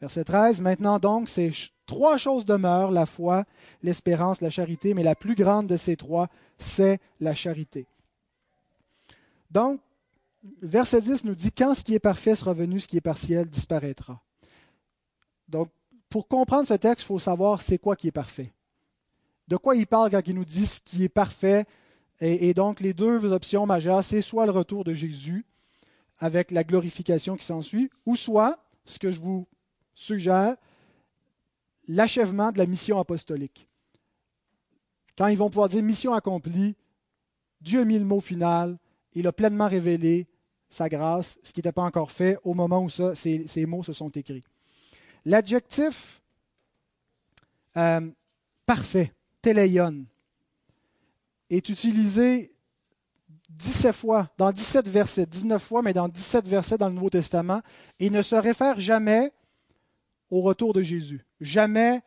Verset 0.00 0.24
13. 0.24 0.60
Maintenant 0.60 0.98
donc, 0.98 1.28
ces 1.28 1.52
trois 1.86 2.16
choses 2.16 2.44
demeurent, 2.44 2.90
la 2.90 3.06
foi, 3.06 3.44
l'espérance, 3.84 4.40
la 4.40 4.50
charité, 4.50 4.94
mais 4.94 5.04
la 5.04 5.14
plus 5.14 5.36
grande 5.36 5.68
de 5.68 5.76
ces 5.76 5.96
trois, 5.96 6.28
c'est 6.58 6.98
la 7.20 7.34
charité. 7.34 7.86
Donc, 9.52 9.80
verset 10.60 11.00
10 11.00 11.24
nous 11.24 11.34
dit 11.34 11.52
quand 11.52 11.74
ce 11.74 11.84
qui 11.84 11.94
est 11.94 12.00
parfait 12.00 12.36
sera 12.36 12.54
venu, 12.54 12.80
ce 12.80 12.88
qui 12.88 12.96
est 12.96 13.02
partiel 13.02 13.48
disparaîtra. 13.48 14.22
Donc, 15.48 15.70
pour 16.08 16.28
comprendre 16.28 16.66
ce 16.66 16.74
texte, 16.74 17.04
il 17.04 17.06
faut 17.06 17.18
savoir 17.18 17.62
c'est 17.62 17.78
quoi 17.78 17.96
qui 17.96 18.08
est 18.08 18.12
parfait. 18.12 18.52
De 19.48 19.56
quoi 19.56 19.76
il 19.76 19.86
parle 19.86 20.10
quand 20.10 20.22
il 20.26 20.34
nous 20.34 20.44
dit 20.44 20.66
ce 20.66 20.80
qui 20.80 21.04
est 21.04 21.08
parfait. 21.08 21.64
Et, 22.20 22.54
donc, 22.54 22.80
les 22.80 22.94
deux 22.94 23.32
options 23.32 23.66
majeures, 23.66 24.04
c'est 24.04 24.22
soit 24.22 24.46
le 24.46 24.52
retour 24.52 24.84
de 24.84 24.94
Jésus 24.94 25.44
avec 26.18 26.52
la 26.52 26.62
glorification 26.62 27.36
qui 27.36 27.44
s'ensuit, 27.44 27.90
ou 28.06 28.14
soit, 28.14 28.64
ce 28.84 29.00
que 29.00 29.10
je 29.10 29.20
vous 29.20 29.48
suggère, 29.94 30.56
l'achèvement 31.88 32.52
de 32.52 32.58
la 32.58 32.66
mission 32.66 33.00
apostolique. 33.00 33.68
Quand 35.18 35.26
ils 35.26 35.36
vont 35.36 35.48
pouvoir 35.48 35.68
dire 35.68 35.82
mission 35.82 36.12
accomplie, 36.12 36.76
Dieu 37.60 37.80
a 37.80 37.84
mis 37.84 37.98
le 37.98 38.04
mot 38.04 38.20
final, 38.20 38.78
il 39.14 39.26
a 39.26 39.32
pleinement 39.32 39.68
révélé 39.68 40.28
sa 40.72 40.88
grâce, 40.88 41.38
ce 41.42 41.52
qui 41.52 41.60
n'était 41.60 41.72
pas 41.72 41.82
encore 41.82 42.10
fait 42.10 42.38
au 42.44 42.54
moment 42.54 42.82
où 42.82 42.88
ces, 42.88 43.66
mots 43.66 43.82
se 43.82 43.92
sont 43.92 44.08
écrits. 44.10 44.42
L'adjectif 45.24 46.22
euh, 47.76 48.10
parfait, 48.64 49.12
teleion, 49.42 50.06
est 51.50 51.68
utilisé 51.68 52.54
17 53.50 53.94
fois, 53.94 54.30
dans 54.38 54.50
17 54.50 54.88
versets, 54.88 55.26
19 55.26 55.62
fois, 55.62 55.82
mais 55.82 55.92
dans 55.92 56.08
17 56.08 56.48
versets 56.48 56.78
dans 56.78 56.88
le 56.88 56.94
Nouveau 56.94 57.10
Testament, 57.10 57.60
et 58.00 58.08
ne 58.08 58.22
se 58.22 58.34
réfère 58.34 58.80
jamais 58.80 59.30
au 60.30 60.40
retour 60.40 60.72
de 60.72 60.82
Jésus. 60.82 61.26
Jamais, 61.40 62.00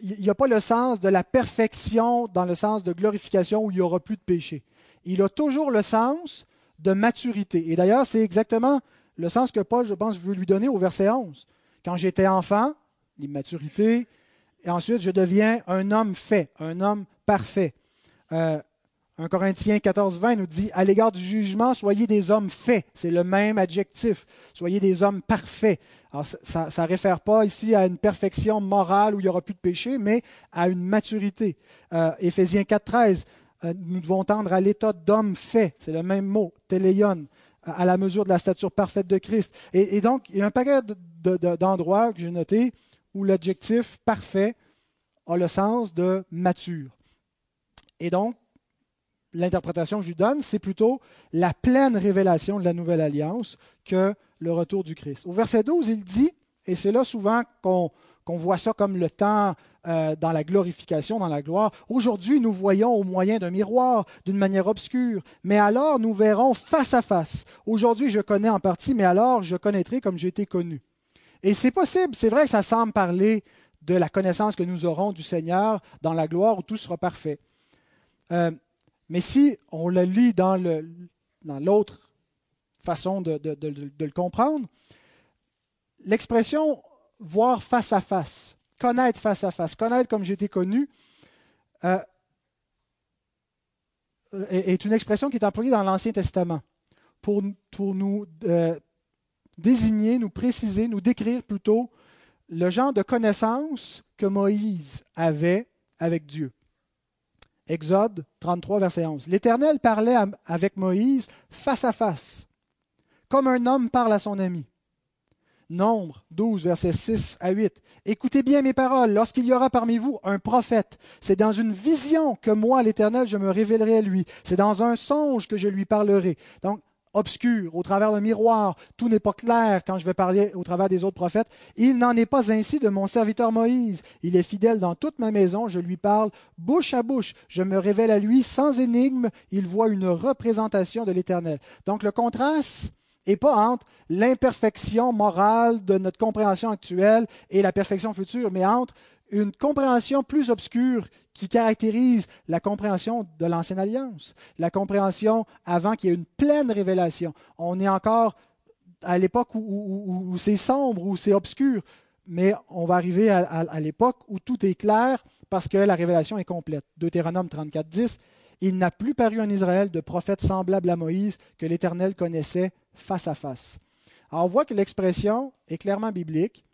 il 0.00 0.18
n'y 0.20 0.30
a 0.30 0.34
pas 0.34 0.46
le 0.46 0.60
sens 0.60 1.00
de 1.00 1.08
la 1.10 1.22
perfection 1.22 2.28
dans 2.28 2.46
le 2.46 2.54
sens 2.54 2.82
de 2.82 2.94
glorification 2.94 3.62
où 3.62 3.70
il 3.70 3.74
n'y 3.74 3.80
aura 3.82 4.00
plus 4.00 4.16
de 4.16 4.22
péché. 4.22 4.64
Il 5.04 5.20
a 5.20 5.28
toujours 5.28 5.70
le 5.70 5.82
sens 5.82 6.46
de 6.78 6.92
maturité. 6.92 7.70
Et 7.70 7.76
d'ailleurs, 7.76 8.06
c'est 8.06 8.22
exactement 8.22 8.80
le 9.16 9.28
sens 9.28 9.50
que 9.50 9.60
Paul, 9.60 9.86
je 9.86 9.94
pense, 9.94 10.18
veut 10.18 10.34
lui 10.34 10.46
donner 10.46 10.68
au 10.68 10.78
verset 10.78 11.10
11. 11.10 11.46
Quand 11.84 11.96
j'étais 11.96 12.26
enfant, 12.26 12.74
l'immaturité, 13.18 14.06
et 14.64 14.70
ensuite 14.70 15.00
je 15.00 15.10
deviens 15.10 15.60
un 15.66 15.90
homme 15.90 16.14
fait, 16.14 16.50
un 16.58 16.80
homme 16.80 17.04
parfait. 17.26 17.74
Euh, 18.32 18.60
1 19.20 19.26
Corinthiens 19.26 19.80
14, 19.80 20.20
20 20.20 20.36
nous 20.36 20.46
dit, 20.46 20.70
à 20.72 20.84
l'égard 20.84 21.10
du 21.10 21.20
jugement, 21.20 21.74
soyez 21.74 22.06
des 22.06 22.30
hommes 22.30 22.50
faits. 22.50 22.86
C'est 22.94 23.10
le 23.10 23.24
même 23.24 23.58
adjectif. 23.58 24.24
Soyez 24.54 24.78
des 24.78 25.02
hommes 25.02 25.22
parfaits. 25.22 25.80
Alors, 26.12 26.24
ça 26.24 26.68
ne 26.68 26.86
réfère 26.86 27.20
pas 27.20 27.44
ici 27.44 27.74
à 27.74 27.86
une 27.86 27.98
perfection 27.98 28.60
morale 28.60 29.16
où 29.16 29.20
il 29.20 29.24
n'y 29.24 29.28
aura 29.28 29.42
plus 29.42 29.54
de 29.54 29.58
péché, 29.58 29.98
mais 29.98 30.22
à 30.52 30.68
une 30.68 30.82
maturité. 30.82 31.56
Euh, 31.92 32.12
Éphésiens 32.20 32.62
4, 32.62 32.84
13, 32.84 33.24
euh, 33.24 33.28
nous 33.62 34.00
devons 34.00 34.24
tendre 34.24 34.52
à 34.52 34.60
l'état 34.60 34.92
d'homme 34.92 35.34
fait. 35.34 35.76
C'est 35.80 35.92
le 35.92 36.02
même 36.02 36.26
mot, 36.26 36.52
téléon, 36.68 37.26
à 37.62 37.84
la 37.84 37.96
mesure 37.96 38.24
de 38.24 38.28
la 38.28 38.38
stature 38.38 38.72
parfaite 38.72 39.06
de 39.06 39.18
Christ. 39.18 39.54
Et, 39.72 40.00
donc, 40.00 40.28
il 40.30 40.38
y 40.38 40.42
a 40.42 40.46
un 40.46 40.50
paquet 40.50 40.80
d'endroits 41.22 42.12
que 42.12 42.20
j'ai 42.20 42.30
notés 42.30 42.72
où 43.14 43.24
l'adjectif 43.24 43.98
parfait 44.04 44.54
a 45.26 45.36
le 45.36 45.48
sens 45.48 45.92
de 45.92 46.24
mature. 46.30 46.96
Et 48.00 48.10
donc, 48.10 48.36
l'interprétation 49.32 49.98
que 49.98 50.04
je 50.04 50.08
lui 50.08 50.14
donne, 50.14 50.40
c'est 50.40 50.58
plutôt 50.58 51.00
la 51.32 51.52
pleine 51.52 51.96
révélation 51.96 52.58
de 52.58 52.64
la 52.64 52.72
nouvelle 52.72 53.00
alliance 53.00 53.58
que 53.84 54.14
le 54.38 54.52
retour 54.52 54.84
du 54.84 54.94
Christ. 54.94 55.26
Au 55.26 55.32
verset 55.32 55.62
12, 55.62 55.88
il 55.88 56.04
dit, 56.04 56.30
et 56.64 56.74
c'est 56.74 56.92
là 56.92 57.04
souvent 57.04 57.42
qu'on 57.62 57.90
voit 58.36 58.58
ça 58.58 58.72
comme 58.72 58.96
le 58.96 59.08
temps 59.10 59.54
euh, 59.86 60.14
dans 60.16 60.32
la 60.32 60.44
glorification, 60.44 61.18
dans 61.18 61.28
la 61.28 61.40
gloire. 61.40 61.72
Aujourd'hui, 61.88 62.40
nous 62.40 62.52
voyons 62.52 62.92
au 62.92 63.04
moyen 63.04 63.38
d'un 63.38 63.50
miroir, 63.50 64.04
d'une 64.26 64.36
manière 64.36 64.66
obscure, 64.66 65.22
mais 65.44 65.58
alors 65.58 65.98
nous 65.98 66.12
verrons 66.12 66.52
face 66.52 66.94
à 66.94 67.00
face. 67.00 67.44
Aujourd'hui, 67.64 68.10
je 68.10 68.20
connais 68.20 68.50
en 68.50 68.60
partie, 68.60 68.92
mais 68.92 69.04
alors 69.04 69.42
je 69.42 69.56
connaîtrai 69.56 70.00
comme 70.00 70.18
j'ai 70.18 70.28
été 70.28 70.46
connu. 70.46 70.82
Et 71.42 71.54
c'est 71.54 71.70
possible, 71.70 72.14
c'est 72.14 72.28
vrai 72.28 72.44
que 72.44 72.50
ça 72.50 72.62
semble 72.62 72.92
parler 72.92 73.44
de 73.82 73.94
la 73.94 74.08
connaissance 74.08 74.56
que 74.56 74.62
nous 74.62 74.84
aurons 74.84 75.12
du 75.12 75.22
Seigneur 75.22 75.80
dans 76.02 76.12
la 76.12 76.26
gloire 76.26 76.58
où 76.58 76.62
tout 76.62 76.76
sera 76.76 76.98
parfait. 76.98 77.38
Euh, 78.32 78.50
mais 79.08 79.20
si 79.20 79.56
on 79.72 79.88
le 79.88 80.02
lit 80.02 80.34
dans 80.34 80.56
l'autre 81.60 82.10
façon 82.84 83.22
de 83.22 83.40
le 83.98 84.10
comprendre, 84.10 84.66
l'expression 86.04 86.82
voir 87.18 87.62
face 87.62 87.92
à 87.92 88.00
face 88.00 88.58
connaître 88.78 89.20
face 89.20 89.44
à 89.44 89.50
face, 89.50 89.74
connaître 89.74 90.08
comme 90.08 90.24
j'ai 90.24 90.34
été 90.34 90.48
connu, 90.48 90.88
euh, 91.84 91.98
est 94.50 94.84
une 94.84 94.92
expression 94.92 95.30
qui 95.30 95.36
est 95.36 95.44
employée 95.44 95.70
dans 95.70 95.82
l'Ancien 95.82 96.12
Testament 96.12 96.60
pour, 97.20 97.42
nous 97.94 98.26
euh, 98.44 98.78
désigner, 99.56 100.18
nous 100.18 100.30
préciser, 100.30 100.88
nous 100.88 101.00
décrire 101.00 101.42
plutôt 101.42 101.90
le 102.48 102.70
genre 102.70 102.92
de 102.92 103.02
connaissance 103.02 104.02
que 104.16 104.26
Moïse 104.26 105.02
avait 105.14 105.68
avec 105.98 106.26
Dieu. 106.26 106.52
Exode 107.66 108.24
33, 108.40 108.80
verset 108.80 109.06
11. 109.06 109.26
L'Éternel 109.26 109.78
parlait 109.78 110.16
avec 110.46 110.76
Moïse 110.76 111.26
face 111.50 111.84
à 111.84 111.92
face, 111.92 112.46
comme 113.28 113.46
un 113.46 113.66
homme 113.66 113.90
parle 113.90 114.12
à 114.12 114.18
son 114.18 114.38
ami. 114.38 114.66
Nombre 115.70 116.24
12, 116.30 116.64
versets 116.64 116.92
6 116.92 117.36
à 117.40 117.50
8. 117.50 117.74
Écoutez 118.06 118.42
bien 118.42 118.62
mes 118.62 118.72
paroles. 118.72 119.12
Lorsqu'il 119.12 119.44
y 119.44 119.52
aura 119.52 119.68
parmi 119.68 119.98
vous 119.98 120.18
un 120.24 120.38
prophète, 120.38 120.98
c'est 121.20 121.38
dans 121.38 121.52
une 121.52 121.72
vision 121.72 122.36
que 122.36 122.50
moi, 122.50 122.82
l'Éternel, 122.82 123.28
je 123.28 123.36
me 123.36 123.50
révélerai 123.50 123.98
à 123.98 124.00
lui. 124.00 124.24
C'est 124.44 124.56
dans 124.56 124.82
un 124.82 124.96
songe 124.96 125.46
que 125.46 125.58
je 125.58 125.68
lui 125.68 125.84
parlerai. 125.84 126.38
Donc, 126.62 126.80
obscur, 127.12 127.74
au 127.76 127.82
travers 127.82 128.12
d'un 128.12 128.20
miroir, 128.20 128.76
tout 128.96 129.10
n'est 129.10 129.18
pas 129.18 129.34
clair 129.34 129.82
quand 129.86 129.98
je 129.98 130.06
vais 130.06 130.14
parler 130.14 130.52
au 130.54 130.64
travers 130.64 130.88
des 130.88 131.04
autres 131.04 131.16
prophètes. 131.16 131.48
Il 131.76 131.98
n'en 131.98 132.16
est 132.16 132.26
pas 132.26 132.50
ainsi 132.50 132.78
de 132.78 132.88
mon 132.88 133.06
serviteur 133.06 133.52
Moïse. 133.52 134.02
Il 134.22 134.36
est 134.36 134.42
fidèle 134.42 134.78
dans 134.78 134.94
toute 134.94 135.18
ma 135.18 135.30
maison, 135.30 135.68
je 135.68 135.80
lui 135.80 135.96
parle 135.96 136.30
bouche 136.56 136.94
à 136.94 137.02
bouche, 137.02 137.34
je 137.48 137.62
me 137.62 137.78
révèle 137.78 138.10
à 138.10 138.18
lui 138.18 138.42
sans 138.42 138.80
énigme, 138.80 139.28
il 139.50 139.66
voit 139.66 139.88
une 139.88 140.06
représentation 140.06 141.04
de 141.04 141.12
l'Éternel. 141.12 141.58
Donc 141.84 142.02
le 142.02 142.10
contraste 142.10 142.92
n'est 143.28 143.36
pas 143.36 143.54
entre 143.54 143.86
l'imperfection 144.08 145.12
morale 145.12 145.84
de 145.84 145.98
notre 145.98 146.18
compréhension 146.18 146.70
actuelle 146.70 147.26
et 147.50 147.62
la 147.62 147.72
perfection 147.72 148.12
future, 148.12 148.50
mais 148.50 148.64
entre 148.64 148.94
une 149.30 149.52
compréhension 149.52 150.22
plus 150.22 150.50
obscure 150.50 151.06
qui 151.34 151.48
caractérise 151.48 152.26
la 152.48 152.60
compréhension 152.60 153.26
de 153.38 153.46
l'ancienne 153.46 153.78
alliance, 153.78 154.34
la 154.58 154.70
compréhension 154.70 155.44
avant 155.64 155.94
qu'il 155.94 156.10
y 156.10 156.12
ait 156.12 156.16
une 156.16 156.24
pleine 156.24 156.72
révélation. 156.72 157.34
On 157.58 157.78
est 157.78 157.88
encore 157.88 158.34
à 159.02 159.18
l'époque 159.18 159.50
où, 159.54 160.34
c'est 160.38 160.56
sombre, 160.56 161.02
où 161.02 161.16
c'est 161.16 161.32
obscur, 161.32 161.82
mais 162.26 162.54
on 162.68 162.84
va 162.84 162.96
arriver 162.96 163.30
à, 163.30 163.80
l'époque 163.80 164.16
où 164.28 164.40
tout 164.40 164.64
est 164.66 164.74
clair 164.74 165.22
parce 165.48 165.68
que 165.68 165.78
la 165.78 165.94
révélation 165.94 166.38
est 166.38 166.44
complète. 166.44 166.84
Deutéronome 166.96 167.48
34, 167.48 167.88
10, 167.88 168.18
il 168.60 168.76
n'a 168.76 168.90
plus 168.90 169.14
paru 169.14 169.40
en 169.40 169.48
Israël 169.48 169.90
de 169.90 170.00
prophète 170.00 170.40
semblable 170.40 170.90
à 170.90 170.96
Moïse 170.96 171.36
que 171.58 171.66
l'Éternel 171.66 172.14
connaissait 172.14 172.72
face 173.00 173.28
à 173.28 173.34
face. 173.34 173.78
Alors 174.30 174.44
on 174.44 174.48
voit 174.48 174.64
que 174.64 174.74
l'expression 174.74 175.52
est 175.68 175.78
clairement 175.78 176.12
biblique. 176.12 176.64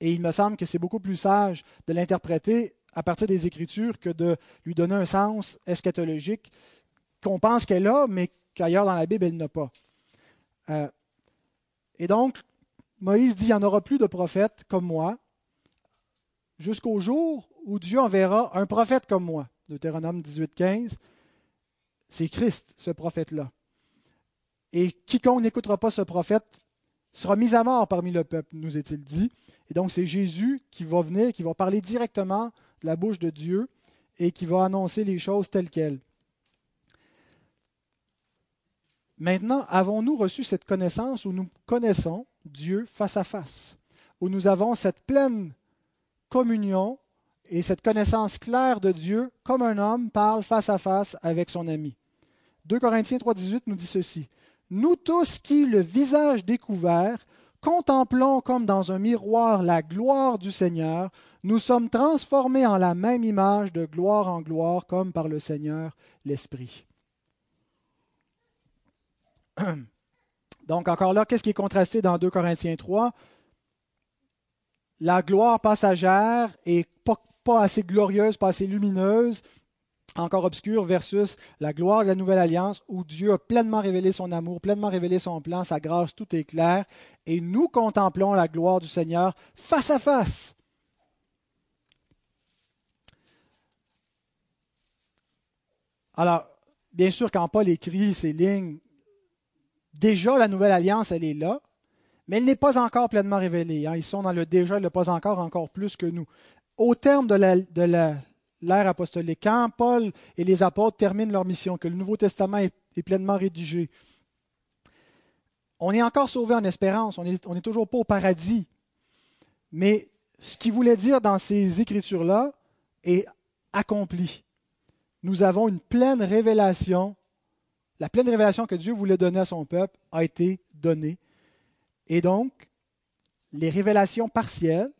Et 0.00 0.12
il 0.12 0.20
me 0.20 0.30
semble 0.30 0.56
que 0.56 0.64
c'est 0.64 0.78
beaucoup 0.78 1.00
plus 1.00 1.16
sage 1.16 1.64
de 1.86 1.92
l'interpréter 1.92 2.74
à 2.92 3.02
partir 3.02 3.26
des 3.26 3.46
Écritures 3.46 3.98
que 3.98 4.10
de 4.10 4.36
lui 4.64 4.74
donner 4.74 4.94
un 4.94 5.06
sens 5.06 5.58
eschatologique 5.66 6.52
qu'on 7.22 7.38
pense 7.38 7.66
qu'elle 7.66 7.86
a, 7.86 8.06
mais 8.06 8.30
qu'ailleurs 8.54 8.84
dans 8.84 8.94
la 8.94 9.06
Bible, 9.06 9.24
elle 9.24 9.36
n'a 9.36 9.48
pas. 9.48 9.70
Euh, 10.70 10.88
et 11.98 12.06
donc, 12.06 12.38
Moïse 13.00 13.34
dit, 13.34 13.44
il 13.44 13.48
n'y 13.48 13.52
en 13.52 13.62
aura 13.62 13.80
plus 13.80 13.98
de 13.98 14.06
prophètes 14.06 14.64
comme 14.68 14.84
moi, 14.84 15.18
jusqu'au 16.58 17.00
jour 17.00 17.48
où 17.64 17.78
Dieu 17.78 18.00
enverra 18.00 18.56
un 18.58 18.66
prophète 18.66 19.06
comme 19.06 19.24
moi. 19.24 19.48
Deutéronome 19.68 20.22
18, 20.22 20.54
15. 20.54 20.96
C'est 22.08 22.28
Christ, 22.28 22.72
ce 22.76 22.90
prophète-là. 22.90 23.50
Et 24.72 24.92
quiconque 24.92 25.42
n'écoutera 25.42 25.78
pas 25.78 25.90
ce 25.90 26.02
prophète 26.02 26.60
sera 27.12 27.36
mis 27.36 27.54
à 27.54 27.64
mort 27.64 27.88
parmi 27.88 28.10
le 28.10 28.24
peuple, 28.24 28.50
nous 28.52 28.76
est-il 28.76 29.02
dit. 29.02 29.30
Et 29.70 29.74
donc 29.74 29.90
c'est 29.90 30.06
Jésus 30.06 30.60
qui 30.70 30.84
va 30.84 31.00
venir, 31.00 31.32
qui 31.32 31.42
va 31.42 31.54
parler 31.54 31.80
directement 31.80 32.52
de 32.80 32.86
la 32.86 32.96
bouche 32.96 33.18
de 33.18 33.30
Dieu 33.30 33.68
et 34.18 34.30
qui 34.30 34.46
va 34.46 34.64
annoncer 34.64 35.04
les 35.04 35.18
choses 35.18 35.50
telles 35.50 35.70
quelles. 35.70 36.00
Maintenant, 39.18 39.66
avons-nous 39.68 40.16
reçu 40.16 40.44
cette 40.44 40.64
connaissance 40.64 41.24
où 41.24 41.32
nous 41.32 41.48
connaissons 41.66 42.26
Dieu 42.44 42.86
face 42.86 43.16
à 43.16 43.24
face, 43.24 43.76
où 44.20 44.28
nous 44.28 44.46
avons 44.46 44.76
cette 44.76 45.00
pleine 45.00 45.52
communion 46.28 46.98
et 47.50 47.62
cette 47.62 47.82
connaissance 47.82 48.38
claire 48.38 48.80
de 48.80 48.92
Dieu 48.92 49.30
comme 49.42 49.62
un 49.62 49.78
homme 49.78 50.10
parle 50.10 50.44
face 50.44 50.68
à 50.68 50.78
face 50.78 51.16
avec 51.22 51.50
son 51.50 51.66
ami? 51.66 51.96
2 52.66 52.78
Corinthiens 52.78 53.18
3.18 53.18 53.62
nous 53.66 53.74
dit 53.74 53.86
ceci. 53.86 54.28
Nous 54.70 54.96
tous 54.96 55.38
qui, 55.38 55.64
le 55.66 55.80
visage 55.80 56.44
découvert, 56.44 57.26
contemplons 57.60 58.40
comme 58.40 58.66
dans 58.66 58.92
un 58.92 58.98
miroir 58.98 59.62
la 59.62 59.82
gloire 59.82 60.38
du 60.38 60.50
Seigneur, 60.50 61.10
nous 61.42 61.58
sommes 61.58 61.88
transformés 61.88 62.66
en 62.66 62.76
la 62.76 62.94
même 62.94 63.24
image 63.24 63.72
de 63.72 63.86
gloire 63.86 64.28
en 64.28 64.42
gloire, 64.42 64.86
comme 64.86 65.12
par 65.12 65.28
le 65.28 65.38
Seigneur 65.38 65.96
l'Esprit. 66.24 66.86
Donc 70.66 70.88
encore 70.88 71.14
là, 71.14 71.24
qu'est-ce 71.24 71.42
qui 71.42 71.50
est 71.50 71.54
contrasté 71.54 72.02
dans 72.02 72.18
2 72.18 72.30
Corinthiens 72.30 72.76
3 72.76 73.12
La 75.00 75.22
gloire 75.22 75.60
passagère 75.60 76.50
et 76.66 76.84
pas, 77.04 77.16
pas 77.42 77.62
assez 77.62 77.82
glorieuse, 77.82 78.36
pas 78.36 78.48
assez 78.48 78.66
lumineuse, 78.66 79.42
encore 80.18 80.44
obscur 80.44 80.84
versus 80.84 81.36
la 81.60 81.72
gloire 81.72 82.02
de 82.02 82.08
la 82.08 82.14
nouvelle 82.14 82.38
alliance 82.38 82.82
où 82.88 83.04
Dieu 83.04 83.32
a 83.32 83.38
pleinement 83.38 83.80
révélé 83.80 84.12
son 84.12 84.32
amour, 84.32 84.60
pleinement 84.60 84.88
révélé 84.88 85.18
son 85.18 85.40
plan, 85.40 85.64
sa 85.64 85.80
grâce, 85.80 86.14
tout 86.14 86.34
est 86.34 86.44
clair, 86.44 86.84
et 87.26 87.40
nous 87.40 87.68
contemplons 87.68 88.34
la 88.34 88.48
gloire 88.48 88.80
du 88.80 88.88
Seigneur 88.88 89.34
face 89.54 89.90
à 89.90 89.98
face. 89.98 90.54
Alors, 96.14 96.48
bien 96.92 97.10
sûr, 97.10 97.30
quand 97.30 97.46
Paul 97.48 97.68
écrit 97.68 98.12
ces 98.12 98.32
lignes, 98.32 98.78
déjà 99.94 100.36
la 100.36 100.48
nouvelle 100.48 100.72
alliance, 100.72 101.12
elle 101.12 101.22
est 101.22 101.34
là, 101.34 101.60
mais 102.26 102.38
elle 102.38 102.44
n'est 102.44 102.56
pas 102.56 102.76
encore 102.76 103.08
pleinement 103.08 103.38
révélée. 103.38 103.86
Hein. 103.86 103.94
Ils 103.94 104.02
sont 104.02 104.22
dans 104.22 104.32
le 104.32 104.44
déjà, 104.44 104.80
le 104.80 104.90
pas 104.90 105.08
encore, 105.08 105.38
encore 105.38 105.70
plus 105.70 105.96
que 105.96 106.06
nous. 106.06 106.26
Au 106.76 106.94
terme 106.94 107.28
de 107.28 107.34
la 107.34 108.16
l'ère 108.60 108.86
apostolique, 108.88 109.40
quand 109.42 109.70
Paul 109.76 110.12
et 110.36 110.44
les 110.44 110.62
apôtres 110.62 110.96
terminent 110.96 111.32
leur 111.32 111.44
mission, 111.44 111.78
que 111.78 111.88
le 111.88 111.94
Nouveau 111.94 112.16
Testament 112.16 112.58
est, 112.58 113.02
pleinement 113.02 113.36
rédigé, 113.36 113.90
on 115.78 115.92
est 115.92 116.02
encore 116.02 116.28
sauvé 116.28 116.54
en 116.54 116.64
espérance, 116.64 117.18
on 117.18 117.24
n'est 117.24 117.34
est 117.34 117.60
toujours 117.62 117.86
pas 117.86 117.98
au 117.98 118.04
paradis. 118.04 118.66
Mais 119.70 120.08
ce 120.38 120.56
qu'il 120.56 120.72
voulait 120.72 120.96
dire 120.96 121.20
dans 121.20 121.38
ces 121.38 121.80
écritures-là 121.80 122.52
est 123.04 123.26
accompli. 123.72 124.44
Nous 125.22 125.42
avons 125.42 125.68
une 125.68 125.80
pleine 125.80 126.22
révélation. 126.22 127.14
La 128.00 128.08
pleine 128.08 128.28
révélation 128.28 128.66
que 128.66 128.74
Dieu 128.74 128.92
voulait 128.92 129.16
donner 129.16 129.40
à 129.40 129.44
son 129.44 129.64
peuple 129.64 129.98
a 130.10 130.24
été 130.24 130.60
donnée. 130.74 131.18
Et 132.06 132.20
donc, 132.20 132.52
les 133.52 133.70
révélations 133.70 134.28
partielles, 134.28 134.92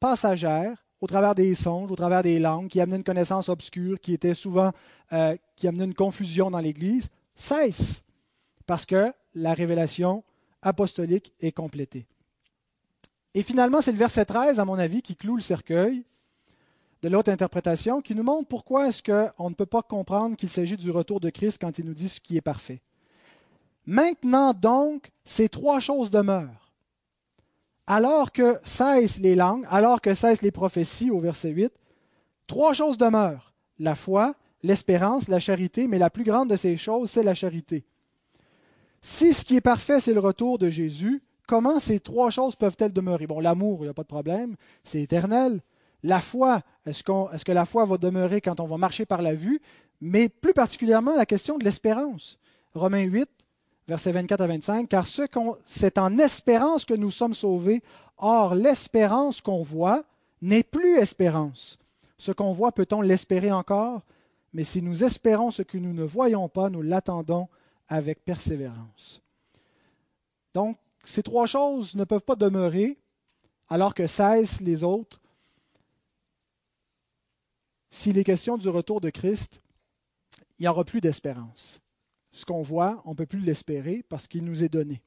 passagères, 0.00 0.85
au 1.00 1.06
travers 1.06 1.34
des 1.34 1.54
songes, 1.54 1.90
au 1.90 1.96
travers 1.96 2.22
des 2.22 2.38
langues, 2.38 2.68
qui 2.68 2.80
amenaient 2.80 2.96
une 2.96 3.04
connaissance 3.04 3.48
obscure, 3.48 4.00
qui 4.00 4.14
était 4.14 4.34
souvent, 4.34 4.72
euh, 5.12 5.36
qui 5.56 5.68
amenait 5.68 5.84
une 5.84 5.94
confusion 5.94 6.50
dans 6.50 6.58
l'Église, 6.58 7.08
cesse 7.34 8.02
parce 8.66 8.86
que 8.86 9.12
la 9.34 9.54
révélation 9.54 10.24
apostolique 10.62 11.32
est 11.40 11.52
complétée. 11.52 12.06
Et 13.34 13.42
finalement, 13.42 13.80
c'est 13.80 13.92
le 13.92 13.98
verset 13.98 14.24
13, 14.24 14.58
à 14.58 14.64
mon 14.64 14.78
avis, 14.78 15.02
qui 15.02 15.14
cloue 15.14 15.36
le 15.36 15.42
cercueil 15.42 16.04
de 17.02 17.08
l'autre 17.08 17.30
interprétation, 17.30 18.00
qui 18.00 18.14
nous 18.14 18.22
montre 18.22 18.48
pourquoi 18.48 18.88
est-ce 18.88 19.02
qu'on 19.02 19.50
ne 19.50 19.54
peut 19.54 19.66
pas 19.66 19.82
comprendre 19.82 20.36
qu'il 20.36 20.48
s'agit 20.48 20.76
du 20.76 20.90
retour 20.90 21.20
de 21.20 21.30
Christ 21.30 21.58
quand 21.60 21.78
il 21.78 21.84
nous 21.84 21.94
dit 21.94 22.08
ce 22.08 22.20
qui 22.20 22.36
est 22.36 22.40
parfait. 22.40 22.80
Maintenant 23.84 24.54
donc, 24.54 25.12
ces 25.24 25.48
trois 25.48 25.78
choses 25.78 26.10
demeurent 26.10 26.65
alors 27.86 28.32
que 28.32 28.58
cessent 28.64 29.18
les 29.18 29.34
langues, 29.34 29.66
alors 29.70 30.00
que 30.00 30.14
cessent 30.14 30.42
les 30.42 30.50
prophéties 30.50 31.10
au 31.10 31.20
verset 31.20 31.50
8, 31.50 31.72
trois 32.46 32.72
choses 32.72 32.98
demeurent. 32.98 33.54
La 33.78 33.94
foi, 33.94 34.34
l'espérance, 34.62 35.28
la 35.28 35.40
charité, 35.40 35.86
mais 35.86 35.98
la 35.98 36.10
plus 36.10 36.24
grande 36.24 36.50
de 36.50 36.56
ces 36.56 36.76
choses, 36.76 37.10
c'est 37.10 37.22
la 37.22 37.34
charité. 37.34 37.84
Si 39.02 39.32
ce 39.32 39.44
qui 39.44 39.56
est 39.56 39.60
parfait, 39.60 40.00
c'est 40.00 40.14
le 40.14 40.20
retour 40.20 40.58
de 40.58 40.68
Jésus, 40.68 41.22
comment 41.46 41.78
ces 41.78 42.00
trois 42.00 42.30
choses 42.30 42.56
peuvent-elles 42.56 42.92
demeurer? 42.92 43.26
Bon, 43.26 43.40
l'amour, 43.40 43.78
il 43.80 43.84
n'y 43.84 43.90
a 43.90 43.94
pas 43.94 44.02
de 44.02 44.08
problème, 44.08 44.56
c'est 44.82 45.00
éternel. 45.00 45.60
La 46.02 46.20
foi, 46.20 46.62
est-ce, 46.86 47.02
que 47.02 47.52
la 47.52 47.64
foi 47.64 47.84
va 47.84 47.98
demeurer 47.98 48.40
quand 48.40 48.60
on 48.60 48.66
va 48.66 48.76
marcher 48.76 49.06
par 49.06 49.22
la 49.22 49.34
vue? 49.34 49.60
Mais 50.00 50.28
plus 50.28 50.52
particulièrement 50.52 51.16
la 51.16 51.26
question 51.26 51.56
de 51.58 51.64
l'espérance. 51.64 52.38
Romains 52.74 53.02
8, 53.02 53.28
versets 53.88 54.12
24 54.12 54.40
à 54.40 54.46
25, 54.46 54.88
car 54.88 55.06
c'est 55.66 55.98
en 55.98 56.18
espérance 56.18 56.84
que 56.84 56.94
nous 56.94 57.10
sommes 57.10 57.34
sauvés. 57.34 57.82
Or, 58.18 58.54
l'espérance 58.54 59.40
qu'on 59.40 59.62
voit 59.62 60.04
n'est 60.42 60.62
plus 60.62 60.98
espérance. 60.98 61.78
Ce 62.18 62.32
qu'on 62.32 62.52
voit, 62.52 62.72
peut-on 62.72 63.00
l'espérer 63.00 63.52
encore? 63.52 64.02
Mais 64.52 64.64
si 64.64 64.82
nous 64.82 65.04
espérons 65.04 65.50
ce 65.50 65.62
que 65.62 65.78
nous 65.78 65.92
ne 65.92 66.02
voyons 66.02 66.48
pas, 66.48 66.70
nous 66.70 66.82
l'attendons 66.82 67.48
avec 67.88 68.24
persévérance. 68.24 69.20
Donc, 70.54 70.78
ces 71.04 71.22
trois 71.22 71.46
choses 71.46 71.94
ne 71.94 72.04
peuvent 72.04 72.22
pas 72.22 72.36
demeurer 72.36 72.98
alors 73.68 73.94
que 73.94 74.06
cessent 74.06 74.60
les 74.60 74.82
autres. 74.82 75.20
S'il 77.90 78.18
est 78.18 78.24
question 78.24 78.56
du 78.56 78.68
retour 78.68 79.00
de 79.00 79.10
Christ, 79.10 79.60
il 80.58 80.62
n'y 80.62 80.68
aura 80.68 80.84
plus 80.84 81.00
d'espérance 81.00 81.80
ce 82.36 82.44
qu'on 82.44 82.62
voit, 82.62 83.02
on 83.06 83.10
ne 83.10 83.16
peut 83.16 83.26
plus 83.26 83.40
l'espérer 83.40 84.04
parce 84.08 84.28
qu'il 84.28 84.44
nous 84.44 84.62
est 84.62 84.68
donné. 84.68 85.00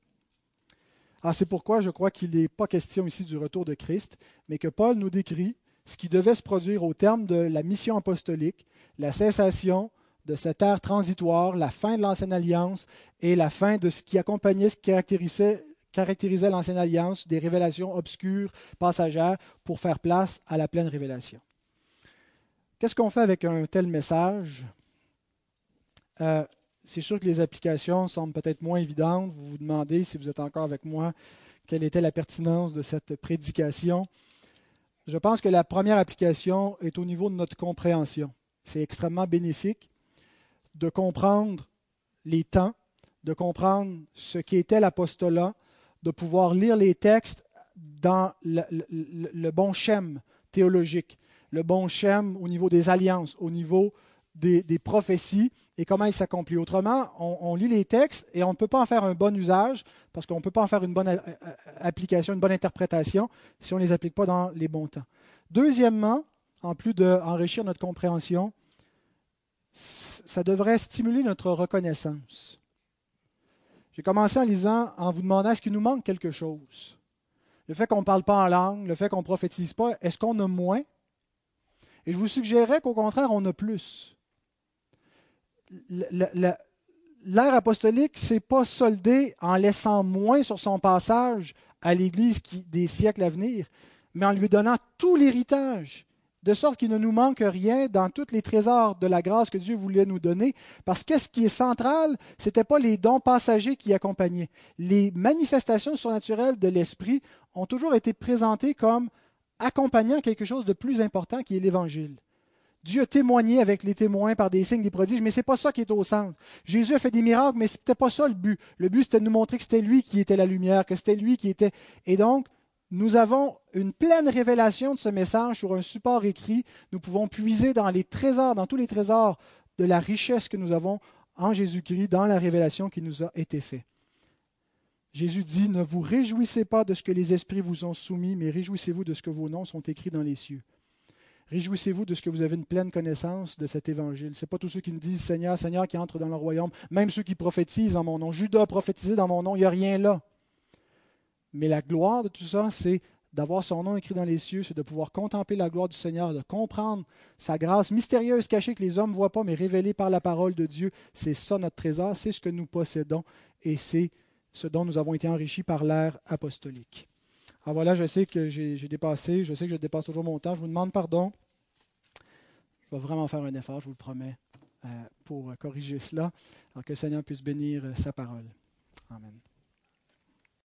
Ah, 1.22 1.32
c'est 1.32 1.46
pourquoi 1.46 1.80
je 1.82 1.92
crois 1.92 2.12
qu'il 2.12 2.36
n'est 2.36 2.48
pas 2.48 2.66
question 2.66 3.06
ici 3.06 3.24
du 3.24 3.38
retour 3.38 3.66
de 3.66 3.76
Christ, 3.76 4.18
mais 4.48 4.58
que 4.58 4.68
Paul 4.68 4.98
nous 4.98 5.10
décrit 5.12 5.56
ce 5.86 5.96
qui 5.96 6.10
devait 6.10 6.34
se 6.34 6.42
produire 6.42 6.84
au 6.84 6.94
terme 6.94 7.26
de 7.26 7.36
la 7.36 7.62
mission 7.62 7.98
apostolique, 7.98 8.66
la 8.98 9.12
cessation 9.12 9.92
de 10.26 10.36
cette 10.36 10.62
ère 10.62 10.82
transitoire, 10.82 11.56
la 11.56 11.70
fin 11.70 11.98
de 11.98 12.02
l'Ancienne 12.02 12.34
Alliance 12.34 12.88
et 13.22 13.36
la 13.36 13.50
fin 13.50 13.78
de 13.78 13.90
ce 13.90 14.02
qui 14.02 14.18
accompagnait, 14.18 14.70
ce 14.70 14.76
qui 14.76 14.92
caractérisait, 15.92 16.50
l'Ancienne 16.50 16.78
Alliance, 16.78 17.28
des 17.28 17.40
révélations 17.40 17.96
obscures, 17.96 18.52
passagères, 18.80 19.38
pour 19.64 19.80
faire 19.80 20.00
place 20.00 20.42
à 20.48 20.58
la 20.58 20.68
pleine 20.68 20.88
révélation. 20.88 21.40
Qu'est-ce 22.80 22.96
qu'on 22.96 23.10
fait 23.10 23.22
avec 23.22 23.46
un 23.46 23.66
tel 23.66 23.88
message? 23.88 24.66
Euh, 26.22 26.46
c'est 26.90 27.02
sûr 27.02 27.20
que 27.20 27.26
les 27.26 27.40
applications 27.40 28.08
semblent 28.08 28.34
peut-être 28.34 28.64
moins 28.64 28.80
évidentes. 28.80 29.32
Vous 29.32 29.52
vous 29.52 29.58
demandez, 29.60 30.04
si 30.04 30.18
vous 30.18 30.28
êtes 30.28 30.40
encore 30.40 30.64
avec 30.64 30.86
moi, 30.86 31.14
quelle 31.68 31.84
était 31.84 32.02
la 32.02 32.12
pertinence 32.12 32.74
de 32.74 32.82
cette 32.82 33.16
prédication. 33.18 34.02
Je 35.06 35.20
pense 35.20 35.40
que 35.40 35.50
la 35.50 35.64
première 35.64 36.00
application 36.00 36.80
est 36.82 36.98
au 36.98 37.06
niveau 37.06 37.30
de 37.30 37.36
notre 37.36 37.56
compréhension. 37.56 38.34
C'est 38.64 38.82
extrêmement 38.82 39.28
bénéfique 39.28 39.92
de 40.74 40.90
comprendre 40.90 41.70
les 42.26 42.44
temps, 42.44 42.74
de 43.24 43.34
comprendre 43.34 44.00
ce 44.16 44.40
qu'était 44.40 44.80
l'apostolat, 44.80 45.54
de 46.02 46.10
pouvoir 46.10 46.56
lire 46.56 46.76
les 46.76 46.96
textes 46.96 47.44
dans 47.76 48.34
le, 48.42 49.52
bon 49.52 49.74
schème 49.74 50.22
théologique, 50.52 51.20
le 51.52 51.62
bon 51.62 51.88
schème 51.88 52.36
au 52.38 52.48
niveau 52.48 52.68
des 52.68 52.90
alliances, 52.90 53.36
au 53.38 53.52
niveau 53.52 53.94
des, 54.34 54.64
prophéties 54.80 55.52
et 55.80 55.86
comment 55.86 56.04
ils 56.04 56.14
s'accomplissent. 56.14 56.60
Autrement, 56.60 57.10
on, 57.20 57.56
lit 57.56 57.70
les 57.70 57.86
textes 57.86 58.28
et 58.34 58.44
on 58.44 58.50
ne 58.50 58.56
peut 58.56 58.68
pas 58.68 58.82
en 58.82 58.86
faire 58.86 59.06
un 59.06 59.14
bon 59.14 59.34
usage 59.34 59.86
parce 60.12 60.26
qu'on 60.26 60.36
ne 60.36 60.42
peut 60.42 60.52
pas 60.52 60.62
en 60.62 60.68
faire 60.68 60.84
une 60.84 60.94
bonne 60.94 61.22
application, 61.78 62.34
une 62.34 62.42
bonne 62.42 62.52
interprétation 62.52 63.30
si 63.62 63.74
on 63.74 63.78
ne 63.78 63.84
les 63.84 63.94
applique 63.94 64.14
pas 64.14 64.26
dans 64.26 64.50
les 64.50 64.68
bons 64.68 64.88
temps. 64.88 65.06
Deuxièmement, 65.50 66.26
en 66.64 66.76
plus 66.76 66.94
d'enrichir 66.94 67.64
notre 67.64 67.80
compréhension, 67.80 68.52
ça 69.72 70.44
devrait 70.44 70.80
stimuler 70.80 71.24
notre 71.24 71.50
reconnaissance. 71.50 72.60
J'ai 73.94 74.04
commencé 74.04 74.38
en 74.38 74.44
lisant, 74.44 74.92
en 74.98 75.14
vous 75.14 75.22
demandant 75.22 75.52
est-ce 75.52 75.62
qu'il 75.62 75.72
nous 75.72 75.80
manque 75.80 76.04
quelque 76.04 76.32
chose? 76.32 76.98
Le 77.70 77.74
fait 77.74 77.88
qu'on 77.88 78.00
ne 78.00 78.06
parle 78.06 78.24
pas 78.24 78.44
en 78.44 78.48
langue, 78.50 78.86
le 78.86 78.96
fait 78.96 79.08
qu'on 79.08 79.20
ne 79.20 79.24
prophétise 79.24 79.72
pas, 79.72 79.94
est-ce 80.02 80.18
qu'on 80.18 80.38
a 80.40 80.48
moins? 80.48 80.82
Et 82.06 82.12
je 82.12 82.18
vous 82.18 82.28
suggérerais 82.28 82.82
qu'au 82.82 82.94
contraire, 82.94 83.30
on 83.32 83.46
a 83.46 83.54
plus 83.54 84.18
l'ère 85.90 87.54
apostolique 87.54 88.18
s'est 88.18 88.40
pas 88.40 88.66
soldée 88.66 89.36
en 89.42 89.56
laissant 89.56 90.04
moins 90.04 90.44
sur 90.44 90.60
son 90.60 90.80
passage 90.80 91.54
à 91.82 91.94
l'Église 91.94 92.42
des 92.68 92.88
siècles 92.88 93.24
à 93.24 93.30
venir, 93.30 93.68
mais 94.14 94.26
en 94.26 94.32
lui 94.32 94.50
donnant 94.50 94.78
tout 94.98 95.16
l'héritage, 95.16 96.06
de 96.44 96.54
sorte 96.54 96.78
qu'il 96.78 96.90
ne 96.90 96.98
nous 96.98 97.12
manque 97.12 97.44
rien 97.46 97.88
dans 97.88 98.10
tous 98.10 98.28
les 98.32 98.42
trésors 98.42 98.96
de 98.96 99.08
la 99.08 99.22
grâce 99.22 99.50
que 99.50 99.58
Dieu 99.58 99.76
voulait 99.76 100.06
nous 100.06 100.20
donner. 100.20 100.56
Parce 100.86 101.04
que 101.04 101.20
ce 101.20 101.28
qui 101.28 101.46
est 101.46 101.50
central, 101.50 102.16
ce 102.38 102.48
n'était 102.48 102.64
pas 102.64 102.80
les 102.80 102.98
dons 102.98 103.20
passagers 103.20 103.76
qui 103.76 103.94
accompagnaient. 103.94 104.50
Les 104.78 105.12
manifestations 105.12 105.98
surnaturelles 105.98 106.58
de 106.58 106.70
l'Esprit 106.70 107.22
ont 107.56 107.66
toujours 107.66 107.94
été 107.94 108.14
présentées 108.14 108.74
comme 108.74 109.10
accompagnant 109.60 110.22
quelque 110.22 110.46
chose 110.46 110.64
de 110.64 110.74
plus 110.74 111.02
important 111.02 111.44
qui 111.44 111.58
est 111.58 111.60
l'Évangile. 111.60 112.16
Dieu 112.84 113.04
a 113.04 113.62
avec 113.62 113.84
les 113.84 113.94
témoins 113.94 114.36
par 114.36 114.50
des 114.50 114.64
signes, 114.64 114.82
des 114.82 114.90
prodiges, 114.90 115.22
mais 115.22 115.32
ce 115.32 115.40
n'est 115.40 115.44
pas 115.44 115.58
ça 115.58 115.72
qui 115.72 115.82
est 115.82 115.92
au 115.92 116.04
centre. 116.04 116.38
Jésus 116.64 116.96
a 116.96 117.00
fait 117.00 117.12
des 117.12 117.22
miracles, 117.22 117.58
mais 117.58 117.68
ce 117.68 117.78
n'était 117.78 117.96
pas 117.96 118.10
ça 118.10 118.28
le 118.28 118.34
but. 118.34 118.60
Le 118.78 118.90
but, 118.90 119.04
c'était 119.04 119.20
de 119.20 119.26
nous 119.26 119.32
montrer 119.32 119.58
que 119.58 119.64
c'était 119.64 119.82
lui 119.82 120.02
qui 120.02 120.20
était 120.20 120.38
la 120.38 120.46
lumière, 120.46 120.86
que 120.86 120.96
c'était 120.96 121.16
lui 121.16 121.36
qui 121.36 121.50
était. 121.50 121.72
Et 122.06 122.16
donc, 122.16 122.48
nous 122.92 123.16
avons 123.18 123.58
une 123.74 123.94
pleine 123.94 124.30
révélation 124.30 124.96
de 124.96 125.00
ce 125.00 125.10
message 125.10 125.60
sur 125.60 125.74
un 125.74 125.82
support 125.82 126.24
écrit. 126.26 126.64
Nous 126.92 127.00
pouvons 127.00 127.28
puiser 127.28 127.74
dans 127.74 127.90
les 127.90 128.04
trésors, 128.04 128.56
dans 128.56 128.66
tous 128.66 128.78
les 128.78 128.88
trésors 128.88 129.38
de 129.78 129.86
la 129.86 130.00
richesse 130.00 130.48
que 130.48 130.58
nous 130.58 130.72
avons 130.72 131.00
en 131.36 131.54
Jésus-Christ, 131.54 132.08
dans 132.08 132.26
la 132.26 132.40
révélation 132.40 132.90
qui 132.90 133.02
nous 133.02 133.24
a 133.24 133.32
été 133.36 133.62
faite. 133.62 133.86
Jésus 135.12 135.44
dit, 135.44 135.70
ne 135.70 135.82
vous 135.82 136.02
réjouissez 136.02 136.66
pas 136.66 136.84
de 136.84 136.94
ce 136.94 137.04
que 137.04 137.12
les 137.12 137.34
esprits 137.34 137.62
vous 137.62 137.84
ont 137.84 137.94
soumis, 137.94 138.36
mais 138.36 138.50
réjouissez-vous 138.50 139.04
de 139.04 139.14
ce 139.14 139.22
que 139.22 139.30
vos 139.30 139.50
noms 139.50 139.66
sont 139.66 139.82
écrits 139.82 140.12
dans 140.12 140.22
les 140.22 140.36
cieux. 140.36 140.62
Réjouissez-vous 141.50 142.06
de 142.06 142.14
ce 142.14 142.22
que 142.22 142.30
vous 142.30 142.44
avez 142.44 142.56
une 142.56 142.66
pleine 142.66 142.92
connaissance 142.92 143.58
de 143.58 143.66
cet 143.66 143.90
évangile. 143.90 144.36
Ce 144.36 144.46
n'est 144.46 144.48
pas 144.48 144.60
tous 144.60 144.70
ceux 144.70 144.82
qui 144.82 144.92
me 144.92 145.00
disent 145.00 145.22
Seigneur, 145.22 145.58
Seigneur 145.58 145.88
qui 145.88 145.98
entrent 145.98 146.20
dans 146.20 146.28
le 146.28 146.36
royaume, 146.36 146.70
même 146.92 147.10
ceux 147.10 147.24
qui 147.24 147.34
prophétisent 147.34 147.96
en 147.96 148.04
mon 148.04 148.20
nom. 148.20 148.32
Judas 148.32 148.62
a 148.62 148.68
prophétisé 148.68 149.16
dans 149.16 149.28
mon 149.28 149.42
nom, 149.42 149.56
il 149.56 149.60
n'y 149.60 149.66
a 149.66 149.70
rien 149.70 149.98
là. 149.98 150.22
Mais 151.54 151.68
la 151.68 151.82
gloire 151.82 152.24
de 152.24 152.30
tout 152.30 152.44
ça, 152.44 152.70
c'est 152.70 153.02
d'avoir 153.34 153.64
son 153.64 153.84
nom 153.84 153.98
écrit 153.98 154.14
dans 154.14 154.24
les 154.24 154.38
cieux, 154.38 154.62
c'est 154.62 154.78
de 154.78 154.82
pouvoir 154.84 155.12
contempler 155.12 155.56
la 155.56 155.70
gloire 155.70 155.90
du 155.90 155.96
Seigneur, 155.96 156.34
de 156.34 156.42
comprendre 156.42 157.06
sa 157.38 157.58
grâce 157.58 157.90
mystérieuse 157.90 158.48
cachée 158.48 158.76
que 158.76 158.84
les 158.84 159.00
hommes 159.00 159.12
ne 159.12 159.16
voient 159.16 159.32
pas, 159.32 159.44
mais 159.44 159.56
révélée 159.56 159.94
par 159.94 160.12
la 160.12 160.22
parole 160.22 160.54
de 160.54 160.68
Dieu. 160.68 160.92
C'est 161.14 161.34
ça 161.34 161.58
notre 161.58 161.76
trésor, 161.76 162.16
c'est 162.16 162.32
ce 162.32 162.42
que 162.42 162.50
nous 162.50 162.68
possédons 162.68 163.24
et 163.64 163.76
c'est 163.76 164.12
ce 164.52 164.68
dont 164.68 164.86
nous 164.86 164.98
avons 164.98 165.16
été 165.16 165.28
enrichis 165.28 165.64
par 165.64 165.84
l'ère 165.84 166.20
apostolique. 166.26 167.09
Alors 167.70 167.76
voilà, 167.76 167.94
je 167.94 168.08
sais 168.08 168.26
que 168.26 168.50
j'ai 168.50 168.88
dépassé, 168.88 169.44
je 169.44 169.54
sais 169.54 169.66
que 169.68 169.72
je 169.72 169.78
dépasse 169.78 170.06
toujours 170.06 170.24
mon 170.24 170.40
temps. 170.40 170.56
Je 170.56 170.62
vous 170.62 170.68
demande 170.68 170.92
pardon. 170.92 171.32
Je 172.80 172.88
vais 172.90 172.98
vraiment 172.98 173.28
faire 173.28 173.44
un 173.44 173.54
effort, 173.54 173.80
je 173.80 173.86
vous 173.86 173.92
le 173.92 173.96
promets, 173.96 174.36
euh, 174.86 174.88
pour 175.24 175.56
corriger 175.60 176.00
cela, 176.00 176.32
alors 176.74 176.84
que 176.84 176.94
le 176.94 176.96
Seigneur 176.96 177.24
puisse 177.24 177.44
bénir 177.44 177.84
sa 177.96 178.12
parole. 178.12 178.46
Amen. 179.12 179.40